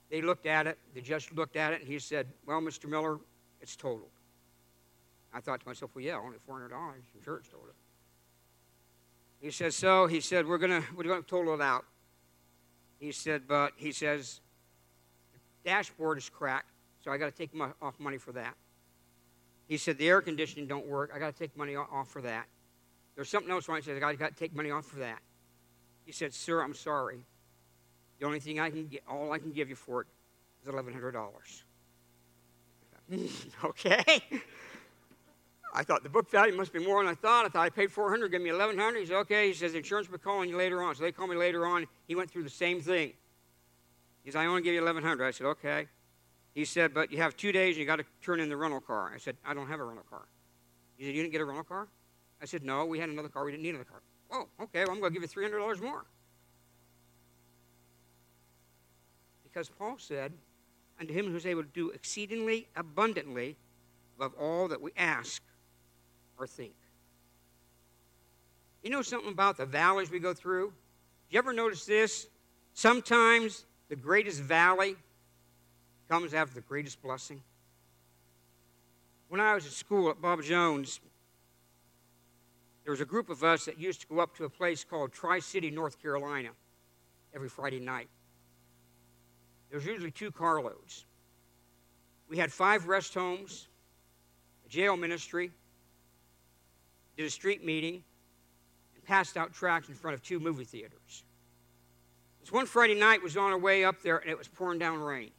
They 0.09 0.21
looked 0.21 0.45
at 0.45 0.67
it. 0.67 0.77
The 0.93 1.01
judge 1.01 1.31
looked 1.33 1.55
at 1.55 1.73
it, 1.73 1.81
and 1.81 1.87
he 1.87 1.99
said, 1.99 2.27
Well, 2.45 2.59
Mr. 2.61 2.89
Miller, 2.89 3.19
it's 3.61 3.75
totaled. 3.75 4.11
I 5.33 5.39
thought 5.39 5.61
to 5.61 5.67
myself, 5.67 5.91
Well, 5.95 6.03
yeah, 6.03 6.17
only 6.17 6.37
$400. 6.49 6.71
Insurance 7.15 7.47
told 7.47 7.67
it. 7.69 7.75
He 9.39 9.51
says, 9.51 9.75
So, 9.75 10.07
he 10.07 10.19
said, 10.19 10.45
We're 10.45 10.57
to 10.57 10.83
we're 10.95 11.03
gonna 11.03 11.21
total 11.21 11.53
it 11.53 11.61
out. 11.61 11.85
He 12.99 13.11
said, 13.11 13.47
But 13.47 13.73
he 13.77 13.91
says, 13.93 14.41
dashboard 15.63 16.17
is 16.17 16.29
cracked, 16.29 16.70
so 17.03 17.11
I 17.11 17.17
got 17.17 17.25
to 17.25 17.31
take 17.31 17.53
my, 17.53 17.69
off 17.81 17.99
money 17.99 18.17
for 18.17 18.31
that. 18.33 18.55
He 19.67 19.77
said 19.77 19.97
the 19.97 20.07
air 20.07 20.21
conditioning 20.21 20.67
don't 20.67 20.87
work. 20.87 21.11
I 21.13 21.19
got 21.19 21.33
to 21.33 21.39
take 21.39 21.55
money 21.57 21.75
off 21.75 22.09
for 22.09 22.21
that. 22.21 22.45
There's 23.15 23.29
something 23.29 23.51
else 23.51 23.67
wrong. 23.67 23.77
He 23.77 23.83
said 23.83 24.01
I 24.01 24.13
got 24.15 24.29
to 24.29 24.35
take 24.35 24.55
money 24.55 24.71
off 24.71 24.85
for 24.85 24.99
that. 24.99 25.19
He 26.05 26.11
said, 26.11 26.33
"Sir, 26.33 26.61
I'm 26.61 26.73
sorry. 26.73 27.19
The 28.19 28.25
only 28.25 28.39
thing 28.39 28.59
I 28.59 28.69
can 28.69 28.87
get, 28.87 29.03
all 29.07 29.31
I 29.31 29.39
can 29.39 29.51
give 29.51 29.69
you 29.69 29.75
for 29.75 30.01
it 30.01 30.07
is 30.61 30.67
eleven 30.67 30.93
hundred 30.93 31.11
dollars." 31.11 31.63
okay. 33.63 34.21
I 35.73 35.83
thought 35.83 36.03
the 36.03 36.09
book 36.09 36.29
value 36.29 36.55
must 36.55 36.73
be 36.73 36.79
more 36.79 37.03
than 37.03 37.11
I 37.11 37.15
thought. 37.15 37.45
I 37.45 37.49
thought 37.49 37.65
I 37.65 37.69
paid 37.69 37.91
400, 37.91 38.29
give 38.29 38.41
me 38.41 38.51
1100. 38.51 38.99
He 38.99 39.05
said, 39.05 39.15
okay. 39.17 39.47
He 39.47 39.53
says, 39.53 39.73
insurance 39.73 40.09
will 40.09 40.17
be 40.17 40.23
calling 40.23 40.49
you 40.49 40.57
later 40.57 40.83
on. 40.83 40.95
So 40.95 41.03
they 41.03 41.11
called 41.11 41.29
me 41.29 41.37
later 41.37 41.65
on. 41.65 41.87
He 42.07 42.15
went 42.15 42.29
through 42.29 42.43
the 42.43 42.49
same 42.49 42.81
thing. 42.81 43.13
He 44.23 44.31
said, 44.31 44.41
I 44.41 44.45
only 44.47 44.61
give 44.61 44.73
you 44.73 44.81
1100 44.81 45.25
I 45.25 45.31
said, 45.31 45.47
okay. 45.47 45.87
He 46.53 46.65
said, 46.65 46.93
but 46.93 47.11
you 47.11 47.17
have 47.19 47.37
two 47.37 47.51
days 47.51 47.75
and 47.75 47.81
you 47.81 47.85
got 47.85 47.97
to 47.97 48.05
turn 48.21 48.39
in 48.39 48.49
the 48.49 48.57
rental 48.57 48.81
car. 48.81 49.11
I 49.13 49.17
said, 49.17 49.37
I 49.45 49.53
don't 49.53 49.67
have 49.67 49.79
a 49.79 49.83
rental 49.83 50.05
car. 50.09 50.23
He 50.97 51.05
said, 51.05 51.15
you 51.15 51.21
didn't 51.21 51.31
get 51.31 51.41
a 51.41 51.45
rental 51.45 51.63
car? 51.63 51.87
I 52.41 52.45
said, 52.45 52.63
no, 52.63 52.85
we 52.85 52.99
had 52.99 53.09
another 53.09 53.29
car. 53.29 53.45
We 53.45 53.51
didn't 53.51 53.63
need 53.63 53.69
another 53.69 53.85
car. 53.85 54.01
Oh, 54.31 54.47
okay, 54.63 54.83
well, 54.83 54.91
I'm 54.91 54.99
going 54.99 55.13
to 55.13 55.19
give 55.19 55.29
you 55.35 55.41
$300 55.41 55.81
more. 55.81 56.05
Because 59.43 59.69
Paul 59.69 59.95
said, 59.97 60.33
unto 60.99 61.13
him 61.13 61.27
who 61.27 61.35
is 61.35 61.45
able 61.45 61.63
to 61.63 61.69
do 61.69 61.89
exceedingly 61.89 62.67
abundantly 62.75 63.57
above 64.17 64.33
all 64.39 64.67
that 64.67 64.81
we 64.81 64.91
ask 64.97 65.41
or 66.37 66.47
think. 66.47 66.73
You 68.83 68.89
know 68.89 69.01
something 69.01 69.31
about 69.31 69.57
the 69.57 69.65
valleys 69.65 70.09
we 70.09 70.19
go 70.19 70.33
through? 70.33 70.73
You 71.29 71.39
ever 71.39 71.53
notice 71.53 71.85
this? 71.85 72.27
Sometimes 72.73 73.65
the 73.89 73.95
greatest 73.95 74.41
valley 74.41 74.95
comes 76.11 76.33
after 76.33 76.55
the 76.55 76.61
greatest 76.67 77.01
blessing. 77.01 77.41
When 79.29 79.39
I 79.39 79.55
was 79.55 79.65
at 79.65 79.71
school 79.71 80.09
at 80.09 80.21
Bob 80.21 80.43
Jones, 80.43 80.99
there 82.83 82.91
was 82.91 82.99
a 82.99 83.05
group 83.05 83.29
of 83.29 83.45
us 83.45 83.63
that 83.63 83.79
used 83.79 84.01
to 84.01 84.07
go 84.07 84.19
up 84.19 84.35
to 84.35 84.43
a 84.43 84.49
place 84.49 84.83
called 84.83 85.13
Tri 85.13 85.39
City, 85.39 85.71
North 85.71 86.01
Carolina, 86.01 86.49
every 87.33 87.47
Friday 87.47 87.79
night. 87.79 88.09
There 89.69 89.79
was 89.79 89.85
usually 89.85 90.11
two 90.11 90.31
carloads. 90.31 91.05
We 92.27 92.35
had 92.35 92.51
five 92.51 92.89
rest 92.89 93.13
homes, 93.13 93.69
a 94.65 94.69
jail 94.69 94.97
ministry, 94.97 95.49
did 97.15 97.25
a 97.25 97.29
street 97.29 97.63
meeting, 97.63 98.03
and 98.95 99.03
passed 99.05 99.37
out 99.37 99.53
tracts 99.53 99.87
in 99.87 99.95
front 99.95 100.15
of 100.15 100.21
two 100.21 100.41
movie 100.41 100.65
theaters. 100.65 101.23
This 102.41 102.51
one 102.51 102.65
Friday 102.65 102.99
night 102.99 103.23
was 103.23 103.37
on 103.37 103.53
our 103.53 103.57
way 103.57 103.85
up 103.85 104.01
there 104.01 104.17
and 104.17 104.29
it 104.29 104.37
was 104.37 104.49
pouring 104.49 104.77
down 104.77 104.99
rain. 104.99 105.31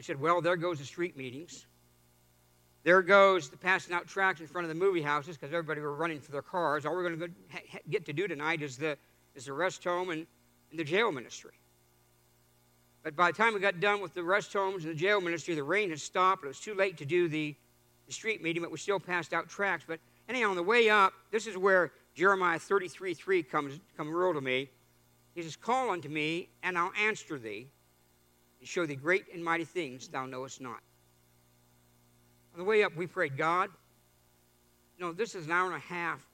We 0.00 0.04
said, 0.04 0.18
Well, 0.18 0.40
there 0.40 0.56
goes 0.56 0.78
the 0.78 0.86
street 0.86 1.14
meetings. 1.14 1.66
There 2.84 3.02
goes 3.02 3.50
the 3.50 3.58
passing 3.58 3.94
out 3.94 4.06
tracts 4.06 4.40
in 4.40 4.46
front 4.46 4.64
of 4.64 4.70
the 4.70 4.74
movie 4.74 5.02
houses 5.02 5.36
because 5.36 5.52
everybody 5.52 5.82
were 5.82 5.92
running 5.92 6.20
for 6.20 6.32
their 6.32 6.40
cars. 6.40 6.86
All 6.86 6.94
we're 6.94 7.06
going 7.06 7.20
to 7.20 7.30
get 7.90 8.06
to 8.06 8.14
do 8.14 8.26
tonight 8.26 8.62
is 8.62 8.78
the, 8.78 8.96
is 9.34 9.44
the 9.44 9.52
rest 9.52 9.84
home 9.84 10.08
and, 10.08 10.26
and 10.70 10.80
the 10.80 10.84
jail 10.84 11.12
ministry. 11.12 11.52
But 13.02 13.14
by 13.14 13.30
the 13.30 13.36
time 13.36 13.52
we 13.52 13.60
got 13.60 13.78
done 13.78 14.00
with 14.00 14.14
the 14.14 14.22
rest 14.22 14.54
homes 14.54 14.86
and 14.86 14.94
the 14.94 14.98
jail 14.98 15.20
ministry, 15.20 15.54
the 15.54 15.62
rain 15.62 15.90
had 15.90 16.00
stopped. 16.00 16.44
It 16.44 16.48
was 16.48 16.60
too 16.60 16.74
late 16.74 16.96
to 16.96 17.04
do 17.04 17.28
the, 17.28 17.54
the 18.06 18.12
street 18.14 18.42
meeting, 18.42 18.62
but 18.62 18.72
we 18.72 18.78
still 18.78 19.00
passed 19.00 19.34
out 19.34 19.50
tracts. 19.50 19.84
But 19.86 20.00
anyhow, 20.30 20.48
on 20.48 20.56
the 20.56 20.62
way 20.62 20.88
up, 20.88 21.12
this 21.30 21.46
is 21.46 21.58
where 21.58 21.92
Jeremiah 22.14 22.58
33 22.58 23.12
3 23.12 23.42
comes, 23.42 23.78
comes 23.98 24.10
real 24.10 24.32
to 24.32 24.40
me. 24.40 24.70
He 25.34 25.42
says, 25.42 25.56
Call 25.56 25.90
unto 25.90 26.08
me, 26.08 26.48
and 26.62 26.78
I'll 26.78 26.92
answer 26.98 27.38
thee, 27.38 27.68
and 28.60 28.68
show 28.68 28.86
thee 28.86 28.94
great 28.94 29.24
and 29.32 29.42
mighty 29.42 29.64
things 29.64 30.08
thou 30.08 30.26
knowest 30.26 30.60
not. 30.60 30.80
On 32.54 32.58
the 32.58 32.64
way 32.64 32.82
up, 32.82 32.94
we 32.96 33.06
prayed, 33.06 33.36
God, 33.36 33.70
you 34.98 35.04
know, 35.04 35.12
this 35.12 35.34
is 35.34 35.46
an 35.46 35.52
hour 35.52 35.66
and 35.66 35.76
a 35.76 35.86
half 35.86 36.26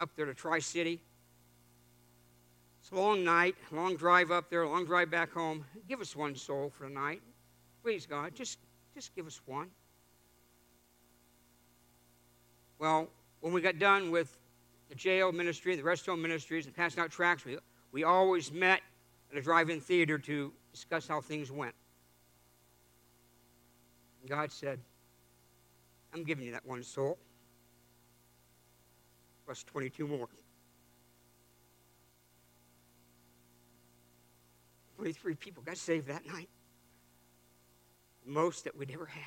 up 0.00 0.10
there 0.16 0.26
to 0.26 0.34
Tri 0.34 0.58
City. 0.58 1.00
It's 2.80 2.90
a 2.90 2.94
long 2.94 3.22
night, 3.22 3.54
long 3.70 3.96
drive 3.96 4.30
up 4.30 4.50
there, 4.50 4.66
long 4.66 4.84
drive 4.84 5.10
back 5.10 5.32
home. 5.32 5.64
Give 5.88 6.00
us 6.00 6.16
one 6.16 6.34
soul 6.34 6.70
for 6.76 6.84
the 6.84 6.94
night. 6.94 7.20
Please, 7.82 8.06
God, 8.06 8.34
just, 8.34 8.58
just 8.94 9.14
give 9.14 9.26
us 9.26 9.40
one. 9.46 9.68
Well, 12.78 13.08
when 13.40 13.52
we 13.52 13.60
got 13.60 13.78
done 13.78 14.10
with 14.10 14.38
the 14.88 14.94
jail 14.94 15.32
ministry, 15.32 15.76
the 15.76 15.82
rest 15.82 16.06
home 16.06 16.22
ministries, 16.22 16.66
and 16.66 16.74
passing 16.74 17.02
out 17.02 17.10
tracts, 17.10 17.44
we 17.44 17.58
we 17.92 18.04
always 18.04 18.52
met 18.52 18.80
at 19.32 19.38
a 19.38 19.42
drive 19.42 19.70
in 19.70 19.80
theater 19.80 20.18
to 20.18 20.52
discuss 20.78 21.08
how 21.08 21.20
things 21.20 21.50
went. 21.50 21.74
And 24.20 24.30
God 24.30 24.52
said, 24.52 24.78
I'm 26.14 26.22
giving 26.22 26.44
you 26.44 26.52
that 26.52 26.64
one 26.64 26.84
soul, 26.84 27.18
plus 29.44 29.64
22 29.64 30.06
more. 30.06 30.28
23 34.98 35.34
people 35.34 35.64
got 35.64 35.76
saved 35.76 36.06
that 36.06 36.24
night. 36.26 36.48
Most 38.24 38.62
that 38.62 38.76
we'd 38.76 38.92
ever 38.92 39.06
had. 39.06 39.22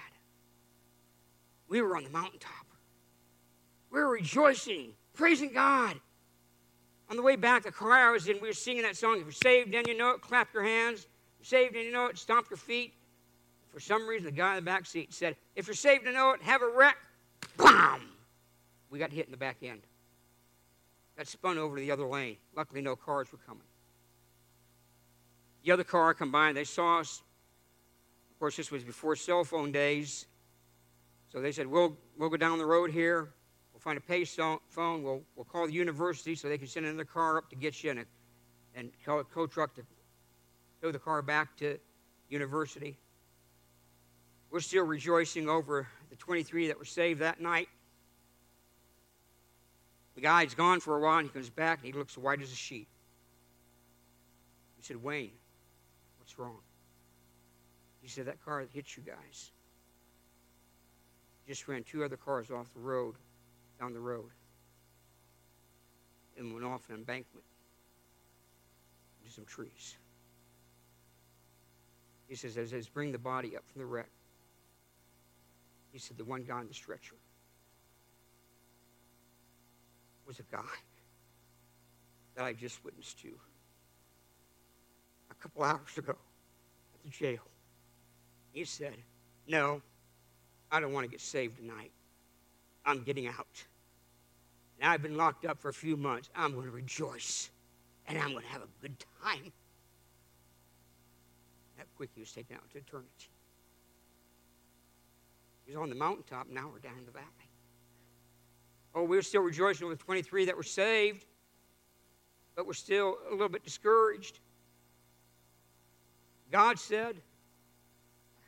We 1.68 1.82
were 1.82 1.97
on 1.97 2.06
the 2.06 2.10
mountaintop. 2.10 2.66
We 3.91 3.99
were 3.99 4.10
rejoicing, 4.10 4.93
praising 5.14 5.52
God. 5.52 5.99
On 7.10 7.18
the 7.18 7.24
way 7.24 7.36
back, 7.36 7.64
the 7.64 7.72
car 7.72 7.91
I 7.91 8.12
was 8.12 8.30
in, 8.30 8.38
we 8.41 8.47
were 8.47 8.54
singing 8.54 8.84
that 8.84 8.95
song. 8.95 9.18
If 9.18 9.24
you're 9.24 9.32
saved 9.34 9.74
then 9.74 9.84
you 9.86 9.97
know 9.97 10.12
it, 10.12 10.22
clap 10.22 10.54
your 10.54 10.64
hands. 10.64 11.08
Saved 11.42 11.76
and 11.76 11.86
you 11.86 11.92
know 11.92 12.08
it, 12.08 12.18
stomp 12.18 12.50
your 12.50 12.58
feet. 12.58 12.94
For 13.70 13.80
some 13.80 14.08
reason, 14.08 14.26
the 14.26 14.32
guy 14.32 14.58
in 14.58 14.64
the 14.64 14.70
back 14.70 14.86
seat 14.86 15.14
said, 15.14 15.36
If 15.56 15.68
you're 15.68 15.76
saved 15.76 16.06
and 16.06 16.16
know 16.16 16.32
it, 16.32 16.42
have 16.42 16.62
a 16.62 16.68
wreck. 16.68 16.98
Bam! 17.58 18.02
We 18.89 19.00
got 19.00 19.12
hit 19.12 19.26
in 19.26 19.32
the 19.32 19.38
back 19.38 19.58
end. 19.64 19.82
Got 21.18 21.28
spun 21.28 21.58
over 21.58 21.78
to 21.78 21.82
the 21.82 21.92
other 21.92 22.06
lane. 22.06 22.38
Luckily, 22.56 22.82
no 22.82 22.96
cars 22.96 23.32
were 23.32 23.39
coming. 23.46 23.64
The 25.64 25.72
other 25.72 25.84
car 25.84 26.14
combined, 26.14 26.58
they 26.58 26.64
saw 26.64 27.00
us. 27.00 27.22
Of 28.32 28.39
course, 28.39 28.58
this 28.58 28.72
was 28.72 28.84
before 28.84 29.16
cell 29.16 29.44
phone 29.44 29.72
days. 29.72 30.26
So 31.32 31.39
they 31.39 31.52
said, 31.52 31.68
We'll, 31.68 31.96
we'll 32.18 32.30
go 32.30 32.38
down 32.38 32.58
the 32.58 32.66
road 32.66 32.92
here 32.92 33.30
We'll 33.82 33.96
find 33.96 33.98
a 33.98 34.02
pay 34.02 34.26
phone. 34.26 34.60
We'll, 35.02 35.22
we'll 35.36 35.46
call 35.46 35.66
the 35.66 35.74
university 35.74 36.36
so 36.36 36.48
they 36.48 36.60
can 36.60 36.68
send 36.68 36.86
another 36.86 37.04
car 37.04 37.39
up 37.39 37.50
to 37.50 37.56
get 37.56 37.84
you 37.84 37.89
and, 37.89 38.00
a, 38.02 38.06
and 38.76 38.92
call 39.04 39.20
a 39.20 39.24
tow 39.24 39.48
truck 39.48 39.74
to 39.76 39.82
tow 40.82 40.92
the 40.92 41.00
car 41.00 41.22
back 41.22 41.56
to 41.58 41.78
university. 42.30 42.98
We're 44.50 44.60
still 44.60 44.84
rejoicing 44.84 45.48
over 45.48 45.88
the 46.10 46.16
23 46.16 46.68
that 46.68 46.80
were 46.80 46.86
saved 46.86 47.22
that 47.22 47.40
night. 47.40 47.70
The 50.16 50.22
guy's 50.22 50.54
gone 50.54 50.80
for 50.80 50.98
a 50.98 51.00
while 51.00 51.20
and 51.20 51.28
he 51.28 51.34
comes 51.34 51.50
back 51.50 51.80
and 51.80 51.94
he 51.94 51.98
looks 51.98 52.18
white 52.18 52.42
as 52.42 52.52
a 52.52 52.56
sheet. 52.56 52.88
He 54.78 54.84
said, 54.84 55.02
Wayne, 55.02 55.32
what's 56.20 56.38
wrong? 56.38 56.60
He 58.02 58.10
said, 58.10 58.26
That 58.26 58.44
car 58.44 58.62
that 58.62 58.72
hit 58.72 58.98
you 58.98 59.04
guys 59.04 59.52
just 61.48 61.68
ran 61.68 61.84
two 61.84 62.04
other 62.04 62.16
cars 62.16 62.50
off 62.50 62.74
the 62.74 62.80
road, 62.80 63.16
down 63.78 63.94
the 63.94 64.00
road, 64.00 64.30
and 66.38 66.54
went 66.54 66.66
off 66.66 66.88
an 66.90 66.96
embankment 66.96 67.46
into 69.22 69.34
some 69.34 69.44
trees. 69.44 69.98
He 72.32 72.38
says, 72.38 72.56
as 72.56 72.72
they 72.72 72.82
bring 72.94 73.12
the 73.12 73.18
body 73.18 73.58
up 73.58 73.64
from 73.70 73.82
the 73.82 73.86
wreck, 73.86 74.08
he 75.92 76.00
said, 76.00 76.16
the 76.16 76.24
one 76.24 76.44
guy 76.44 76.60
on 76.60 76.68
the 76.70 76.74
stretcher 76.74 77.18
was 80.26 80.40
a 80.40 80.44
guy 80.44 80.62
that 82.38 82.46
I 82.46 82.54
just 82.54 82.86
witnessed 82.86 83.20
to 83.24 83.34
a 85.30 85.34
couple 85.44 85.62
hours 85.62 85.98
ago 85.98 86.16
at 86.94 87.04
the 87.04 87.10
jail. 87.10 87.42
He 88.54 88.64
said, 88.64 88.96
No, 89.46 89.82
I 90.72 90.80
don't 90.80 90.94
want 90.94 91.04
to 91.04 91.12
get 91.12 91.20
saved 91.20 91.58
tonight. 91.58 91.92
I'm 92.86 93.04
getting 93.04 93.28
out. 93.28 93.66
And 94.80 94.90
I've 94.90 95.02
been 95.02 95.18
locked 95.18 95.44
up 95.44 95.60
for 95.60 95.68
a 95.68 95.74
few 95.74 95.98
months. 95.98 96.30
I'm 96.34 96.54
going 96.54 96.68
to 96.68 96.72
rejoice 96.72 97.50
and 98.08 98.18
I'm 98.18 98.32
going 98.32 98.44
to 98.44 98.50
have 98.52 98.62
a 98.62 98.82
good 98.82 98.96
time. 99.22 99.52
He 102.14 102.22
was 102.22 102.32
taken 102.32 102.56
out 102.56 102.70
to 102.72 102.78
eternity. 102.80 103.30
He's 105.66 105.76
on 105.76 105.89
the 105.89 105.95
mountaintop, 105.95 106.47
now 106.49 106.70
we're 106.72 106.80
down 106.80 106.97
in 106.97 107.06
the 107.06 107.12
valley. 107.12 107.26
Oh, 108.93 109.04
we're 109.04 109.22
still 109.22 109.41
rejoicing 109.41 109.88
with 109.88 109.99
23 109.99 110.45
that 110.45 110.58
were 110.58 110.64
saved, 110.64 111.26
but 112.56 112.66
we're 112.68 112.74
still 112.74 113.18
a 113.30 113.32
little 113.32 113.49
bit 113.49 113.64
discouraged. 113.64 114.39
God 116.52 116.78
said, 116.78 117.16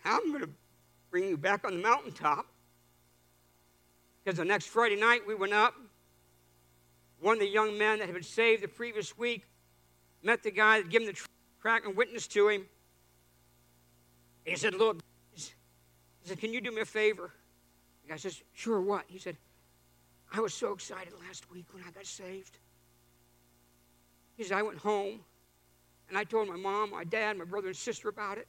I'm 0.03 0.27
going 0.29 0.41
to 0.41 0.49
bring 1.11 1.29
you 1.29 1.37
back 1.37 1.65
on 1.65 1.75
the 1.75 1.81
mountaintop. 1.81 2.45
Because 4.23 4.37
the 4.37 4.45
next 4.45 4.67
Friday 4.67 4.95
night 4.95 5.21
we 5.27 5.35
went 5.35 5.53
up. 5.53 5.75
One 7.19 7.35
of 7.35 7.39
the 7.39 7.47
young 7.47 7.77
men 7.77 7.99
that 7.99 8.05
had 8.05 8.13
been 8.13 8.23
saved 8.23 8.63
the 8.63 8.67
previous 8.67 9.17
week 9.17 9.45
met 10.23 10.43
the 10.43 10.51
guy 10.51 10.81
that 10.81 10.89
gave 10.89 11.01
him 11.01 11.07
the 11.07 11.17
track 11.61 11.85
and 11.85 11.95
witnessed 11.95 12.31
to 12.33 12.49
him. 12.49 12.65
He 14.45 14.55
said, 14.55 14.73
Look, 14.75 15.01
he 15.35 15.41
said, 16.23 16.39
Can 16.39 16.53
you 16.53 16.61
do 16.61 16.71
me 16.71 16.81
a 16.81 16.85
favor? 16.85 17.31
The 18.03 18.09
guy 18.09 18.17
says, 18.17 18.41
Sure, 18.53 18.81
what? 18.81 19.05
He 19.07 19.19
said, 19.19 19.37
I 20.33 20.39
was 20.39 20.53
so 20.53 20.73
excited 20.73 21.13
last 21.27 21.49
week 21.51 21.65
when 21.71 21.83
I 21.83 21.91
got 21.91 22.05
saved. 22.05 22.57
He 24.35 24.43
said, 24.43 24.57
I 24.57 24.63
went 24.63 24.79
home 24.79 25.19
and 26.09 26.17
I 26.17 26.23
told 26.23 26.47
my 26.47 26.55
mom, 26.55 26.91
my 26.91 27.03
dad, 27.03 27.37
my 27.37 27.45
brother, 27.45 27.67
and 27.67 27.75
sister 27.75 28.09
about 28.09 28.37
it. 28.37 28.47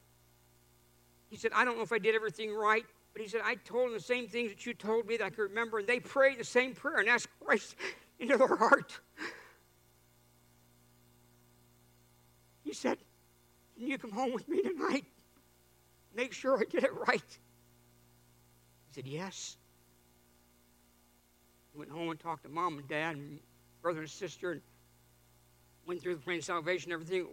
He 1.28 1.36
said, 1.36 1.52
I 1.54 1.64
don't 1.64 1.76
know 1.76 1.82
if 1.82 1.92
I 1.92 1.98
did 1.98 2.14
everything 2.14 2.54
right, 2.54 2.84
but 3.12 3.22
he 3.22 3.28
said, 3.28 3.42
I 3.44 3.56
told 3.56 3.86
them 3.86 3.94
the 3.94 4.00
same 4.00 4.28
things 4.28 4.50
that 4.50 4.66
you 4.66 4.74
told 4.74 5.06
me 5.06 5.16
that 5.16 5.24
I 5.24 5.30
could 5.30 5.42
remember, 5.42 5.78
and 5.78 5.86
they 5.86 6.00
prayed 6.00 6.38
the 6.38 6.44
same 6.44 6.74
prayer 6.74 6.98
and 6.98 7.08
asked 7.08 7.28
Christ 7.44 7.76
into 8.18 8.36
their 8.36 8.56
heart. 8.56 8.98
He 12.62 12.72
said, 12.72 12.98
Can 13.76 13.88
you 13.88 13.98
come 13.98 14.12
home 14.12 14.32
with 14.32 14.48
me 14.48 14.62
tonight? 14.62 15.04
Make 16.14 16.32
sure 16.32 16.58
I 16.58 16.64
get 16.64 16.84
it 16.84 16.94
right. 17.08 17.38
He 18.88 18.94
said, 18.94 19.06
Yes. 19.06 19.56
Went 21.74 21.90
home 21.90 22.10
and 22.10 22.20
talked 22.20 22.44
to 22.44 22.48
mom 22.48 22.78
and 22.78 22.88
dad 22.88 23.16
and 23.16 23.40
brother 23.82 24.00
and 24.00 24.08
sister 24.08 24.52
and 24.52 24.60
went 25.86 26.00
through 26.00 26.14
the 26.14 26.20
plan 26.20 26.38
of 26.38 26.44
salvation, 26.44 26.92
everything 26.92 27.26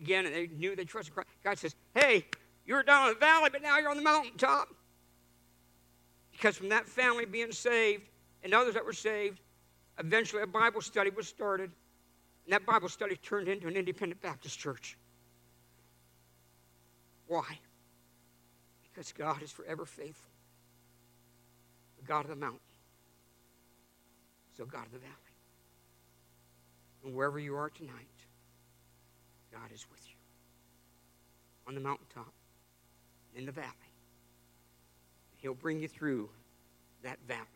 again, 0.00 0.26
and 0.26 0.34
they 0.34 0.46
knew 0.46 0.76
they 0.76 0.84
trusted 0.84 1.14
Christ. 1.14 1.28
God 1.42 1.58
says, 1.58 1.74
Hey, 1.94 2.26
you 2.66 2.74
were 2.74 2.82
down 2.82 3.08
in 3.08 3.14
the 3.14 3.20
valley, 3.20 3.48
but 3.50 3.62
now 3.62 3.78
you're 3.78 3.90
on 3.90 3.96
the 3.96 4.02
mountaintop. 4.02 4.68
Because 6.32 6.56
from 6.56 6.68
that 6.68 6.86
family 6.86 7.24
being 7.24 7.50
saved 7.50 8.02
and 8.44 8.54
others 8.54 8.74
that 8.74 8.84
were 8.84 8.92
saved, 8.92 9.40
eventually 9.98 10.42
a 10.42 10.46
Bible 10.46 10.80
study 10.80 11.10
was 11.10 11.26
started. 11.26 11.70
And 12.44 12.52
that 12.52 12.64
Bible 12.64 12.88
study 12.88 13.16
turned 13.16 13.48
into 13.48 13.66
an 13.66 13.76
independent 13.76 14.20
Baptist 14.20 14.58
church. 14.58 14.96
Why? 17.26 17.58
Because 18.98 19.12
God 19.12 19.42
is 19.44 19.52
forever 19.52 19.86
faithful. 19.86 20.32
The 22.00 22.04
God 22.04 22.24
of 22.24 22.30
the 22.30 22.34
mountain. 22.34 22.58
So 24.56 24.64
God 24.64 24.86
of 24.86 24.90
the 24.90 24.98
valley. 24.98 25.14
And 27.04 27.14
wherever 27.14 27.38
you 27.38 27.54
are 27.54 27.70
tonight, 27.70 27.94
God 29.52 29.70
is 29.72 29.86
with 29.88 30.04
you. 30.08 30.16
On 31.68 31.76
the 31.76 31.80
mountaintop, 31.80 32.32
in 33.36 33.46
the 33.46 33.52
valley. 33.52 33.68
He'll 35.36 35.54
bring 35.54 35.78
you 35.78 35.86
through 35.86 36.28
that 37.04 37.18
valley 37.28 37.46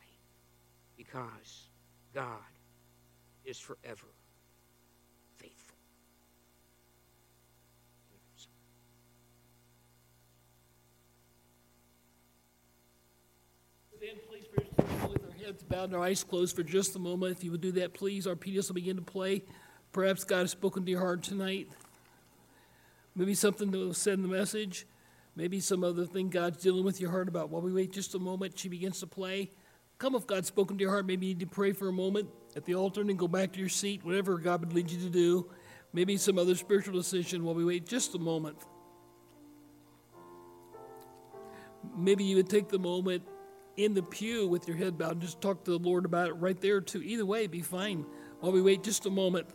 because 0.96 1.66
God 2.14 2.38
is 3.44 3.58
forever 3.58 4.06
faithful. 5.38 5.72
Stand, 14.02 14.18
please, 14.28 14.44
for 14.50 15.08
with 15.08 15.22
our 15.22 15.30
heads 15.52 15.62
bowed 15.64 15.84
and 15.84 15.94
our 15.94 16.02
eyes 16.02 16.24
closed 16.24 16.56
for 16.56 16.62
just 16.62 16.96
a 16.96 16.98
moment. 16.98 17.36
If 17.36 17.44
you 17.44 17.50
would 17.50 17.60
do 17.60 17.72
that, 17.72 17.92
please. 17.92 18.26
Our 18.26 18.34
PDS 18.34 18.68
will 18.68 18.74
begin 18.74 18.96
to 18.96 19.02
play. 19.02 19.42
Perhaps 19.92 20.24
God 20.24 20.40
has 20.40 20.50
spoken 20.50 20.84
to 20.84 20.90
your 20.90 21.00
heart 21.00 21.22
tonight. 21.22 21.68
Maybe 23.14 23.34
something 23.34 23.70
that 23.70 23.94
said 23.94 24.14
in 24.14 24.22
the 24.22 24.28
message. 24.28 24.86
Maybe 25.36 25.60
some 25.60 25.84
other 25.84 26.06
thing 26.06 26.30
God's 26.30 26.62
dealing 26.62 26.84
with 26.84 27.00
your 27.00 27.10
heart 27.10 27.28
about. 27.28 27.50
While 27.50 27.62
we 27.62 27.72
wait 27.72 27.92
just 27.92 28.14
a 28.14 28.18
moment, 28.18 28.58
she 28.58 28.68
begins 28.68 29.00
to 29.00 29.06
play. 29.06 29.50
Come 29.98 30.14
if 30.14 30.26
God's 30.26 30.48
spoken 30.48 30.78
to 30.78 30.82
your 30.82 30.90
heart. 30.90 31.06
Maybe 31.06 31.26
you 31.26 31.34
need 31.34 31.40
to 31.40 31.46
pray 31.46 31.72
for 31.72 31.88
a 31.88 31.92
moment 31.92 32.28
at 32.56 32.64
the 32.64 32.74
altar 32.74 33.02
and 33.02 33.10
then 33.10 33.16
go 33.16 33.28
back 33.28 33.52
to 33.52 33.60
your 33.60 33.68
seat, 33.68 34.04
whatever 34.04 34.38
God 34.38 34.60
would 34.60 34.72
lead 34.72 34.90
you 34.90 34.98
to 35.00 35.10
do. 35.10 35.50
Maybe 35.92 36.16
some 36.16 36.38
other 36.38 36.54
spiritual 36.54 36.94
decision 36.94 37.44
while 37.44 37.54
we 37.54 37.64
wait 37.64 37.86
just 37.86 38.14
a 38.14 38.18
moment. 38.18 38.56
Maybe 41.94 42.24
you 42.24 42.36
would 42.36 42.48
take 42.48 42.68
the 42.68 42.78
moment 42.78 43.24
in 43.76 43.94
the 43.94 44.02
pew 44.02 44.46
with 44.46 44.68
your 44.68 44.76
head 44.76 44.98
bowed 44.98 45.12
and 45.12 45.20
just 45.20 45.40
talk 45.40 45.64
to 45.64 45.70
the 45.70 45.78
Lord 45.78 46.04
about 46.04 46.28
it 46.28 46.34
right 46.34 46.60
there, 46.60 46.80
too. 46.80 47.02
Either 47.02 47.26
way, 47.26 47.46
be 47.46 47.62
fine 47.62 48.04
while 48.40 48.52
we 48.52 48.62
wait 48.62 48.82
just 48.82 49.06
a 49.06 49.10
moment. 49.10 49.46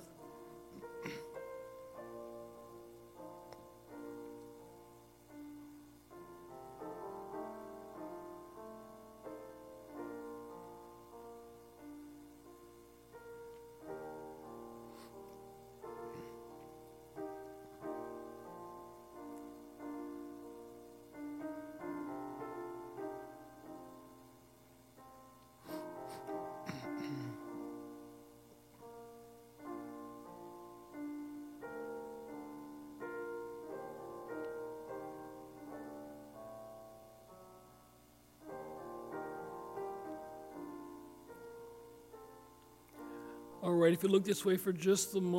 Right, 43.88 43.94
if 43.94 44.04
you 44.04 44.10
look 44.10 44.26
this 44.26 44.44
way 44.44 44.58
for 44.58 44.74
just 44.74 45.16
a 45.16 45.22
moment. 45.22 45.36